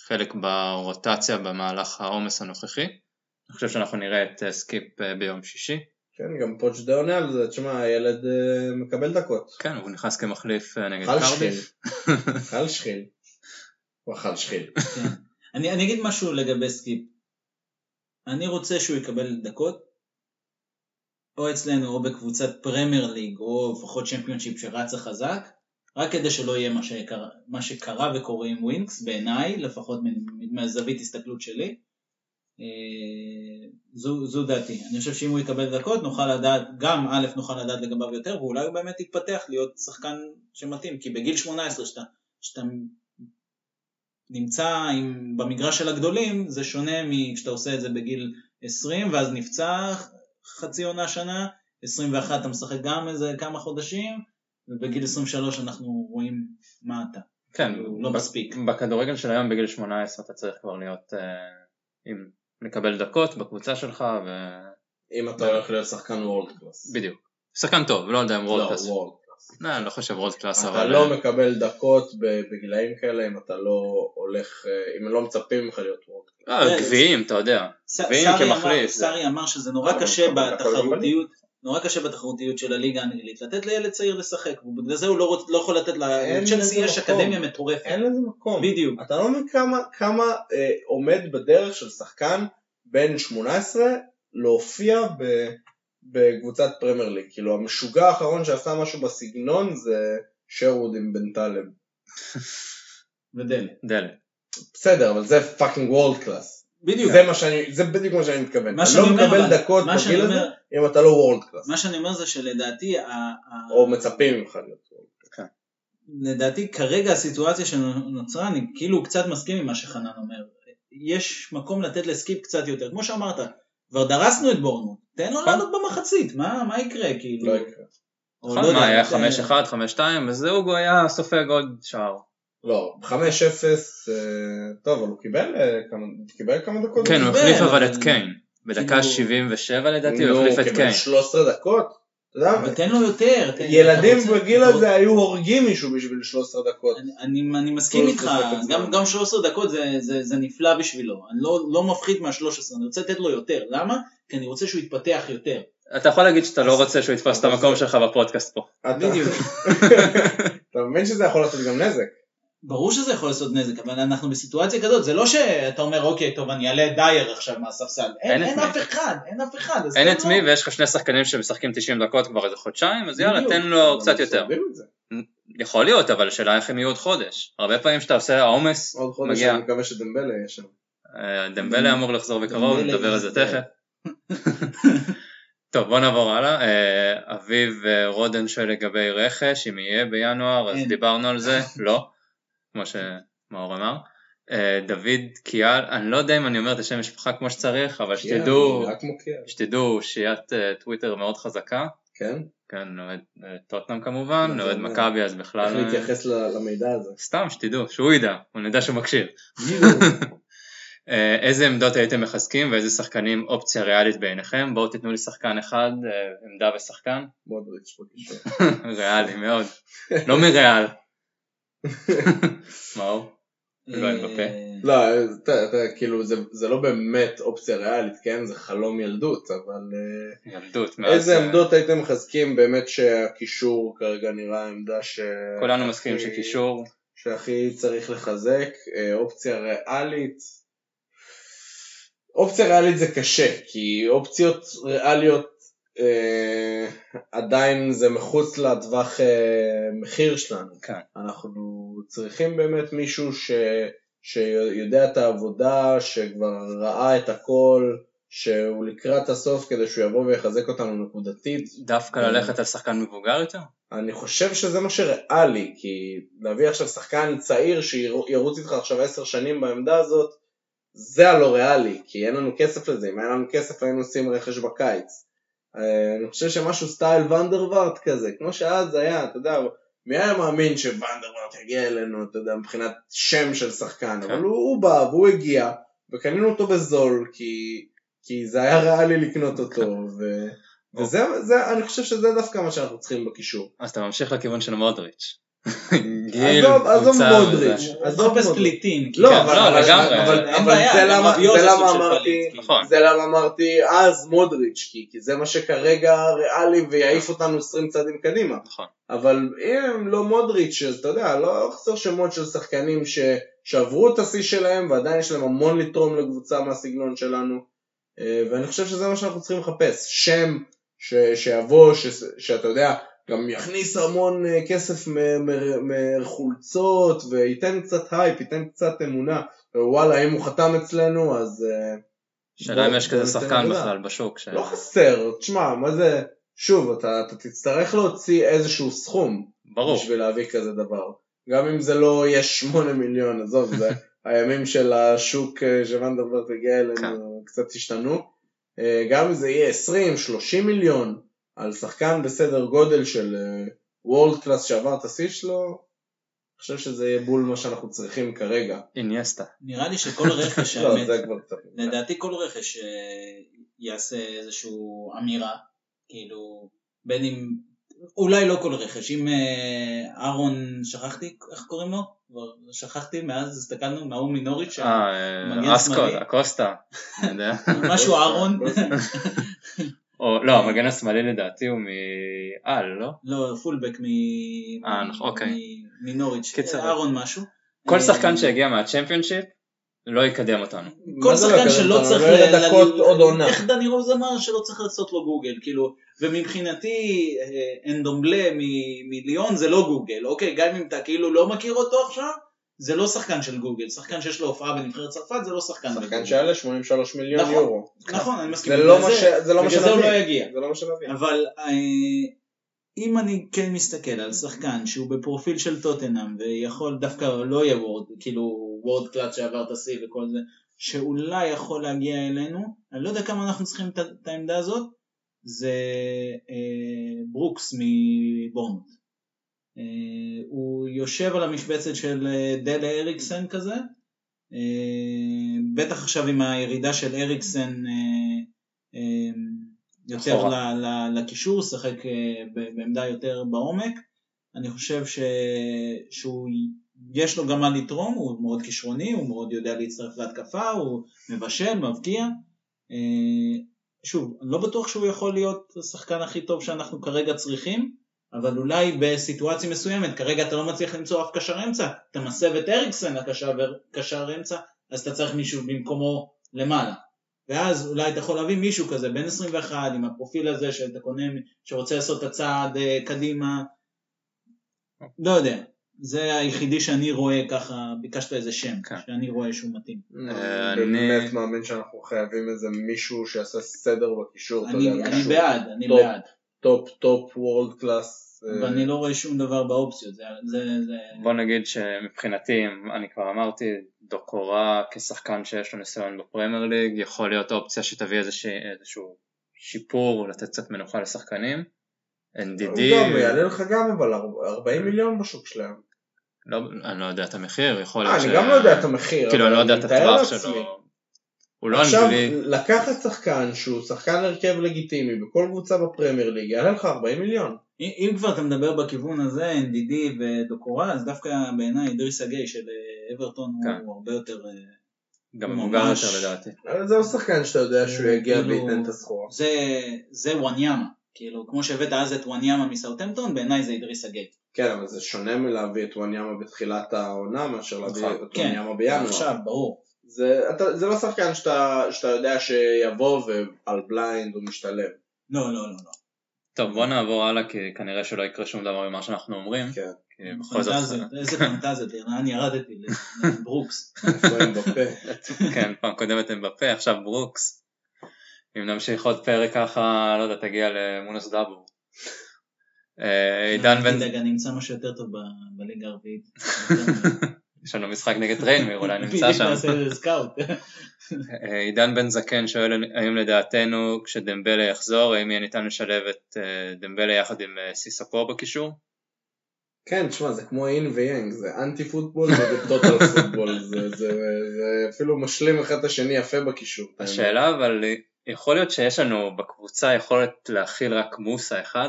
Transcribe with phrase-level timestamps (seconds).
[0.00, 2.84] חלק ברוטציה במהלך העומס הנוכחי.
[2.84, 5.78] אני חושב שאנחנו נראה את סקיפ ביום שישי.
[6.20, 9.56] כן, גם פוץ' עונה על זה, תשמע, הילד אה, מקבל דקות.
[9.58, 11.74] כן, הוא נכנס כמחליף אה, נגד קרדיף.
[12.36, 13.04] אחלה שחקן.
[14.04, 14.70] הוא אכל שחיל.
[14.94, 15.08] כן.
[15.54, 17.04] אני אני אגיד משהו לגבי סקיפ.
[18.26, 19.82] אני רוצה שהוא יקבל דקות,
[21.38, 25.48] או אצלנו או בקבוצת פרמייר ליג, או לפחות צ'מפיונשיפ שרצה חזק,
[25.96, 30.00] רק כדי שלא יהיה מה שקרה, מה שקרה וקורה עם ווינקס, בעיניי, לפחות
[30.52, 31.80] מהזווית הסתכלות שלי.
[32.60, 34.80] אה, זו, זו דעתי.
[34.90, 38.66] אני חושב שאם הוא יקבל דקות נוכל לדעת, גם א' נוכל לדעת לגביו יותר, ואולי
[38.66, 40.16] הוא באמת יתפתח להיות שחקן
[40.52, 42.02] שמתאים, כי בגיל 18 שאתה,
[42.40, 42.62] שאתה
[44.30, 49.94] נמצא עם, במגרש של הגדולים, זה שונה מכשאתה עושה את זה בגיל 20 ואז נפצע
[50.46, 51.48] חצי עונה שנה,
[51.82, 54.20] 21 אתה משחק גם איזה כמה חודשים,
[54.68, 56.46] ובגיל 23 אנחנו רואים
[56.82, 57.20] מה אתה.
[57.52, 58.56] כן, לא מספיק.
[58.56, 61.20] בכדורגל של היום בגיל 18 אתה צריך כבר להיות אה,
[62.06, 62.30] עם
[62.62, 64.04] לקבל דקות בקבוצה שלך
[65.12, 66.86] אם אתה הולך להיות שחקן world class.
[66.90, 67.20] ובדיוק.
[67.54, 68.86] שחקן טוב, לא יודע אם לא, world class.
[68.86, 69.60] world class.
[69.60, 70.86] לא, אני לא חושב world class, אתה אבל...
[70.86, 73.82] לא אה, מקבל דקות ב- בגילאים כאלה אם אתה לא
[74.14, 76.72] הולך, אה, אם לא מצפים ממך להיות world class.
[76.72, 77.68] אה, גביעים, אתה יודע.
[78.06, 78.90] גביעים סארי אמר- כמחליף.
[78.90, 81.30] סארי אמר שזה נורא אבל קשה בתחרותיות,
[81.62, 85.52] נורא קשה בתחרותיות של הליגה האנגלית, לתת לילד צעיר לשחק, ובגלל זה הוא לא רוצ-
[85.52, 86.04] לא יכול לתת ל...
[86.40, 87.14] לצ'לסי יש מקום.
[87.20, 87.82] אקדמיה מטורפת.
[87.84, 88.62] אין לזה מקום.
[88.62, 89.00] בדיוק.
[89.06, 92.44] אתה לא מבין כמה, כמה אה, עומד בדרך של שחקן
[92.84, 93.82] בן 18
[94.34, 95.48] להופיע ב,
[96.02, 97.24] בקבוצת פרמייר ליג.
[97.30, 100.16] כאילו המשוגע האחרון שעשה משהו בסגנון זה
[100.48, 101.64] שרוד עם בן טלב.
[103.34, 103.70] ודלת.
[103.84, 104.10] דלת.
[104.74, 106.66] בסדר, אבל זה fucking world class.
[106.82, 107.12] בדיוק.
[107.12, 108.74] זה מה שאני, זה בדיוק מה שאני מתכוון.
[108.74, 110.34] מה שאני לא אומר, מקבל אבל- דקות בגיל הזה
[110.78, 111.68] אם אתה לא world class.
[111.68, 113.32] מה שאני אומר זה שלדעתי, ה-
[113.70, 115.48] או מצפים ממך להיות world class.
[116.22, 120.36] לדעתי כרגע הסיטואציה שנוצרה, אני כאילו קצת מסכים עם מה שחנן אומר.
[120.92, 122.90] יש מקום לתת לסקיפ קצת יותר.
[122.90, 123.36] כמו שאמרת,
[123.90, 125.52] כבר דרסנו את בורנמות', תן לו נכון.
[125.52, 127.08] לעלות במחצית, מה מה יקרה?
[127.20, 127.46] כאילו...
[127.46, 127.84] לא יקרה.
[128.44, 129.16] נכון, לא מה, היה אתה-
[129.64, 132.16] 5-1, 5-2, אז אוגו היה סופג עוד שער.
[132.64, 133.12] לא, 5-0,
[134.08, 134.14] אה,
[134.84, 136.06] טוב, אבל הוא קיבל אה, כמה-
[136.36, 137.08] קיבל כמה דקות.
[137.08, 138.34] כן, הוא החליף אבל- את קיין.
[138.66, 140.92] בדקה כאילו- 77 לדעתי הוא החליף את קיין.
[140.92, 142.00] 13 דקות.
[142.36, 143.50] אבל תן לו יותר.
[143.60, 146.96] ילדים בגיל הזה היו הורגים מישהו בשביל 13 דקות.
[147.20, 147.42] אני,
[147.72, 148.90] מסכים איתך, גם, זמן.
[148.92, 153.00] גם 13 דקות זה, זה, זה נפלא בשבילו, אני לא, לא מפחית מה-13, אני רוצה
[153.00, 153.96] לתת לו יותר, למה?
[154.28, 155.60] כי אני רוצה שהוא יתפתח יותר.
[155.96, 158.60] אתה יכול להגיד שאתה לא רוצה שהוא יתפוס את המקום זה- שלך בפודקאסט פה.
[158.98, 159.28] בדיוק.
[160.70, 162.04] אתה מבין שזה יכול לעשות גם נזק.
[162.62, 166.50] ברור שזה יכול לעשות נזק, אבל אנחנו בסיטואציה כזאת, זה לא שאתה אומר, אוקיי, טוב,
[166.50, 168.58] אני אעלה את דייר עכשיו מהספסל, אין, אין אין.
[168.58, 169.80] אף אחד, אין אף אחד.
[169.96, 170.28] אין את לו.
[170.28, 173.48] מי ויש לך שני שחקנים שמשחקים 90 דקות כבר איזה חודשיים, אז יאללה.
[173.48, 174.46] תן לו קצת אבל יותר.
[175.58, 177.54] יכול להיות, אבל השאלה איך הם יהיו עוד חודש.
[177.58, 179.54] הרבה פעמים שאתה עושה העומס, עוד חודש מגיע.
[179.54, 180.62] אני מקווה שדמבלה יהיה שם.
[181.16, 183.34] אה, דמבלה אמור לחזור בקרוב, נדבר על זה.
[183.34, 183.60] תכף.
[185.70, 190.78] טוב בוא נעבור הלאה, אה, אביב אה, רודן שואל לגבי רכש, אם יהיה בינואר, אז.
[190.88, 192.06] דיברנו על זה, לא,
[192.72, 193.96] כמו שמאור אמר.
[194.50, 198.16] אה, דוד קיאל, אני לא יודע אם אני אומר את השם משפחה כמו שצריך, אבל
[198.16, 198.86] שתדעו.
[199.46, 202.42] שתדעו שיית אה, טוויטר מאוד חזקה, כן?
[202.68, 204.88] כן, אוהד אה, טוטנאם כמובן, אוהד אומר?
[204.90, 207.10] מכבי אז איך בכלל, אה, להתייחס למידע הזה.
[207.18, 209.26] סתם שתדעו, שהוא ידע, הוא נדע שהוא מקשיב.
[211.42, 214.74] איזה עמדות הייתם מחזקים ואיזה שחקנים אופציה ריאלית בעיניכם?
[214.74, 215.92] בואו תיתנו לי שחקן אחד,
[216.52, 217.24] עמדה ושחקן.
[217.46, 218.64] מודריץ' בבקשה.
[218.98, 219.66] ריאלי מאוד.
[220.26, 220.86] לא מריאל.
[222.96, 223.32] מאור?
[223.86, 224.74] לא, אה.
[224.84, 224.94] לא,
[225.96, 228.46] כאילו זה, לא באמת אופציה ריאלית, כן?
[228.46, 230.98] זה חלום ילדות, אבל אה, ילדות.
[230.98, 235.20] מאז, איזה עמדות הייתם מחזקים באמת שהקישור כרגע נראה עמדה ש...
[235.58, 240.38] כולנו מסכימים שקישור, שהכי צריך לחזק, אה, אופציה ריאלית.
[242.34, 245.49] אופציה ריאלית זה קשה, כי אופציות ריאליות
[247.32, 250.80] עדיין זה מחוץ לטווח אה, מחיר שלנו.
[250.82, 251.00] כן.
[251.16, 251.52] אנחנו
[252.08, 253.50] צריכים באמת מישהו ש,
[254.22, 257.96] שיודע את העבודה, שכבר ראה את הכל,
[258.28, 261.64] שהוא לקראת הסוף כדי שהוא יבוא ויחזק אותנו נקודתית.
[261.86, 262.30] דווקא אה.
[262.30, 263.58] ללכת על שחקן מבוגר יותר?
[263.92, 269.60] אני חושב שזה מה שריאלי, כי להביא עכשיו שחקן צעיר שירוץ איתך עכשיו עשר שנים
[269.60, 270.30] בעמדה הזאת,
[270.92, 274.58] זה הלא ריאלי, כי אין לנו כסף לזה, אם היה לנו כסף היינו עושים רכש
[274.58, 275.29] בקיץ.
[275.76, 279.60] אה, אני חושב שמשהו סטייל ונדרווארט כזה, כמו שאז היה, אתה יודע,
[280.06, 284.30] מי היה מאמין שוונדרווארט יגיע אלינו, אתה יודע, מבחינת שם של שחקן, כן.
[284.30, 285.72] אבל הוא, הוא בא והוא הגיע,
[286.14, 287.86] וקנינו אותו בזול, כי,
[288.22, 290.46] כי זה היה ריאלי לקנות אותו, ו...
[290.98, 293.72] וזה, זה, אני חושב שזה דווקא מה שאנחנו צריכים בקישור.
[293.80, 295.38] אז אתה ממשיך לכיוון של מודריץ'.
[296.30, 297.88] גיל, עזוב, עזוב קבוצה מודריץ'.
[298.02, 298.56] עזוב מחפש מאוד.
[298.56, 299.12] פליטים.
[299.16, 300.22] לא, כן, אבל, לא, אבל, לגמרי.
[300.22, 302.62] אבל, אין אבל בעיה, זה למה, אמרתי, כאילו.
[302.62, 302.86] נכון.
[302.86, 308.18] זה למה אמרתי אז מודריץ', כי, כי זה מה שכרגע ריאלי ויעיף אותנו 20 צעדים
[308.22, 308.56] קדימה.
[308.66, 308.86] נכון.
[309.10, 313.18] אבל אם לא מודריץ', אז אתה יודע, לא חסר שמות של שחקנים ש,
[313.64, 317.60] שעברו את השיא שלהם ועדיין יש להם המון לתרום לקבוצה מהסגנון שלנו.
[318.20, 320.58] אה, ואני חושב שזה מה שאנחנו צריכים לחפש, שם
[320.98, 322.06] ש, שיבוא, ש,
[322.38, 322.94] שאתה יודע,
[323.30, 325.08] גם יכניס המון אה, כסף
[326.20, 329.42] מחולצות וייתן קצת הייפ, ייתן קצת אמונה.
[329.74, 331.66] וואלה, אם הוא חתם אצלנו אז...
[331.70, 331.96] אה,
[332.56, 333.68] שאלה אם יש כזה שחקן.
[333.70, 334.38] בכלל בשוק.
[334.38, 336.22] ש- לא חסר, תשמע, מה זה,
[336.56, 339.96] שוב, אתה, אתה תצטרך להוציא איזשהו סכום ברור.
[339.96, 341.10] בשביל להביא כזה דבר.
[341.48, 343.90] גם אם זה לא יהיה 8 מיליון, עזוב, זה
[344.24, 347.02] הימים של השוק אה, שואן דר וארט הגיע כן.
[347.04, 348.40] אלינו קצת השתנו.
[349.10, 351.20] גם אם זה יהיה 20, 30 מיליון
[351.60, 353.36] על שחקן בסדר גודל של
[354.04, 355.64] וורלד קלאס שעבר את השיא שלו,
[356.60, 358.80] אני חושב שזה יהיה בול מה שאנחנו צריכים כרגע.
[358.96, 359.44] אינייסטה.
[359.60, 361.08] נראה לי שכל רכש, לא, האמת.
[361.74, 362.82] לדעתי כל רכש אה,
[363.78, 364.70] יעשה איזושהי
[365.18, 365.56] אמירה,
[366.08, 366.70] כאילו,
[367.04, 367.48] בין אם,
[368.16, 372.02] אולי לא כל רכש, אם אה, אהרון, שכחתי, איך קוראים לו?
[372.30, 375.10] כבר שכחתי, מאז הסתכלנו, מההוא מנוריץ', אה,
[375.50, 376.22] מגן אה, אסקו, שמאלי.
[376.22, 376.74] אקוסטה.
[377.94, 378.58] משהו אהרון,
[380.20, 383.08] או לא, המגן השמאלי לדעתי הוא מעל, לא?
[383.24, 385.48] לא, פולבק מ- אה, נכון, אוקיי.
[385.50, 386.78] מ- מנוריץ', קיצר.
[386.80, 387.42] אהרון משהו.
[387.88, 389.44] כל אה, שחקן שהגיע מהצ'מפיונשיפ
[390.06, 390.88] לא יקדם אותנו.
[391.22, 392.00] כל לא שחקן שלא?
[392.02, 393.46] צריך לא דקות עוד עונה.
[393.46, 396.88] איך דני רוז אמר שלא צריך לעשות לו גוגל כאילו ומבחינתי
[397.42, 401.96] אה, אנדומבלה מ- מליון זה לא גוגל אוקיי גם אם אתה כאילו לא מכיר אותו
[402.06, 402.30] עכשיו
[402.82, 406.00] זה לא שחקן של גוגל שחקן שיש לו הופעה בנבחרת צרפת זה לא שחקן שחקן
[406.06, 406.24] בגוגל.
[406.24, 407.54] שיעלה 83 מיליון נכון.
[407.54, 407.88] יורו.
[408.12, 410.18] נכון אני מסכים זה לא מה ש- זה לא מה בגלל זה הוא לא שנביא.
[410.18, 411.08] יגיע זה לא מה שנביא.
[411.12, 411.64] אבל אה,
[412.98, 418.06] אם אני כן מסתכל על שחקן שהוא בפרופיל של טוטנאם ויכול דווקא לא יהיה וורד,
[418.20, 418.42] כאילו
[418.84, 420.38] וורד קלאט שעבר את השיא וכל זה,
[420.78, 422.58] שאולי יכול להגיע אלינו,
[422.92, 423.88] אני לא יודע כמה אנחנו צריכים
[424.22, 424.86] את העמדה הזאת,
[425.42, 425.72] זה
[426.50, 426.54] אה,
[427.32, 428.99] ברוקס מבורנות.
[429.78, 433.74] אה, הוא יושב על המשבצת של אה, דלה אריקסן כזה,
[434.52, 437.82] אה, בטח עכשיו עם הירידה של אריקסן
[440.08, 440.48] יותר
[441.14, 442.02] לקישור, שחק
[442.54, 443.94] בעמדה יותר בעומק.
[444.56, 445.18] אני חושב ש...
[446.10, 446.48] שהוא,
[447.14, 451.74] יש לו גם מה לתרום, הוא מאוד כישרוני, הוא מאוד יודע להצטרף להתקפה, הוא מבשל,
[451.74, 452.26] מבקיע.
[454.04, 457.94] שוב, אני לא בטוח שהוא יכול להיות השחקן הכי טוב שאנחנו כרגע צריכים,
[458.32, 462.68] אבל אולי בסיטואציה מסוימת, כרגע אתה לא מצליח למצוא אף קשר אמצע, אתה מסב את
[462.68, 463.58] אריקסן לקשר
[463.90, 464.56] קשר אמצע,
[464.90, 466.94] אז אתה צריך מישהו במקומו למעלה.
[467.48, 471.22] ואז אולי אתה יכול להביא מישהו כזה, בן 21, עם הפרופיל הזה שאתה קונה,
[471.64, 473.62] שרוצה לעשות את הצעד אה, קדימה,
[475.18, 475.56] לא יודע.
[476.02, 478.96] זה היחידי שאני רואה ככה, ביקשת איזה שם, כן.
[479.06, 479.98] שאני רואה שהוא מתאים.
[480.30, 485.06] אה, אני אני- באמת מאמין שאנחנו חייבים איזה מישהו שיעשה סדר בקישור, אתה אני, יודע,
[485.06, 486.00] אני בעד, אני טוב.
[486.00, 486.20] בעד.
[486.60, 488.30] top top world class.
[488.60, 491.22] ואני לא רואה שום דבר באופציות, זה, זה, זה...
[491.22, 493.64] בוא נגיד שמבחינתי, אני כבר אמרתי,
[494.02, 499.16] דוקורה כשחקן שיש לו ניסיון בפרמייר ליג, יכול להיות אופציה שתביא איזושה, איזשהו
[499.54, 501.64] שיפור, לתת קצת מנוחה לשחקנים.
[502.36, 505.74] הוא אנדידי, גם יעלה לך גם אבל 40 מיליון בשוק שלהם.
[506.46, 509.30] לא, אני לא יודע את המחיר, יכול אה, להיות אני גם לא יודע את המחיר.
[509.30, 510.52] כאילו אבל אני לא יודע את מתאר הטווח לעצמי.
[510.52, 510.79] שלו.
[511.60, 516.70] הוא לא עכשיו, אנגלי, לקחת שחקן שהוא שחקן הרכב לגיטימי בכל קבוצה בפרמייר ליג, יעלה
[516.70, 517.56] לך 40 מיליון.
[517.80, 522.58] אם אם כבר אתה מדבר בכיוון הזה, NDD ודוקורה, אז דווקא בעיניי אידריס אגיי של
[522.58, 523.84] אה, אברטון כן.
[523.84, 524.38] הוא הרבה יותר...
[524.46, 524.50] אה,
[525.38, 526.50] גם מבוגר ממש- יותר לדעתי.
[526.68, 529.26] אבל זה לא שחקן שאתה יודע שהוא יגיע כאילו- וייתן את הסחורה.
[529.30, 529.48] זה,
[530.10, 530.84] זה וואניאמה.
[531.14, 534.26] כאילו, כמו שהבאת אז את וואניאמה מסאוטמפטון, בעיניי זה אידריס אגיי.
[534.54, 538.14] כן, אבל זה שונה מלהביא את וואניאמה בתחילת העונה מאשר להביא נכון.
[538.14, 539.04] את כן, וואניאמה בינואר.
[539.04, 539.82] עכשיו, ברור.
[540.10, 544.90] זה, אתה, זה לא שחקן שאתה, שאתה יודע שיבוא ועל blind הוא משתלם.
[545.30, 545.76] לא, לא, לא.
[545.84, 545.90] לא.
[546.54, 549.66] טוב בוא נעבור הלאה כי כנראה שלא יקרה שום דבר ממה שאנחנו אומרים.
[549.72, 549.90] כן.
[550.50, 552.78] פנטזיות, איזה פנטזיות, לאן ירדתי?
[553.24, 553.94] לברוקס.
[555.54, 557.64] כן פעם קודמת הם בפה עכשיו ברוקס.
[558.56, 561.66] אם נמשיך עוד פרק ככה לא יודע תגיע למונאס דאבור.
[563.00, 566.24] אה, עידן בן אני אמצא משהו יותר טוב ב- בליגה הרביעית.
[567.64, 569.44] יש לנו משחק נגד ריינמיר אולי נמצא בדיוק שם.
[569.44, 570.30] נעשה איזה scout.
[571.42, 576.74] אה, עידן בן זקן שואל האם לדעתנו כשדמבלה יחזור האם יהיה ניתן לשלב את אה,
[576.80, 578.72] דמבלה יחד עם אה, סיסוקו בקישור?
[579.86, 584.08] כן, תשמע, זה כמו יין ויאנג, זה anti football וזה total football, זה, זה,
[584.56, 586.88] זה אפילו משלים אחד את השני יפה בקישור.
[586.98, 587.84] השאלה אבל
[588.26, 591.88] יכול להיות שיש לנו בקבוצה יכולת להכיל רק מוסה אחד?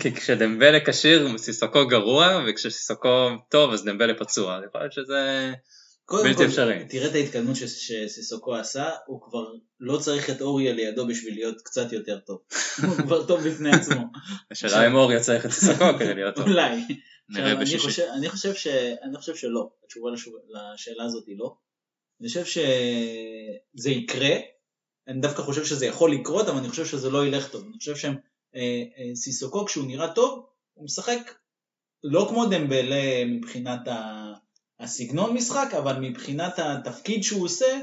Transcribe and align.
כי 0.00 0.12
כשדמבלה 0.16 0.78
כשיר 0.86 1.38
סיסוקו 1.38 1.86
גרוע 1.86 2.44
וכשסיסוקו 2.48 3.28
טוב 3.48 3.72
אז 3.72 3.84
דמבלה 3.84 4.14
פצוע, 4.14 4.60
יכול 4.66 4.80
להיות 4.80 4.92
שזה 4.92 5.52
קודם 6.10 6.24
בלתי 6.24 6.38
כל, 6.38 6.44
אפשרי. 6.44 6.84
תראה 6.88 7.08
את 7.08 7.14
ההתקדמות 7.14 7.56
שסיסוקו 7.56 8.54
עשה, 8.54 8.90
הוא 9.06 9.22
כבר 9.22 9.44
לא 9.80 9.98
צריך 9.98 10.30
את 10.30 10.40
אוריה 10.40 10.72
לידו 10.72 11.06
בשביל 11.06 11.34
להיות 11.34 11.62
קצת 11.62 11.92
יותר 11.92 12.18
טוב. 12.18 12.38
הוא 12.88 12.96
כבר 12.96 13.26
טוב 13.26 13.48
בפני 13.48 13.70
עצמו. 13.70 14.02
השאלה 14.50 14.86
אם 14.86 14.94
אור 14.94 15.12
יצא 15.12 15.36
את 15.36 15.50
סיסוקו 15.50 15.84
כדי 15.98 16.14
להיות 16.14 16.34
טוב. 16.34 16.48
אולי. 16.48 16.84
אני. 18.14 18.28
חושב, 18.28 19.34
שלא, 19.34 19.70
התשובה 19.84 20.10
לשאלה 20.10 21.04
הזאת 21.04 21.26
היא 21.26 21.38
לא. 21.38 21.54
אני 22.20 22.28
חושב 22.28 22.44
שזה 22.44 23.90
יקרה, 23.90 24.36
אני 25.08 25.20
דווקא 25.20 25.42
חושב 25.42 25.64
שזה 25.64 25.86
יכול 25.86 26.12
לקרות, 26.12 26.48
אבל 26.48 26.58
אני 26.58 26.68
חושב 26.68 26.86
שזה 26.86 27.10
לא 27.10 27.26
ילך 27.26 27.48
טוב. 27.48 27.64
אני 27.68 27.78
חושב 27.78 27.96
שהם, 27.96 28.16
סיסוקו 29.14 29.64
כשהוא 29.64 29.86
נראה 29.86 30.14
טוב, 30.14 30.46
הוא 30.74 30.84
משחק 30.84 31.34
לא 32.04 32.26
כמו 32.28 32.46
דמבלה 32.46 33.24
מבחינת 33.26 33.80
הסגנון 34.80 35.34
משחק, 35.34 35.74
אבל 35.78 36.00
מבחינת 36.00 36.58
התפקיד 36.58 37.22
שהוא 37.22 37.44
עושה, 37.44 37.78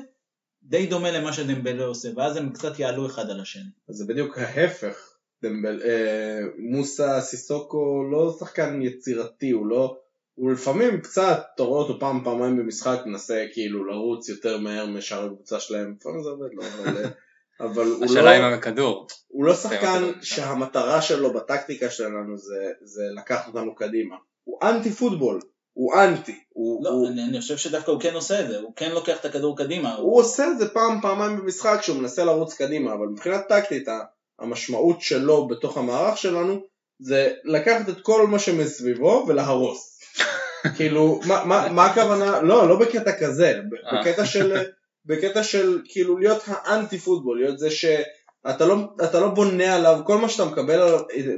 די 0.63 0.85
דומה 0.85 1.11
למה 1.11 1.33
שדמבלה 1.33 1.85
עושה, 1.85 2.09
ואז 2.15 2.37
הם 2.37 2.49
קצת 2.53 2.79
יעלו 2.79 3.05
אחד 3.05 3.29
על 3.29 3.39
השני. 3.39 3.69
אז 3.89 3.95
זה 3.95 4.05
בדיוק 4.05 4.37
ההפך. 4.37 5.17
דמבל, 5.43 5.81
אה, 5.83 6.39
מוסה 6.57 7.21
סיסוקו 7.21 8.03
לא 8.11 8.35
שחקן 8.39 8.81
יצירתי, 8.81 9.51
הוא 9.51 9.67
לא... 9.67 9.97
הוא 10.35 10.51
לפעמים 10.51 11.01
קצת, 11.01 11.45
אתה 11.55 11.63
רואה 11.63 11.81
אותו 11.81 11.99
פעם 11.99 12.23
פעמיים 12.23 12.57
במשחק, 12.57 12.99
מנסה 13.05 13.45
כאילו 13.53 13.85
לרוץ 13.85 14.29
יותר 14.29 14.57
מהר 14.57 14.85
משאר 14.85 15.25
הקבוצה 15.25 15.59
שלהם, 15.59 15.95
לפעמים 15.99 16.23
זה 16.23 16.29
עובד 16.29 16.49
לו, 16.53 16.63
אבל, 16.63 16.97
אה, 16.97 17.09
אבל 17.59 17.85
הוא, 17.85 18.05
השאלה 18.05 18.37
אם 18.37 18.41
לא, 18.41 18.55
הכדור. 18.55 19.07
הוא 19.27 19.45
לא 19.45 19.53
שחקן. 19.53 20.11
שהמטרה 20.21 21.01
שלו 21.01 21.33
בטקטיקה 21.33 21.89
שלנו 21.89 22.37
זה, 22.37 22.71
זה 22.81 23.01
לקחת 23.15 23.47
אותנו 23.47 23.75
קדימה. 23.75 24.15
הוא 24.43 24.59
אנטי 24.63 24.91
פוטבול, 24.91 25.39
הוא 25.73 25.93
אנטי, 25.95 26.39
הוא, 26.49 26.85
לא, 26.85 26.89
הוא, 26.89 27.07
אני, 27.07 27.23
אני 27.23 27.41
חושב 27.41 27.57
שדווקא 27.57 27.91
הוא 27.91 28.01
כן 28.01 28.13
עושה 28.13 28.41
את 28.41 28.47
זה, 28.47 28.57
הוא 28.59 28.73
כן 28.75 28.91
לוקח 28.91 29.19
את 29.19 29.25
הכדור 29.25 29.57
קדימה, 29.57 29.95
הוא, 29.95 30.11
הוא 30.11 30.19
עושה 30.19 30.47
את 30.47 30.59
זה 30.59 30.69
פעם 30.69 31.01
פעמיים 31.01 31.37
במשחק 31.37 31.79
שהוא 31.81 31.97
מנסה 31.97 32.25
לרוץ 32.25 32.53
קדימה, 32.53 32.93
אבל 32.93 33.07
מבחינת 33.07 33.47
טקטית 33.49 33.87
המשמעות 34.39 35.01
שלו 35.01 35.47
בתוך 35.47 35.77
המערך 35.77 36.17
שלנו 36.17 36.61
זה 36.99 37.33
לקחת 37.43 37.89
את 37.89 38.01
כל 38.01 38.27
מה 38.27 38.39
שמסביבו 38.39 39.25
ולהרוס. 39.27 39.99
כאילו, 40.77 41.19
מה, 41.27 41.45
מה, 41.45 41.67
מה 41.71 41.85
הכוונה? 41.85 42.41
לא, 42.41 42.69
לא 42.69 42.79
בקטע 42.79 43.11
כזה, 43.19 43.59
אה. 43.85 44.01
בקטע 44.01 44.25
של, 44.25 44.57
בקטע 45.07 45.43
של 45.43 45.81
כאילו 45.85 46.17
להיות 46.17 46.43
האנטי 46.45 46.97
פוטבול, 46.97 47.39
להיות 47.39 47.59
זה 47.59 47.71
שאתה 47.71 48.65
לא, 48.65 48.75
לא 49.13 49.27
בונה 49.27 49.75
עליו, 49.75 49.99
כל 50.05 50.17
מה 50.17 50.29
שאתה 50.29 50.45
מקבל 50.45 50.79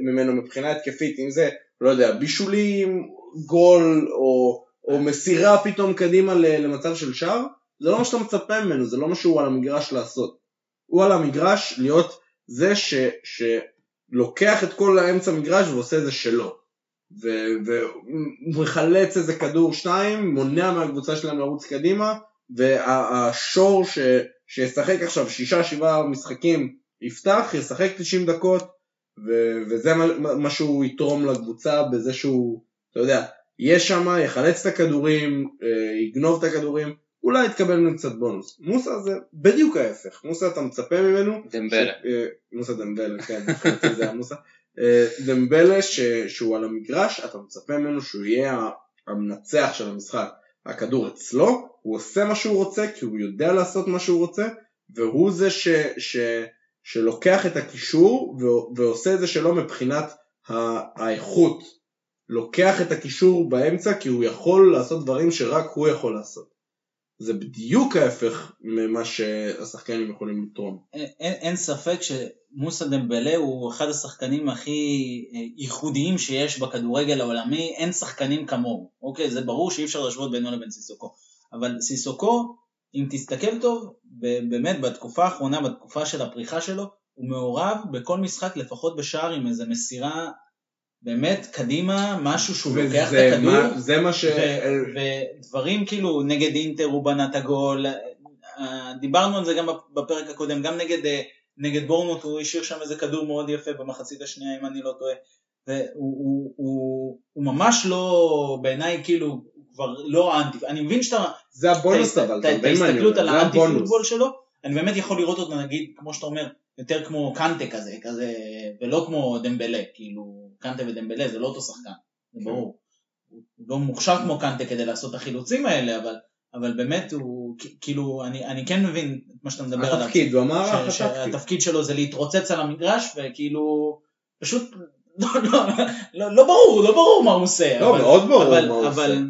ממנו 0.00 0.32
מבחינה 0.32 0.70
התקפית, 0.70 1.18
אם 1.18 1.30
זה, 1.30 1.50
לא 1.80 1.90
יודע, 1.90 2.12
בישולים, 2.12 3.08
גול 3.46 4.08
או, 4.12 4.64
או 4.88 4.98
מסירה 4.98 5.58
פתאום 5.58 5.94
קדימה 5.94 6.34
למצב 6.34 6.96
של 6.96 7.14
שער, 7.14 7.42
זה 7.80 7.90
לא 7.90 7.98
מה 7.98 8.04
שאתה 8.04 8.18
מצפה 8.18 8.64
ממנו, 8.64 8.86
זה 8.86 8.96
לא 8.96 9.08
מה 9.08 9.14
שהוא 9.14 9.40
על 9.40 9.46
המגרש 9.46 9.92
לעשות. 9.92 10.38
הוא 10.86 11.04
על 11.04 11.12
המגרש 11.12 11.74
להיות 11.78 12.20
זה 12.46 12.76
ש, 12.76 12.94
שלוקח 13.24 14.64
את 14.64 14.72
כל 14.72 14.98
האמצע 14.98 15.32
מגרש 15.32 15.68
ועושה 15.68 15.98
את 15.98 16.04
זה 16.04 16.12
שלו. 16.12 16.56
ומחלץ 18.54 19.16
איזה 19.16 19.38
כדור 19.38 19.72
שניים, 19.72 20.34
מונע 20.34 20.72
מהקבוצה 20.72 21.16
שלהם 21.16 21.38
לרוץ 21.38 21.66
קדימה, 21.66 22.14
והשור 22.56 23.84
ש, 23.84 23.98
שישחק 24.46 25.02
עכשיו 25.02 25.30
שישה 25.30 25.64
שבעה 25.64 26.02
משחקים 26.02 26.76
יפתח, 27.02 27.50
ישחק 27.58 27.90
90 27.98 28.26
דקות, 28.26 28.68
ו- 29.26 29.58
וזה 29.70 29.94
מה, 29.94 30.06
מה 30.34 30.50
שהוא 30.50 30.84
יתרום 30.84 31.26
לקבוצה 31.26 31.82
בזה 31.92 32.12
שהוא, 32.14 32.62
אתה 32.92 33.00
יודע, 33.00 33.24
יהיה 33.58 33.78
שם, 33.80 34.16
יחלץ 34.24 34.66
את 34.66 34.74
הכדורים, 34.74 35.48
אה, 35.62 35.68
יגנוב 36.00 36.44
את 36.44 36.50
הכדורים, 36.50 36.94
אולי 37.24 37.46
יתקבל 37.46 37.76
ממנו 37.76 37.96
קצת 37.96 38.12
בונוס. 38.12 38.56
מוסה 38.60 38.98
זה 38.98 39.10
בדיוק 39.34 39.76
ההפך, 39.76 40.20
מוסה 40.24 40.48
אתה 40.48 40.60
מצפה 40.60 41.00
ממנו, 41.00 41.42
דמבלה. 41.50 41.92
ש- 42.02 42.06
אה, 42.06 42.26
מוסה 42.52 42.72
דמבלה, 42.74 43.22
כן, 43.22 43.42
זה 43.96 44.10
המוסה. 44.10 44.34
אה, 44.78 45.06
דמבלה 45.26 45.82
ש- 45.82 46.00
שהוא 46.28 46.56
על 46.56 46.64
המגרש, 46.64 47.20
אתה 47.24 47.38
מצפה 47.38 47.78
ממנו 47.78 48.00
שהוא 48.02 48.24
יהיה 48.24 48.68
המנצח 49.08 49.70
של 49.74 49.88
המשחק. 49.88 50.28
הכדור 50.66 51.08
אצלו, 51.08 51.68
הוא 51.82 51.96
עושה 51.96 52.24
מה 52.24 52.34
שהוא 52.34 52.64
רוצה 52.64 52.92
כי 52.92 53.04
הוא 53.04 53.18
יודע 53.18 53.52
לעשות 53.52 53.88
מה 53.88 53.98
שהוא 53.98 54.18
רוצה, 54.18 54.48
והוא 54.94 55.32
זה 55.32 55.50
ש, 55.50 55.68
ש, 55.98 56.16
שלוקח 56.82 57.46
את 57.46 57.56
הקישור 57.56 58.38
ועושה 58.76 59.14
את 59.14 59.20
זה 59.20 59.26
שלו 59.26 59.54
מבחינת 59.54 60.04
האיכות. 60.96 61.80
לוקח 62.28 62.80
את 62.80 62.92
הקישור 62.92 63.48
באמצע 63.48 63.94
כי 63.94 64.08
הוא 64.08 64.24
יכול 64.24 64.72
לעשות 64.72 65.04
דברים 65.04 65.30
שרק 65.30 65.70
הוא 65.74 65.88
יכול 65.88 66.14
לעשות. 66.14 66.50
זה 67.18 67.32
בדיוק 67.32 67.96
ההפך 67.96 68.52
ממה 68.60 69.04
שהשחקנים 69.04 70.10
יכולים 70.10 70.46
לתרום. 70.50 70.78
אין, 70.92 71.06
אין, 71.20 71.32
אין 71.32 71.56
ספק 71.56 71.98
שמוסא 72.02 72.86
דמבלה 72.86 73.36
הוא 73.36 73.70
אחד 73.70 73.88
השחקנים 73.88 74.48
הכי 74.48 74.70
אה, 75.34 75.40
ייחודיים 75.56 76.18
שיש 76.18 76.58
בכדורגל 76.58 77.20
העולמי, 77.20 77.74
אין 77.76 77.92
שחקנים 77.92 78.46
כמוהו, 78.46 78.90
אוקיי? 79.02 79.30
זה 79.30 79.40
ברור 79.40 79.70
שאי 79.70 79.84
אפשר 79.84 80.04
להשוות 80.04 80.30
בינו 80.30 80.50
לבין 80.50 80.70
סיסוקו, 80.70 81.14
אבל 81.52 81.80
סיסוקו, 81.80 82.56
אם 82.94 83.06
תסתכל 83.10 83.60
טוב, 83.60 83.94
באמת 84.48 84.80
בתקופה 84.80 85.24
האחרונה, 85.24 85.60
בתקופה 85.60 86.06
של 86.06 86.22
הפריחה 86.22 86.60
שלו, 86.60 86.84
הוא 87.14 87.28
מעורב 87.28 87.76
בכל 87.90 88.18
משחק 88.18 88.56
לפחות 88.56 88.96
בשער 88.96 89.32
עם 89.32 89.46
איזה 89.46 89.66
מסירה 89.66 90.30
באמת 91.02 91.46
קדימה, 91.52 92.18
משהו 92.22 92.54
שהוא 92.54 92.76
לוקח 92.76 93.12
את 93.12 93.32
הכדור. 93.32 93.52
מה- 93.52 93.80
זה 93.80 94.00
מה 94.00 94.12
ש... 94.12 94.24
ו- 94.24 95.00
ודברים 95.40 95.86
כאילו 95.86 96.22
נגד 96.22 96.54
אינטר 96.54 96.84
הוא 96.84 97.04
בנה 97.04 97.24
את 97.30 97.34
הגול, 97.34 97.86
אה, 98.58 98.92
דיברנו 99.00 99.36
על 99.36 99.44
זה 99.44 99.54
גם 99.54 99.66
בפרק 99.94 100.30
הקודם, 100.30 100.62
גם 100.62 100.76
נגד, 100.76 101.06
אה, 101.06 101.22
נגד 101.56 101.86
בורנמוט 101.86 102.22
הוא 102.22 102.40
השאיר 102.40 102.62
שם 102.62 102.76
איזה 102.82 102.96
כדור 102.96 103.26
מאוד 103.26 103.48
יפה 103.50 103.72
במחצית 103.72 104.22
השנייה 104.22 104.60
אם 104.60 104.66
אני 104.66 104.82
לא 104.82 104.92
טועה, 104.98 105.14
והוא 105.66 105.84
הוא, 105.96 106.52
הוא, 106.56 107.18
הוא 107.32 107.44
ממש 107.44 107.86
לא, 107.88 108.58
בעיניי 108.62 109.00
כאילו, 109.04 109.44
כבר 109.74 109.94
לא 110.06 110.40
אנטי, 110.40 110.66
אני 110.66 110.80
מבין 110.80 111.02
שאתה, 111.02 111.24
זה 111.50 111.72
הבונוס 111.72 112.18
אבל, 112.18 112.38
את 112.38 112.44
אתה 112.44 112.58
מבין 112.58 112.78
מה 112.78 112.84
אני 112.84 112.92
ההסתכלות? 112.92 113.18
על 113.18 113.28
האנטי. 113.28 113.58
פוטבול 113.78 114.04
שלו, 114.04 114.26
אני 114.64 114.74
באמת 114.74 114.96
יכול 114.96 115.18
לראות 115.20 115.38
אותו 115.38 115.54
נגיד, 115.60 115.92
כמו 115.96 116.14
שאתה 116.14 116.26
אומר, 116.26 116.48
יותר 116.78 117.04
כמו 117.04 117.32
קנטה 117.34 117.66
כזה, 117.66 117.96
כזה, 118.02 118.34
ולא 118.80 119.04
כמו 119.06 119.38
דמבלה, 119.38 119.82
כאילו, 119.94 120.50
קנטה 120.58 120.82
ודמבלה 120.86 121.28
זה 121.28 121.38
לא 121.38 121.46
אותו 121.46 121.60
שחקן, 121.60 121.90
זה 122.32 122.40
ברור. 122.44 122.78
הוא 123.28 123.42
לא 123.68 123.78
מוכשר 123.78 124.16
כמו 124.22 124.38
קנטה 124.38 124.64
כדי 124.64 124.84
לעשות 124.86 125.10
את 125.10 125.20
החילוצים 125.20 125.66
האלה, 125.66 125.98
אבל 126.02 126.14
אבל 126.54 126.72
באמת 126.72 127.12
הוא, 127.12 127.56
כאילו, 127.80 128.24
אני, 128.24 128.46
אני 128.46 128.66
כן 128.66 128.86
מבין 128.86 129.20
את 129.30 129.44
מה 129.44 129.50
שאתה 129.50 129.62
מדבר 129.62 129.86
עליו. 129.94 130.04
התפקיד, 130.04 130.32
ש- 130.90 131.00
הטקטי. 131.00 131.30
שהתפקיד 131.30 131.60
שלו 131.60 131.84
זה 131.84 131.94
להתרוצץ 131.94 132.50
על 132.50 132.60
המגרש 132.60 133.04
וכאילו 133.16 133.98
פשוט 134.40 134.70
לא, 135.18 135.28
לא, 135.52 135.60
לא, 136.14 136.34
לא 136.34 136.44
ברור, 136.44 136.82
לא 136.84 136.92
ברור 136.92 137.22
מה 137.24 137.32
הוא 137.32 137.42
עושה. 137.42 137.80
לא, 137.80 137.90
אבל, 137.90 137.98
מאוד 137.98 138.28
ברור 138.28 138.42
אבל, 138.42 138.68
מה 138.68 138.74
הוא 138.74 138.80
אבל, 138.80 138.88
עושה. 138.88 139.04
אבל 139.06 139.29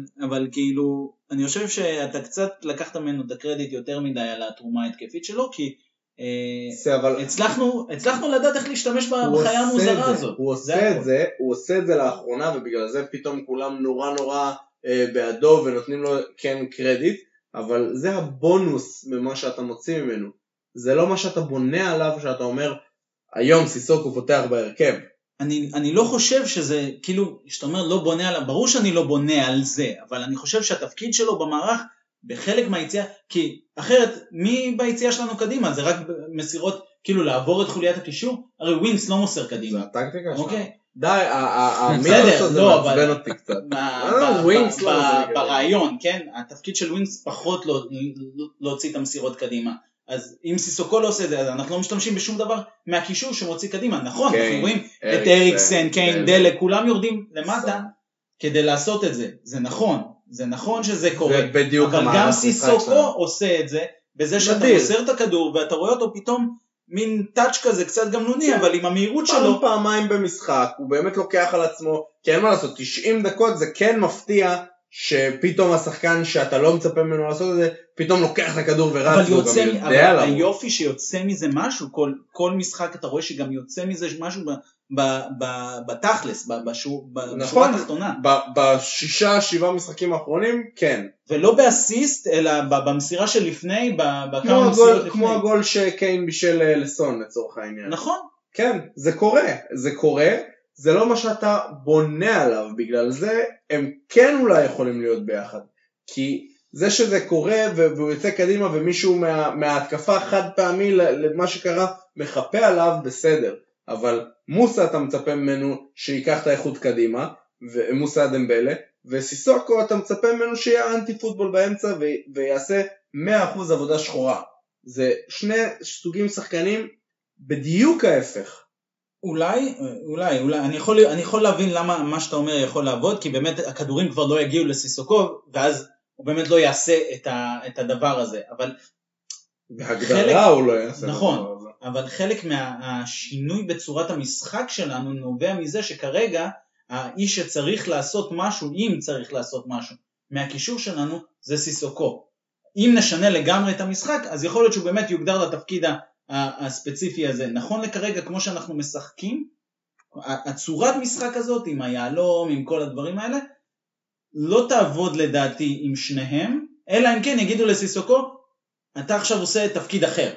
כאילו, 0.51 1.13
אני 1.31 1.45
חושב 1.45 1.67
שאתה 1.67 2.21
קצת 2.21 2.51
לקחת 2.63 2.97
ממנו 2.97 3.23
את 3.25 3.31
הקרדיט 3.31 3.71
יותר 3.71 3.99
מדי 3.99 4.19
על 4.19 4.43
התרומה 4.43 4.83
ההתקפית 4.83 5.25
שלו, 5.25 5.51
כי 5.51 5.75
אה, 6.19 6.75
זה 6.83 6.95
אבל 6.95 7.21
הצלחנו, 7.21 7.87
הצלחנו 7.93 8.31
לדעת 8.31 8.55
איך 8.55 8.69
להשתמש 8.69 9.07
בחיה 9.07 9.59
המוזרה 9.59 9.91
את 9.91 9.97
זה, 9.97 10.05
הזאת. 10.05 10.37
הוא 10.37 10.55
זה 10.55 10.73
עושה 10.73 10.89
הכל. 10.89 10.99
את 10.99 11.03
זה, 11.03 11.25
הוא 11.37 11.51
עושה 11.51 11.77
את 11.77 11.87
זה 11.87 11.95
לאחרונה 11.95 12.53
ובגלל 12.57 12.87
זה 12.87 13.05
פתאום 13.11 13.45
כולם 13.45 13.77
נורא 13.81 14.13
נורא 14.19 14.53
אה, 14.85 15.05
בעדו 15.13 15.63
ונותנים 15.65 16.03
לו 16.03 16.11
כן 16.37 16.65
קרדיט, 16.65 17.21
אבל 17.55 17.89
זה 17.93 18.15
הבונוס 18.15 19.05
ממה 19.07 19.35
שאתה 19.35 19.61
מוציא 19.61 20.01
ממנו. 20.01 20.29
זה 20.73 20.95
לא 20.95 21.07
מה 21.07 21.17
שאתה 21.17 21.41
בונה 21.41 21.93
עליו 21.93 22.17
שאתה 22.21 22.43
אומר 22.43 22.73
היום 23.33 23.67
סיסוקו 23.67 24.13
פותח 24.13 24.43
בהרכב. 24.49 24.93
אני, 25.41 25.69
אני 25.73 25.93
לא 25.93 26.03
חושב 26.03 26.47
שזה, 26.47 26.89
כאילו, 27.03 27.39
שאתה 27.47 27.65
אומר 27.65 27.87
לא 27.87 27.97
בונה 28.03 28.29
עליו, 28.29 28.41
ברור 28.47 28.67
שאני 28.67 28.91
לא 28.91 29.03
בונה 29.03 29.47
על 29.47 29.63
זה, 29.63 29.93
אבל 30.09 30.23
אני 30.23 30.35
חושב 30.35 30.63
שהתפקיד 30.63 31.13
שלו 31.13 31.39
במערך, 31.39 31.81
בחלק 32.23 32.67
מהיציאה, 32.69 33.03
כי 33.29 33.61
אחרת, 33.75 34.09
מי 34.31 34.75
ביציאה 34.77 35.11
שלנו 35.11 35.37
קדימה? 35.37 35.73
זה 35.73 35.81
רק 35.81 35.95
מסירות, 36.33 36.85
כאילו 37.03 37.23
לעבור 37.23 37.61
את 37.63 37.67
חוליית 37.67 37.97
הקישור? 37.97 38.47
הרי 38.59 38.75
ווינס 38.75 39.09
לא 39.09 39.17
מוסר 39.17 39.43
זה 39.43 39.49
קדימה, 39.49 39.79
הטקטיקה 39.79 40.29
שלך. 40.31 40.39
אוקיי? 40.39 40.71
די, 40.95 41.07
ה- 41.07 41.37
ה- 41.37 41.97
בסדר, 41.99 42.15
המיתוס 42.15 42.41
הזה 42.41 42.61
לא, 42.61 42.83
מעצבן 42.85 43.09
אותי 43.09 43.31
קצת. 43.43 43.53
לא, 44.11 44.41
זה 44.69 44.81
נגד. 45.25 45.35
ברעיון, 45.35 45.97
כן? 46.01 46.19
התפקיד 46.35 46.75
של 46.75 46.91
ווינקס 46.91 47.23
פחות 47.23 47.65
לא- 47.65 47.85
לא- 48.35 48.47
להוציא 48.61 48.91
את 48.91 48.95
המסירות 48.95 49.35
קדימה. 49.35 49.71
אז 50.11 50.37
אם 50.45 50.57
סיסוקו 50.57 50.99
לא 50.99 51.07
עושה 51.07 51.23
את 51.23 51.29
זה, 51.29 51.39
אז 51.39 51.47
אנחנו 51.47 51.75
לא 51.75 51.79
משתמשים 51.79 52.15
בשום 52.15 52.37
דבר 52.37 52.61
מהקישור 52.87 53.33
שמוציא 53.33 53.69
קדימה. 53.69 54.01
נכון, 54.01 54.31
קיין, 54.31 54.43
אנחנו 54.43 54.61
רואים 54.61 54.87
את 54.99 55.27
אריקסן, 55.27 55.89
קיין, 55.89 56.25
דלה. 56.25 56.59
כולם 56.59 56.87
יורדים 56.87 57.25
למטה. 57.31 57.79
כדי 58.39 58.63
לעשות 58.63 59.03
את 59.03 59.13
זה. 59.13 59.29
זה 59.43 59.59
נכון, 59.59 60.01
זה 60.29 60.45
נכון 60.45 60.83
שזה 60.83 61.09
קורה. 61.15 61.39
אבל 61.39 62.05
גם 62.15 62.31
סיסוקו 62.31 62.79
שלנו. 62.79 63.07
עושה 63.07 63.59
את 63.59 63.69
זה, 63.69 63.79
בזה 64.15 64.39
שאתה. 64.39 64.73
מוסר 64.73 65.03
את 65.03 65.09
הכדור 65.09 65.55
ואתה 65.55 65.75
רואה 65.75 65.91
אותו 65.91 66.13
פתאום 66.13 66.57
מין 66.87 67.25
touch 67.33 67.57
כזה 67.63 67.85
קצת 67.85 68.11
גמלוני, 68.11 68.47
כן. 68.47 68.59
אבל 68.59 68.73
עם 68.73 68.85
המהירות 68.85 69.27
פעם 69.27 69.43
שלו, 69.43 69.61
פעמיים 69.61 70.09
במשחק, 70.09 70.69
הוא 70.77 70.89
באמת 70.89 71.17
לוקח 71.17 71.49
על 71.53 71.61
עצמו, 71.61 72.07
כי 72.23 72.31
אין 72.31 72.41
מה 72.41 72.49
לעשות, 72.49 72.71
90 72.77 73.23
דקות 73.23 73.57
זה 73.57 73.65
כן 73.75 73.99
מפתיע 73.99 74.63
שפתאום 74.93 75.71
השחקן 75.71 76.25
שאתה 76.25 76.57
לא 76.57 76.75
מצפה 76.75 77.03
ממנו 77.03 77.27
לעשות 77.27 77.51
את 77.51 77.55
זה, 77.55 77.69
פתאום 77.95 78.21
לוקח 78.21 78.53
את 78.53 78.57
הכדור 78.57 78.91
ורץ, 78.93 79.05
אבל 79.07 79.31
יוצא, 79.31 79.65
גם 79.65 79.85
אבל. 79.85 80.19
היופי 80.19 80.69
שיוצא 80.69 81.23
מזה 81.23 81.47
משהו, 81.53 81.87
כל, 81.91 82.13
כל 82.31 82.51
משחק 82.51 82.95
אתה 82.95 83.07
רואה 83.07 83.21
שגם 83.21 83.51
יוצא 83.51 83.85
מזה 83.85 84.07
משהו 84.19 84.41
ב, 84.45 84.49
ב, 84.95 85.19
ב, 85.39 85.45
בתכלס, 85.87 86.47
ב, 86.47 86.53
בשור, 86.69 87.09
ב, 87.13 87.19
נכון. 87.19 87.39
בשורה 87.39 87.69
התחתונה, 87.69 88.13
ב- 88.23 88.39
בשישה, 88.55 89.41
שבעה 89.41 89.71
משחקים 89.71 90.13
האחרונים, 90.13 90.63
כן. 90.75 91.05
ולא 91.29 91.55
באסיסט, 91.55 92.27
אלא 92.27 92.61
ב, 92.61 92.89
במסירה 92.89 93.27
של 93.27 93.45
לפני, 93.45 93.97
בכמה 94.31 94.69
מסירות 94.69 94.97
לפני. 94.97 95.11
כמו 95.11 95.33
הגול 95.33 95.63
שקיין 95.63 96.25
בישל 96.25 96.61
אה, 96.61 96.75
לסון 96.75 97.21
לצורך 97.21 97.57
העניין. 97.57 97.87
נכון, 97.89 98.19
כן, 98.53 98.79
זה 98.95 99.11
קורה, 99.11 99.55
זה 99.73 99.91
קורה, 99.95 100.31
זה 100.81 100.93
לא 100.93 101.09
מה 101.09 101.15
שאתה 101.15 101.59
בונה 101.83 102.43
עליו, 102.43 102.67
בגלל 102.77 103.11
זה 103.11 103.43
הם 103.69 103.91
כן 104.09 104.37
אולי 104.41 104.65
יכולים 104.65 105.01
להיות 105.01 105.25
ביחד. 105.25 105.59
כי 106.07 106.47
זה 106.71 106.91
שזה 106.91 107.25
קורה 107.27 107.65
והוא 107.75 108.11
יוצא 108.11 108.31
קדימה 108.31 108.69
ומישהו 108.73 109.15
מה, 109.15 109.55
מההתקפה 109.55 110.19
חד 110.19 110.49
פעמי 110.55 110.91
למה 110.95 111.47
שקרה 111.47 111.93
מחפה 112.15 112.57
עליו, 112.57 112.97
בסדר. 113.03 113.55
אבל 113.87 114.25
מוסה 114.47 114.85
אתה 114.85 114.99
מצפה 114.99 115.35
ממנו 115.35 115.75
שייקח 115.95 116.41
את 116.41 116.47
האיכות 116.47 116.77
קדימה, 116.77 117.27
ומוסה 117.73 118.27
דמבלה, 118.27 118.73
וסיסוקו 119.05 119.81
אתה 119.81 119.95
מצפה 119.95 120.33
ממנו 120.33 120.55
שיהיה 120.55 120.95
אנטי 120.95 121.19
פוטבול 121.19 121.51
באמצע 121.51 121.87
ו- 121.99 122.33
ויעשה 122.35 122.81
100% 123.13 123.73
עבודה 123.73 123.99
שחורה. 123.99 124.41
זה 124.83 125.13
שני 125.29 125.63
סוגים 125.83 126.27
שחקנים 126.27 126.87
בדיוק 127.39 128.05
ההפך. 128.05 128.70
אולי, 129.23 129.75
אולי, 130.05 130.39
אולי, 130.39 130.59
אני 130.59 130.75
יכול, 130.75 131.05
אני 131.05 131.21
יכול 131.21 131.41
להבין 131.41 131.69
למה 131.69 132.03
מה 132.03 132.19
שאתה 132.19 132.35
אומר 132.35 132.55
יכול 132.55 132.85
לעבוד, 132.85 133.21
כי 133.21 133.29
באמת 133.29 133.59
הכדורים 133.59 134.11
כבר 134.11 134.25
לא 134.25 134.41
יגיעו 134.41 134.65
לסיסוקוב, 134.65 135.41
ואז 135.53 135.87
הוא 136.15 136.25
באמת 136.25 136.49
לא 136.49 136.59
יעשה 136.59 136.99
את, 137.15 137.27
ה, 137.27 137.59
את 137.67 137.79
הדבר 137.79 138.19
הזה, 138.19 138.41
אבל 138.57 138.71
בהגדרה 139.69 140.23
חלק- 140.23 140.35
הוא 140.35 140.63
לא 140.67 140.73
יעשה 140.73 141.07
נכון. 141.07 141.35
את 141.35 141.39
הדבר 141.39 141.51
הזה. 141.59 141.69
אבל 141.83 142.07
חלק 142.07 142.43
מהשינוי 142.43 143.63
בצורת 143.63 144.09
המשחק 144.11 144.65
שלנו 144.67 145.13
נובע 145.13 145.53
מזה 145.53 145.83
שכרגע 145.83 146.49
האיש 146.89 147.35
שצריך 147.35 147.89
לעשות 147.89 148.29
משהו, 148.31 148.71
אם 148.73 148.97
צריך 148.99 149.33
לעשות 149.33 149.65
משהו, 149.67 149.95
מהקישור 150.31 150.79
שלנו 150.79 151.19
זה 151.41 151.57
סיסוקו. 151.57 152.25
אם 152.77 152.93
נשנה 152.97 153.29
לגמרי 153.29 153.71
את 153.71 153.81
המשחק, 153.81 154.21
אז 154.29 154.43
יכול 154.43 154.63
להיות 154.63 154.73
שהוא 154.73 154.85
באמת 154.85 155.09
יוגדר 155.09 155.47
לתפקיד 155.47 155.85
הספציפי 156.31 157.27
הזה. 157.27 157.47
נכון 157.47 157.81
לכרגע, 157.81 158.21
כמו 158.21 158.41
שאנחנו 158.41 158.75
משחקים, 158.75 159.47
הצורת 160.25 160.95
משחק 160.95 161.35
הזאת 161.35 161.67
עם 161.67 161.81
היהלום, 161.81 162.51
עם 162.51 162.63
כל 162.63 162.81
הדברים 162.81 163.19
האלה, 163.19 163.37
לא 164.33 164.65
תעבוד 164.69 165.15
לדעתי 165.15 165.79
עם 165.81 165.95
שניהם, 165.95 166.65
אלא 166.89 167.09
אם 167.17 167.23
כן 167.23 167.37
יגידו 167.39 167.65
לסיסוקו, 167.65 168.33
אתה 168.99 169.15
עכשיו 169.15 169.39
עושה 169.39 169.73
תפקיד 169.73 170.03
אחר. 170.03 170.33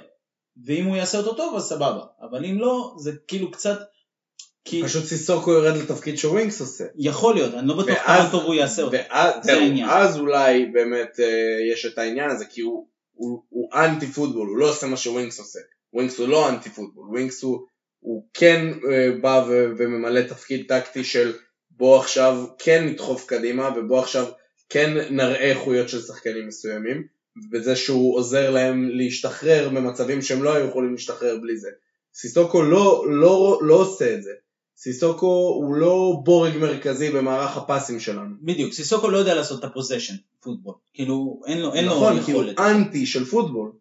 ואם 0.67 0.85
הוא 0.85 0.97
יעשה 0.97 1.19
אותו 1.19 1.35
טוב 1.35 1.57
אז 1.57 1.63
סבבה, 1.63 2.05
אבל 2.23 2.45
אם 2.45 2.59
לא 2.59 2.95
זה 2.99 3.13
כאילו 3.29 3.51
קצת, 3.51 3.79
כי 4.65 4.83
פשוט 4.85 5.05
סיסוקו 5.05 5.53
יורד 5.53 5.77
לתפקיד 5.77 6.19
שווינקס 6.19 6.61
עושה. 6.61 6.85
יכול 6.97 7.35
להיות, 7.35 7.55
אני 7.55 7.69
לא 7.69 7.77
בטוח 7.77 7.99
כמה 8.07 8.29
טוב 8.31 8.45
הוא 8.45 8.55
יעשה 8.55 8.83
אותו. 8.83 8.97
ואז, 8.97 9.45
זה 9.45 9.53
העניין. 9.53 9.89
אז 9.91 10.19
אולי 10.19 10.67
באמת 10.67 11.21
אה, 11.21 11.73
יש 11.73 11.87
את 11.87 11.99
העניין 11.99 12.31
הזה, 12.31 12.45
כי 12.45 12.61
הוא, 12.61 12.89
הוא, 13.13 13.43
הוא 13.49 13.71
anti 13.75 14.07
football, 14.07 14.49
הוא 14.49 14.59
לא 14.59 14.71
עושה 14.71 14.87
מה 14.87 14.97
שווינקס 14.97 15.39
עושה. 15.39 15.59
ווינקס 15.95 16.19
הוא 16.19 16.29
לא 16.29 16.49
anti 16.49 16.71
football, 16.71 17.07
ווינקס 17.09 17.43
הוא, 17.43 17.67
הוא 18.01 18.27
כן 18.35 18.73
אה, 18.91 19.11
בא 19.21 19.45
ו, 19.49 19.67
וממלא 19.79 20.21
תפקיד 20.21 20.67
טקטי 20.69 21.05
של 21.05 21.33
בוא 21.71 22.01
עכשיו 22.01 22.45
כן 22.59 22.85
נדחוף 22.87 23.27
קדימה, 23.27 23.71
ובוא 23.77 23.99
עכשיו 24.01 24.27
כן 24.69 24.97
נראה 25.11 25.51
איכויות 25.51 25.89
של 25.89 26.01
שחקנים 26.01 26.47
מסוימים, 26.47 27.07
בזה 27.51 27.77
שהוא 27.77 28.17
עוזר 28.17 28.51
להם 28.51 28.89
להשתחרר 28.89 29.69
במצבים 29.69 30.23
שהם 30.23 30.43
לא 30.43 30.55
היו 30.55 30.69
יכולים 30.69 30.93
להשתחרר 30.93 31.37
בלי 31.43 31.57
זה. 31.57 31.71
סיסוקו 32.15 32.63
לא, 32.63 33.05
לא, 33.09 33.61
לא 33.63 33.75
עושה 33.75 34.15
את 34.15 34.23
זה. 34.23 34.31
סיסוקו 34.77 35.57
הוא 35.65 35.75
לא 35.75 36.21
בורג 36.25 36.57
מרכזי 36.57 37.11
במערך 37.11 37.57
הפסים 37.57 38.01
שלנו. 38.01 38.35
בדיוק, 38.43 38.73
סיסוקו 38.73 39.11
לא 39.11 39.19
יודע 39.19 39.35
לעשות 39.35 39.59
את 39.59 39.65
ה 39.65 39.69
possession 39.69 40.15
football, 40.41 40.75
כאילו 40.95 41.41
אין 41.47 41.61
לו, 41.61 41.75
אין 41.75 41.87
נכון, 41.87 42.17
לו 42.17 42.23
כי 42.23 42.33
הוא 42.33 42.43
יכולת. 42.43 42.59
אנטי 42.59 43.07
של 43.07 43.25
פוטבול. 43.25 43.73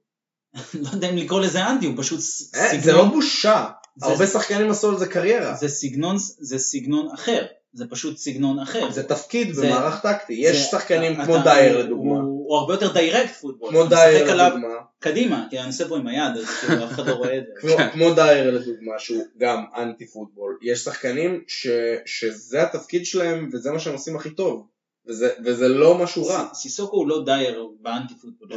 לא 0.74 0.90
יודע 0.94 1.10
אם 1.10 1.18
לקרוא 1.18 1.42
לזה 1.42 1.66
אנטי, 1.68 1.86
הוא 1.86 1.94
פשוט 1.98 2.20
אה, 2.20 2.68
סגנון, 2.70 2.82
זה 2.84 2.92
לא 2.94 3.06
בושה. 3.06 3.68
הרבה 4.02 4.28
שחקנים 4.28 4.72
עשו 4.72 4.90
על 4.90 4.98
זה 5.00 5.08
קריירה. 5.08 5.56
זה 5.56 5.68
סגנון, 5.68 6.16
זה 6.40 6.58
סגנון 6.60 7.10
אחר, 7.14 7.46
זה 7.74 7.86
פשוט 7.90 8.18
סגנון 8.18 8.60
אחר. 8.60 8.92
זה 8.92 9.04
תפקיד 9.04 9.54
זה- 9.54 9.62
במערך 9.68 10.00
טקטי. 10.02 10.34
יש 10.34 10.58
שחקנים 10.72 11.24
כמו 11.26 11.38
דייר 11.44 11.78
לדוגמה. 11.86 12.14
הוא 12.20 12.58
הרבה 12.58 12.74
יותר 12.74 12.94
direct 12.94 13.36
football, 13.36 13.70
כמו 13.70 13.86
דייר 13.86 14.36
לדוגמה. 14.48 14.68
קדימה, 15.00 15.48
כי 15.50 15.60
אני 15.60 15.68
עושה 15.68 15.88
פה 15.88 15.98
עם 15.98 16.08
היד, 16.08 16.38
אז 16.38 16.46
כאילו 16.62 16.86
אף 16.86 16.92
אחד 16.92 17.08
לא 17.08 17.14
רואה 17.14 17.38
את 17.38 17.44
זה. 17.48 17.68
כמו- 17.94 18.14
דייר 18.14 18.52
לדוגמה 18.52 18.92
שהוא 19.00 19.24
גם 19.38 19.64
anti 19.78 20.08
football. 20.08 20.58
יש 20.62 20.80
שחקנים 20.80 21.42
ש- 21.48 21.68
שזה 22.06 22.64
התפקיד 22.64 23.06
שלהם 23.06 23.50
וזה 23.54 23.72
מה 23.72 23.80
שהם 23.80 23.94
עושים 23.94 24.16
הכי 24.16 24.30
טוב. 24.30 24.68
וזה- 25.08 25.30
וזה 25.46 25.68
לא 25.68 25.98
משהו 25.98 26.26
רע. 26.26 26.48
סיסוקו 26.54 26.98
הוא 26.98 27.08
לא 27.08 27.24
דייר 27.26 27.68
ב 27.82 27.88
anti 27.88 28.14
football. 28.22 28.48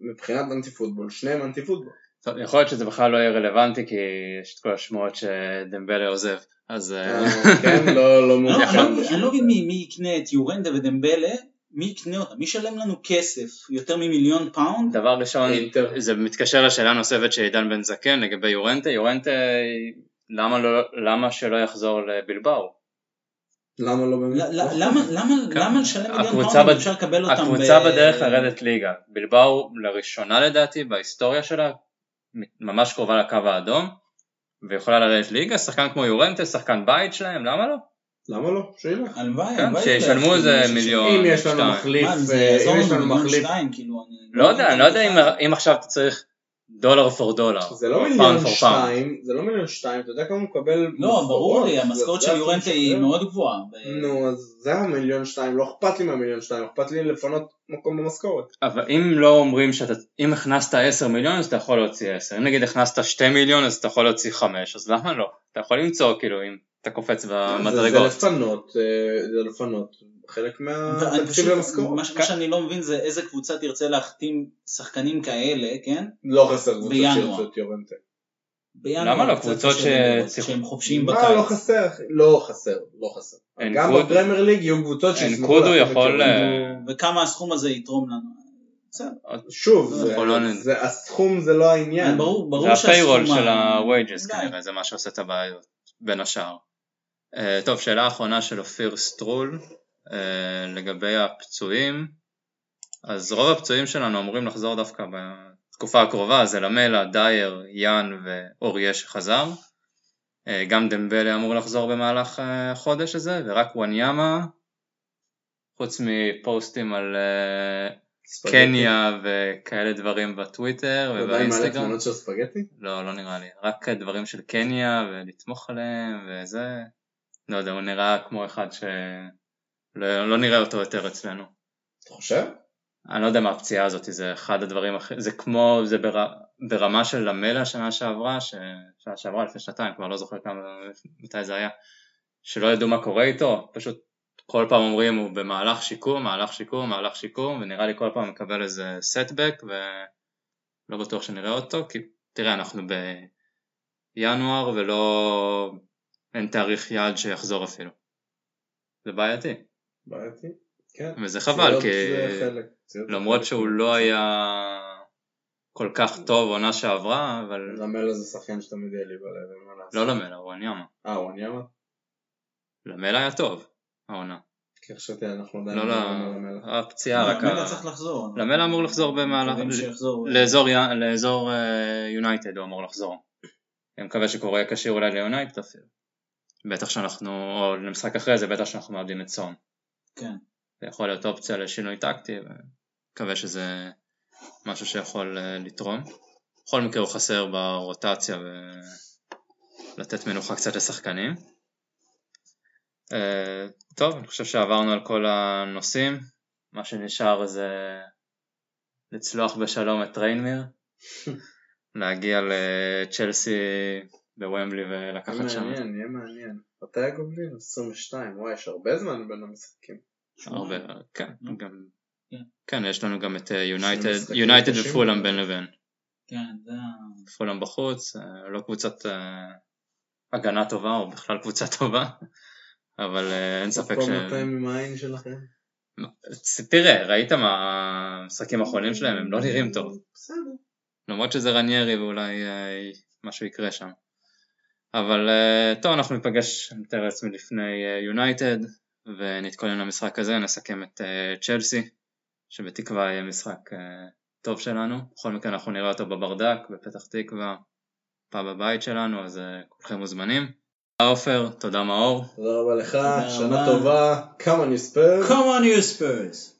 מבחינת 0.00 0.52
anti 0.52 0.70
football, 0.70 1.10
שניהם 1.10 1.42
anti 1.42 1.64
football. 1.64 1.92
טוב, 2.24 2.38
יכול 2.38 2.58
להיות 2.60 2.68
שזה 2.68 2.84
בכלל 2.84 3.10
לא 3.10 3.16
יהיה 3.16 3.30
רלוונטי 3.30 3.86
כי 3.86 3.94
יש 4.42 4.54
את 4.54 4.62
כל 4.62 4.72
השמועות 4.74 5.14
שדמבלה 5.16 6.08
עוזב, 6.08 6.36
אז 6.68 6.92
אה, 6.92 7.30
כן, 7.62 7.84
לא 7.86 7.94
לא 7.94 8.28
לא- 8.28 8.40
מעוניין. 8.40 8.68
אני 8.68 8.76
לא 8.76 8.90
מבין- 8.90 9.20
לא 9.20 9.32
מי 9.32 9.62
מי 9.66 9.74
יקנה 9.74 10.16
את 10.16 10.32
יורנטה 10.32 10.74
ודמבלה, 10.74 11.32
מי 11.72 11.84
יקנה 11.86 12.18
אותם? 12.18 12.34
מי 12.38 12.44
ישלם 12.44 12.78
לנו 12.78 12.94
כסף 13.04 13.70
יותר 13.70 13.96
ממיליון 13.96 14.50
פאונד? 14.52 14.92
דבר 14.92 15.14
ראשון, 15.18 15.50
אינטר. 15.52 15.90
זה 16.00 16.14
מתקשר 16.14 16.66
לשאלה 16.66 16.92
נוספת 16.92 17.32
של 17.32 17.42
עידן 17.42 17.68
בן 17.70 17.82
זקן 17.82 18.20
לגבי 18.20 18.50
יורנטה, 18.50 18.90
יורנטה 18.90 19.30
למה, 20.30 20.58
לא, 20.58 20.80
למה 21.06 21.30
שלא 21.30 21.56
יחזור 21.56 22.00
לבילבאו? 22.06 22.79
למה 23.78 24.06
לא 24.06 24.16
באמת? 24.16 24.36
ל- 24.36 24.60
ל- 24.60 24.84
למה- 24.84 25.00
למה 25.10 25.34
כן. 25.52 25.58
למה 25.60 25.80
לשלם 25.80 26.16
מיליון 26.16 26.42
פאונד 26.44 26.56
אם 26.70 26.76
אפשר 26.76 26.92
לקבל 26.92 27.24
אותם? 27.24 27.42
הקבוצה 27.42 27.80
בדרך 27.80 28.22
לרדת 28.22 28.62
ליגה, 28.62 28.92
בילבאו 29.08 29.70
לראשונה 29.82 30.40
לדעתי 30.40 30.84
בהיסטוריה 30.84 31.42
שלה, 31.42 31.72
ממש 32.60 32.92
קרובה 32.92 33.16
לקו 33.20 33.36
האדום, 33.36 33.88
ויכולה 34.70 34.98
לרדת 35.00 35.30
ליגה, 35.32 35.58
שחקן 35.58 35.88
כמו 35.92 36.04
יורנטה, 36.04 36.46
שחקן 36.46 36.86
בית 36.86 37.14
שלהם, 37.14 37.44
למה 37.44 37.68
לא? 37.68 37.76
למה 38.28 38.50
לא? 38.50 38.72
שילך. 38.78 39.18
הלוואי, 39.18 39.56
כן, 39.56 39.64
הלוואי. 39.64 39.82
שישלמו 39.82 40.34
איזה 40.34 40.62
מיליון. 40.74 41.06
אם 41.14 41.22
יש 41.24 41.46
לנו. 41.46 41.64
מחליף, 41.72 42.08
אה, 42.32 42.72
אם 42.72 42.80
יש 42.80 42.90
לנו 42.90 43.06
מחליף, 43.06 43.46
כאילו. 43.72 44.06
לא 44.32 44.46
יודע, 44.48 44.68
אני 44.72 44.78
לא 44.78 44.84
יודע 44.84 45.00
אם- 45.02 45.18
אם 45.46 45.52
עכשיו 45.52 45.74
אתה 45.74 45.86
צריך 45.86 46.24
דולר 46.78 47.10
פור 47.10 47.36
דולר. 47.36 47.60
זה 47.74 47.88
לא 47.88 48.02
מיליון. 48.08 48.46
שתיים, 48.46 49.20
זה 49.22 49.34
לא 49.34 49.42
מיליון 49.42 49.66
שתיים, 49.66 50.00
אתה 50.00 50.10
יודע 50.10 50.24
כמה 50.24 50.36
הוא 50.36 50.44
מקבל 50.44 50.92
לא, 50.98 51.24
ברור 51.28 51.64
לי, 51.66 51.74
זה- 51.76 51.82
המשכורת 51.82 52.20
זה 52.20 52.26
של 52.26 52.36
יורנטה 52.36 52.70
היא. 52.70 52.96
מאוד 52.96 53.28
גבוהה. 53.28 53.58
נו, 54.02 54.28
אז 54.28 54.56
זה 54.60 54.74
המיליון 54.74 55.24
שתיים, 55.24 55.56
לא 55.56 55.64
אכפת 55.64 55.98
לי 55.98 56.04
מהמיליון 56.04 56.40
שתיים, 56.40 56.64
אכפת 56.64 56.90
לי 56.90 57.04
לפנות 57.04 57.42
מקום 57.68 57.96
במשכורת. 57.96 58.44
אבל 58.62 58.82
אם 58.88 59.12
לא 59.18 59.38
אומרים 59.38 59.72
שאתה, 59.72 59.92
אם 60.20 60.32
הכנסת 60.32 60.74
10 60.74 61.08
מיליון 61.08 61.34
אז 61.36 61.46
אתה 61.46 61.56
יכול 61.56 61.78
להוציא 61.78 62.12
10, 62.12 62.36
אם 62.36 62.44
נגיד 62.44 62.62
הכנסת 62.62 63.04
2 63.04 63.34
מיליון 63.34 63.64
אז 63.64 63.76
אתה 63.76 63.86
יכול 63.86 64.04
להוציא 64.04 64.30
5, 64.32 64.76
אז 64.76 64.88
למה 64.90 65.12
לא? 65.12 65.26
אתה 65.52 65.60
יכול 65.60 65.78
למצוא 65.80 66.14
כאילו 66.20 66.42
אם 66.42 66.56
אתה 66.82 66.90
קופץ 66.90 67.22
זה- 67.22 67.28
זה 67.28 67.34
במדרגות. 67.58 68.06
לפנות, 68.06 68.72
אה, 68.76 68.82
זה 69.22 69.48
לפנות 69.50 69.90
חלק 70.30 70.60
מהתקציב 70.60 71.48
למשכורת. 71.48 71.90
מה 71.90 72.04
ש- 72.04 72.10
מה 72.16 72.22
שאני 72.22 72.48
לא 72.48 72.60
מבין 72.62 72.82
זה 72.82 72.98
איזה 72.98 73.22
קבוצה 73.22 73.58
תרצה 73.58 73.88
להחתים 73.88 74.46
שחקנים 74.66 75.22
כאלה, 75.22 75.68
כן? 75.84 76.04
לא 76.24 76.50
חסר 76.54 76.72
קבוצות. 76.74 76.92
שירצו 77.14 77.44
את 77.44 77.56
יורנטה. 77.56 77.94
בינואר 78.74 79.04
למה 79.14 79.24
לא? 79.24 79.34
קבוצות 79.40 79.76
שהם 80.28 80.64
חופשיים 80.64 81.06
מה 81.06 81.12
בקיץ. 81.12 81.36
לא 81.36 81.42
חסר? 81.42 81.86
לא 82.08 82.44
חסר, 82.48 82.76
לא 83.00 83.14
חסר. 83.16 83.36
גם. 83.74 83.94
בפרמייר 83.94 84.42
ליג 84.42 84.62
יהיו 84.62 84.82
קבוצות 84.84 85.16
שישמחו 85.16 85.56
אנקודו 85.56 85.74
יכול. 85.74 86.22
אה, 86.22 86.72
וכמה 86.88 87.22
הסכום 87.22 87.52
הזה 87.52 87.70
יתרום 87.70 88.10
לנו. 88.10 88.40
שוב, 89.50 89.94
זה- 89.94 90.16
לא- 90.16 90.52
זה- 90.60 90.82
הסכום 90.82 91.40
זה 91.40 91.52
לא 91.52 91.64
העניין. 91.70 92.18
ברור, 92.18 92.50
ברור 92.50 92.62
זה 92.68 92.76
שהסכום 92.76 92.90
הפיירול 92.90 93.26
של 93.26 93.48
ה- 93.48 93.52
ה-wages 93.52 93.84
אולי. 94.34 94.42
כנראה, 94.46 94.62
זה 94.62 94.72
מה 94.72 94.84
שעושה 94.84 95.10
את 95.10 95.18
הבעיות, 95.18 95.66
בין 96.00 96.20
השאר. 96.20 96.56
אה, 97.36 97.60
טוב, 97.64 97.80
שאלה 97.80 98.06
אחרונה 98.06 98.42
של 98.42 98.58
אופיר 98.58 98.96
סטרול, 98.96 99.58
לגבי 100.74 101.16
הפצועים, 101.16 102.06
אז 103.04 103.32
רוב 103.32 103.50
הפצועים 103.50 103.86
שלנו 103.86 104.20
אמורים 104.20 104.46
לחזור 104.46 104.76
דווקא 104.76 105.04
בתקופה 105.12 106.02
הקרובה, 106.02 106.46
זה 106.46 106.60
למלה, 106.60 107.04
דייר, 107.04 107.64
יאן 107.68 108.22
ואורייה 108.24 108.94
שחזר. 108.94 109.46
אה, 110.48 110.64
גם 110.68 110.88
דמבלה 110.88 111.34
אמור 111.34 111.54
לחזור 111.54 111.92
במהלך 111.92 112.38
אה, 112.38 112.72
החודש 112.72 113.14
הזה, 113.14 113.42
ורק 113.46 113.76
וואניאמה, 113.76 114.46
חוץ 115.76 116.00
מפוסטים 116.04 116.94
על 116.94 117.16
אה, 117.16 117.96
ספגטי. 118.26 118.56
קניה 118.56 119.20
וכאלה 119.24 119.92
דברים 119.92 120.36
בטוויטר 120.36 121.10
אתה 121.12 121.20
יודע 121.20 121.22
אם 121.22 121.28
מעלה 121.28 121.34
ובאינסטגרם. 121.34 121.82
תמונות 121.82 122.00
של 122.00 122.12
ספגטי? 122.12 122.66
לא, 122.78 123.04
לא 123.04 123.12
נראה 123.12 123.38
לי. 123.38 123.48
רק 123.62 123.88
דברים 123.88 124.26
של 124.26 124.40
קניה 124.40 125.08
ולתמוך 125.10 125.70
עליהם 125.70 126.28
וזה. 126.28 126.82
לא 127.48 127.56
יודע, 127.56 127.70
הוא 127.70 127.80
נראה 127.80 128.18
כמו 128.28 128.44
אחד 128.44 128.72
שלא 128.72 128.88
לא 129.94 130.38
נראה 130.38 130.58
אותו 130.58 130.76
יותר 130.76 131.06
אצלנו. 131.06 131.44
אתה 132.04 132.14
חושב? 132.14 132.46
אני 133.08 133.22
לא 133.22 133.26
יודע 133.26 133.40
מה 133.40 133.50
הפציעה 133.50 133.84
הזאת, 133.84 134.04
זה 134.04 134.32
אחד 134.32 134.62
הדברים 134.62 134.94
הכי... 134.94 135.14
זה 135.20 135.32
כמו, 135.32 135.80
זה 135.84 135.98
בר, 135.98 136.26
ברמה 136.68 137.04
של 137.04 137.18
למלה 137.18 137.64
שנה 137.64 137.92
שעברה, 137.92 138.40
ש... 138.40 138.54
שנה 138.98 139.16
שעברה 139.16 139.44
לפני 139.44 139.60
שנתיים, 139.60 139.94
כבר 139.94 140.08
לא 140.08 140.16
זוכר 140.16 140.36
כמה, 140.44 140.60
מתי 141.20 141.44
זה 141.44 141.54
היה, 141.54 141.68
שלא 142.42 142.66
ידעו 142.66 142.88
מה 142.88 143.02
קורה 143.02 143.24
איתו, 143.24 143.70
פשוט 143.72 144.00
כל 144.46 144.66
פעם 144.68 144.80
אומרים 144.80 145.16
הוא 145.16 145.30
במהלך 145.30 145.82
שיקום, 145.82 146.22
מהלך 146.22 146.52
שיקום, 146.52 146.90
מהלך 146.90 147.16
שיקום, 147.16 147.60
ונראה 147.62 147.86
לי 147.86 147.96
כל 147.96 148.10
פעם 148.14 148.30
מקבל 148.30 148.62
איזה 148.62 148.96
סטבק, 149.00 149.62
ולא 149.62 150.98
בטוח 151.04 151.22
שנראה 151.22 151.50
אותו, 151.50 151.86
כי 151.88 151.98
תראה, 152.32 152.54
אנחנו 152.54 152.82
בינואר 154.16 154.68
ולא... 154.68 155.72
אין 156.34 156.46
תאריך 156.46 156.90
יעד 156.90 157.16
שיחזור 157.16 157.64
אפילו. 157.64 157.90
זה 159.04 159.12
בעייתי, 159.12 159.54
בעייתי. 160.10 160.46
כן. 160.94 161.12
וזה 161.24 161.40
חבל, 161.40 161.80
כי... 161.80 161.88
למרות. 163.08 163.44
שהוא 163.44 163.68
לא 163.68 163.94
היה 163.94 164.50
כל 165.72 165.90
כך 165.94 166.18
טוב 166.26 166.50
עונה 166.50 166.72
שעברה, 166.72 167.42
אבל 167.46 167.60
למלה 167.78 168.14
זה 168.14 168.24
שחקן 168.24 168.60
שתמיד 168.60 168.92
יהיה 168.92 169.06
לי 169.06 169.16
בלב, 169.16 169.50
אין 169.50 169.66
מה 169.66 169.84
לעשות. 169.84 169.94
לא 169.94 170.06
למלה, 170.06 170.36
הוא 170.36 170.52
עניימה. 170.52 170.84
אה, 171.06 171.20
וואניאמה? 171.20 171.60
למלה 172.86 173.18
היה 173.18 173.32
טוב, 173.32 173.66
העונה. 174.08 174.38
כי 174.82 174.96
חשבתי 174.96 175.26
אנחנו 175.26 175.60
עדיין 175.60 175.78
לא, 175.78 175.88
לא. 175.88 176.78
הפציעה 176.78 177.24
רק... 177.24 177.42
למלה 177.42 177.66
צריך 177.66 177.86
לחזור. 177.86 178.28
למלה 178.36 178.64
אמור 178.64 178.82
לחזור 178.82 179.16
במהלך... 179.16 179.58
לאזור 180.96 181.50
יונייטד 182.14 182.56
הוא 182.56 182.64
אמור 182.64 182.82
לחזור. 182.82 183.24
אני 183.98 184.06
מקווה 184.06 184.28
שקוריאה 184.28 184.70
כשיר 184.70 184.92
אולי 184.92 185.10
ליונייטד 185.10 185.58
אפילו. 185.58 185.84
בטח 186.70 186.88
שאנחנו, 186.88 187.30
או 187.30 187.76
למשחק 187.76 188.16
אחרי 188.16 188.38
זה, 188.38 188.46
בטח 188.46 188.64
שאנחנו 188.64 188.94
מאבדים 188.94 189.20
את 189.20 189.28
סון. 189.28 189.54
כן. 190.16 190.36
זה 190.80 190.86
יכול 190.86 191.08
להיות 191.08 191.26
אופציה 191.26 191.56
לשינוי 191.56 191.96
טקטי, 191.96 192.36
ומקווה 192.38 193.36
שזה 193.36 193.90
משהו 194.66 194.86
שיכול 194.86 195.38
אה, 195.38 195.58
לתרום. 195.58 196.04
בכל 196.66 196.80
מקרה 196.80 197.02
הוא 197.02 197.10
חסר 197.10 197.46
ברוטציה 197.46 198.38
ולתת 199.96 200.26
מנוחה 200.26 200.56
קצת 200.56 200.76
לשחקנים. 200.76 201.34
אה, 203.12 203.66
טוב, 203.96 204.16
אני 204.16 204.26
חושב 204.26 204.44
שעברנו 204.44 204.92
על 204.92 205.04
כל 205.04 205.26
הנושאים, 205.26 206.20
מה 206.72 206.84
שנשאר 206.84 207.46
זה 207.46 208.00
לצלוח 209.12 209.56
בשלום 209.56 210.02
את 210.02 210.18
ריינמיר, 210.18 210.62
להגיע 211.94 212.40
לצ'לסי 212.40 213.58
בוומבלי 214.40 214.82
ולקחת 214.84 215.36
יהיה 215.38 215.48
שם 215.48 215.64
מעניין, 215.64 215.94
יהיה 215.94 216.08
מעניין. 216.08 216.58
מתי 216.82 217.00
הגובלין? 217.00 217.56
22, 217.56 218.38
וואי, 218.38 218.52
יש 218.52 218.68
הרבה 218.68 218.96
זמן 218.98 219.28
בין 219.28 219.42
המשחקים. 219.42 219.96
הרבה, 220.46 220.76
כן. 221.14 221.32
גם, 221.56 221.70
כן. 222.30 222.36
כן, 222.66 222.84
יש 222.84 223.04
לנו 223.04 223.18
גם 223.18 223.36
את 223.36 223.50
יונייטד, 223.50 224.10
משחקים 224.10 224.36
יונייטד 224.36 224.72
קשים. 224.72 224.90
ופולאם 224.90 225.22
בין 225.22 225.36
לבין. 225.36 225.66
כן, 226.28 226.56
זה 226.64 226.72
ה... 226.72 227.36
פולאם 227.38 227.60
בחוץ, 227.60 228.16
אה, 228.16 228.48
לא 228.48 228.60
קבוצת 228.60 229.06
אה, 229.06 229.52
הגנה 230.32 230.68
טובה 230.68 230.96
או 230.96 231.10
בכלל 231.10 231.38
קבוצה 231.42 231.64
טובה, 231.78 232.04
אבל 233.04 233.24
אה, 233.24 233.62
אין 233.62 233.70
ספק 233.70 233.94
ש... 234.00 234.04
כל 234.04 234.12
מתי 234.12 234.40
עם 234.40 234.68
העין 234.68 234.96
שלכם? 234.96 235.36
תראה, 236.70 237.06
ראית 237.06 237.32
מה 237.32 237.52
המשחקים 238.22 238.60
האחרונים 238.60 238.94
שלהם, 238.94 239.16
הם 239.16 239.32
לא 239.32 239.40
נראים 239.40 239.72
טוב. 239.72 239.98
בסדר. 240.14 240.50
למרות 241.08 241.32
שזה 241.32 241.50
רניירי 241.50 241.96
ואולי 241.96 242.44
אה, 242.44 242.90
משהו 243.24 243.46
יקרה 243.46 243.70
שם. 243.70 243.90
אבל 244.94 245.28
אה, 245.28 245.74
טוב, 245.82 245.92
אנחנו 245.92 246.14
ניפגש, 246.14 246.72
אני 246.72 246.80
מתאר 246.80 247.04
לעצמי, 247.04 247.30
לפני 247.30 247.72
יונייטד, 248.06 248.58
ונתכונן 249.18 249.78
למשחק 249.78 250.18
הזה, 250.18 250.38
נסכם 250.38 250.82
את 250.82 251.00
אה, 251.00 251.34
צ'לסי, 251.40 251.88
שבתקווה 252.48 253.10
יהיה 253.10 253.22
משחק 253.22 253.72
אה, 253.72 254.06
טוב 254.42 254.60
שלנו. 254.60 254.98
בכל 255.12 255.32
מקרה 255.32 255.52
אנחנו 255.52 255.72
נראה 255.72 255.88
אותו 255.88 256.06
בברדק, 256.06 256.58
בפתח 256.70 257.06
תקווה, 257.10 257.56
פאב 258.30 258.46
הבית 258.46 258.82
שלנו, 258.82 259.24
אז 259.24 259.38
אה, 259.38 259.60
כולכם 259.68 259.98
מוזמנים. 259.98 260.46
תודה 260.98 261.10
עופר, 261.10 261.48
תודה 261.58 261.84
מאור. 261.84 262.24
תודה 262.36 262.50
רבה 262.60 262.74
לך, 262.74 262.92
תודה 262.92 263.30
שנה 263.30 263.46
רבה. 263.46 263.66
טובה, 263.66 264.20
כמה. 264.38 264.64
Come 265.28 265.60
on 265.60 265.64
you 265.64 265.98
Spurs! 265.98 266.59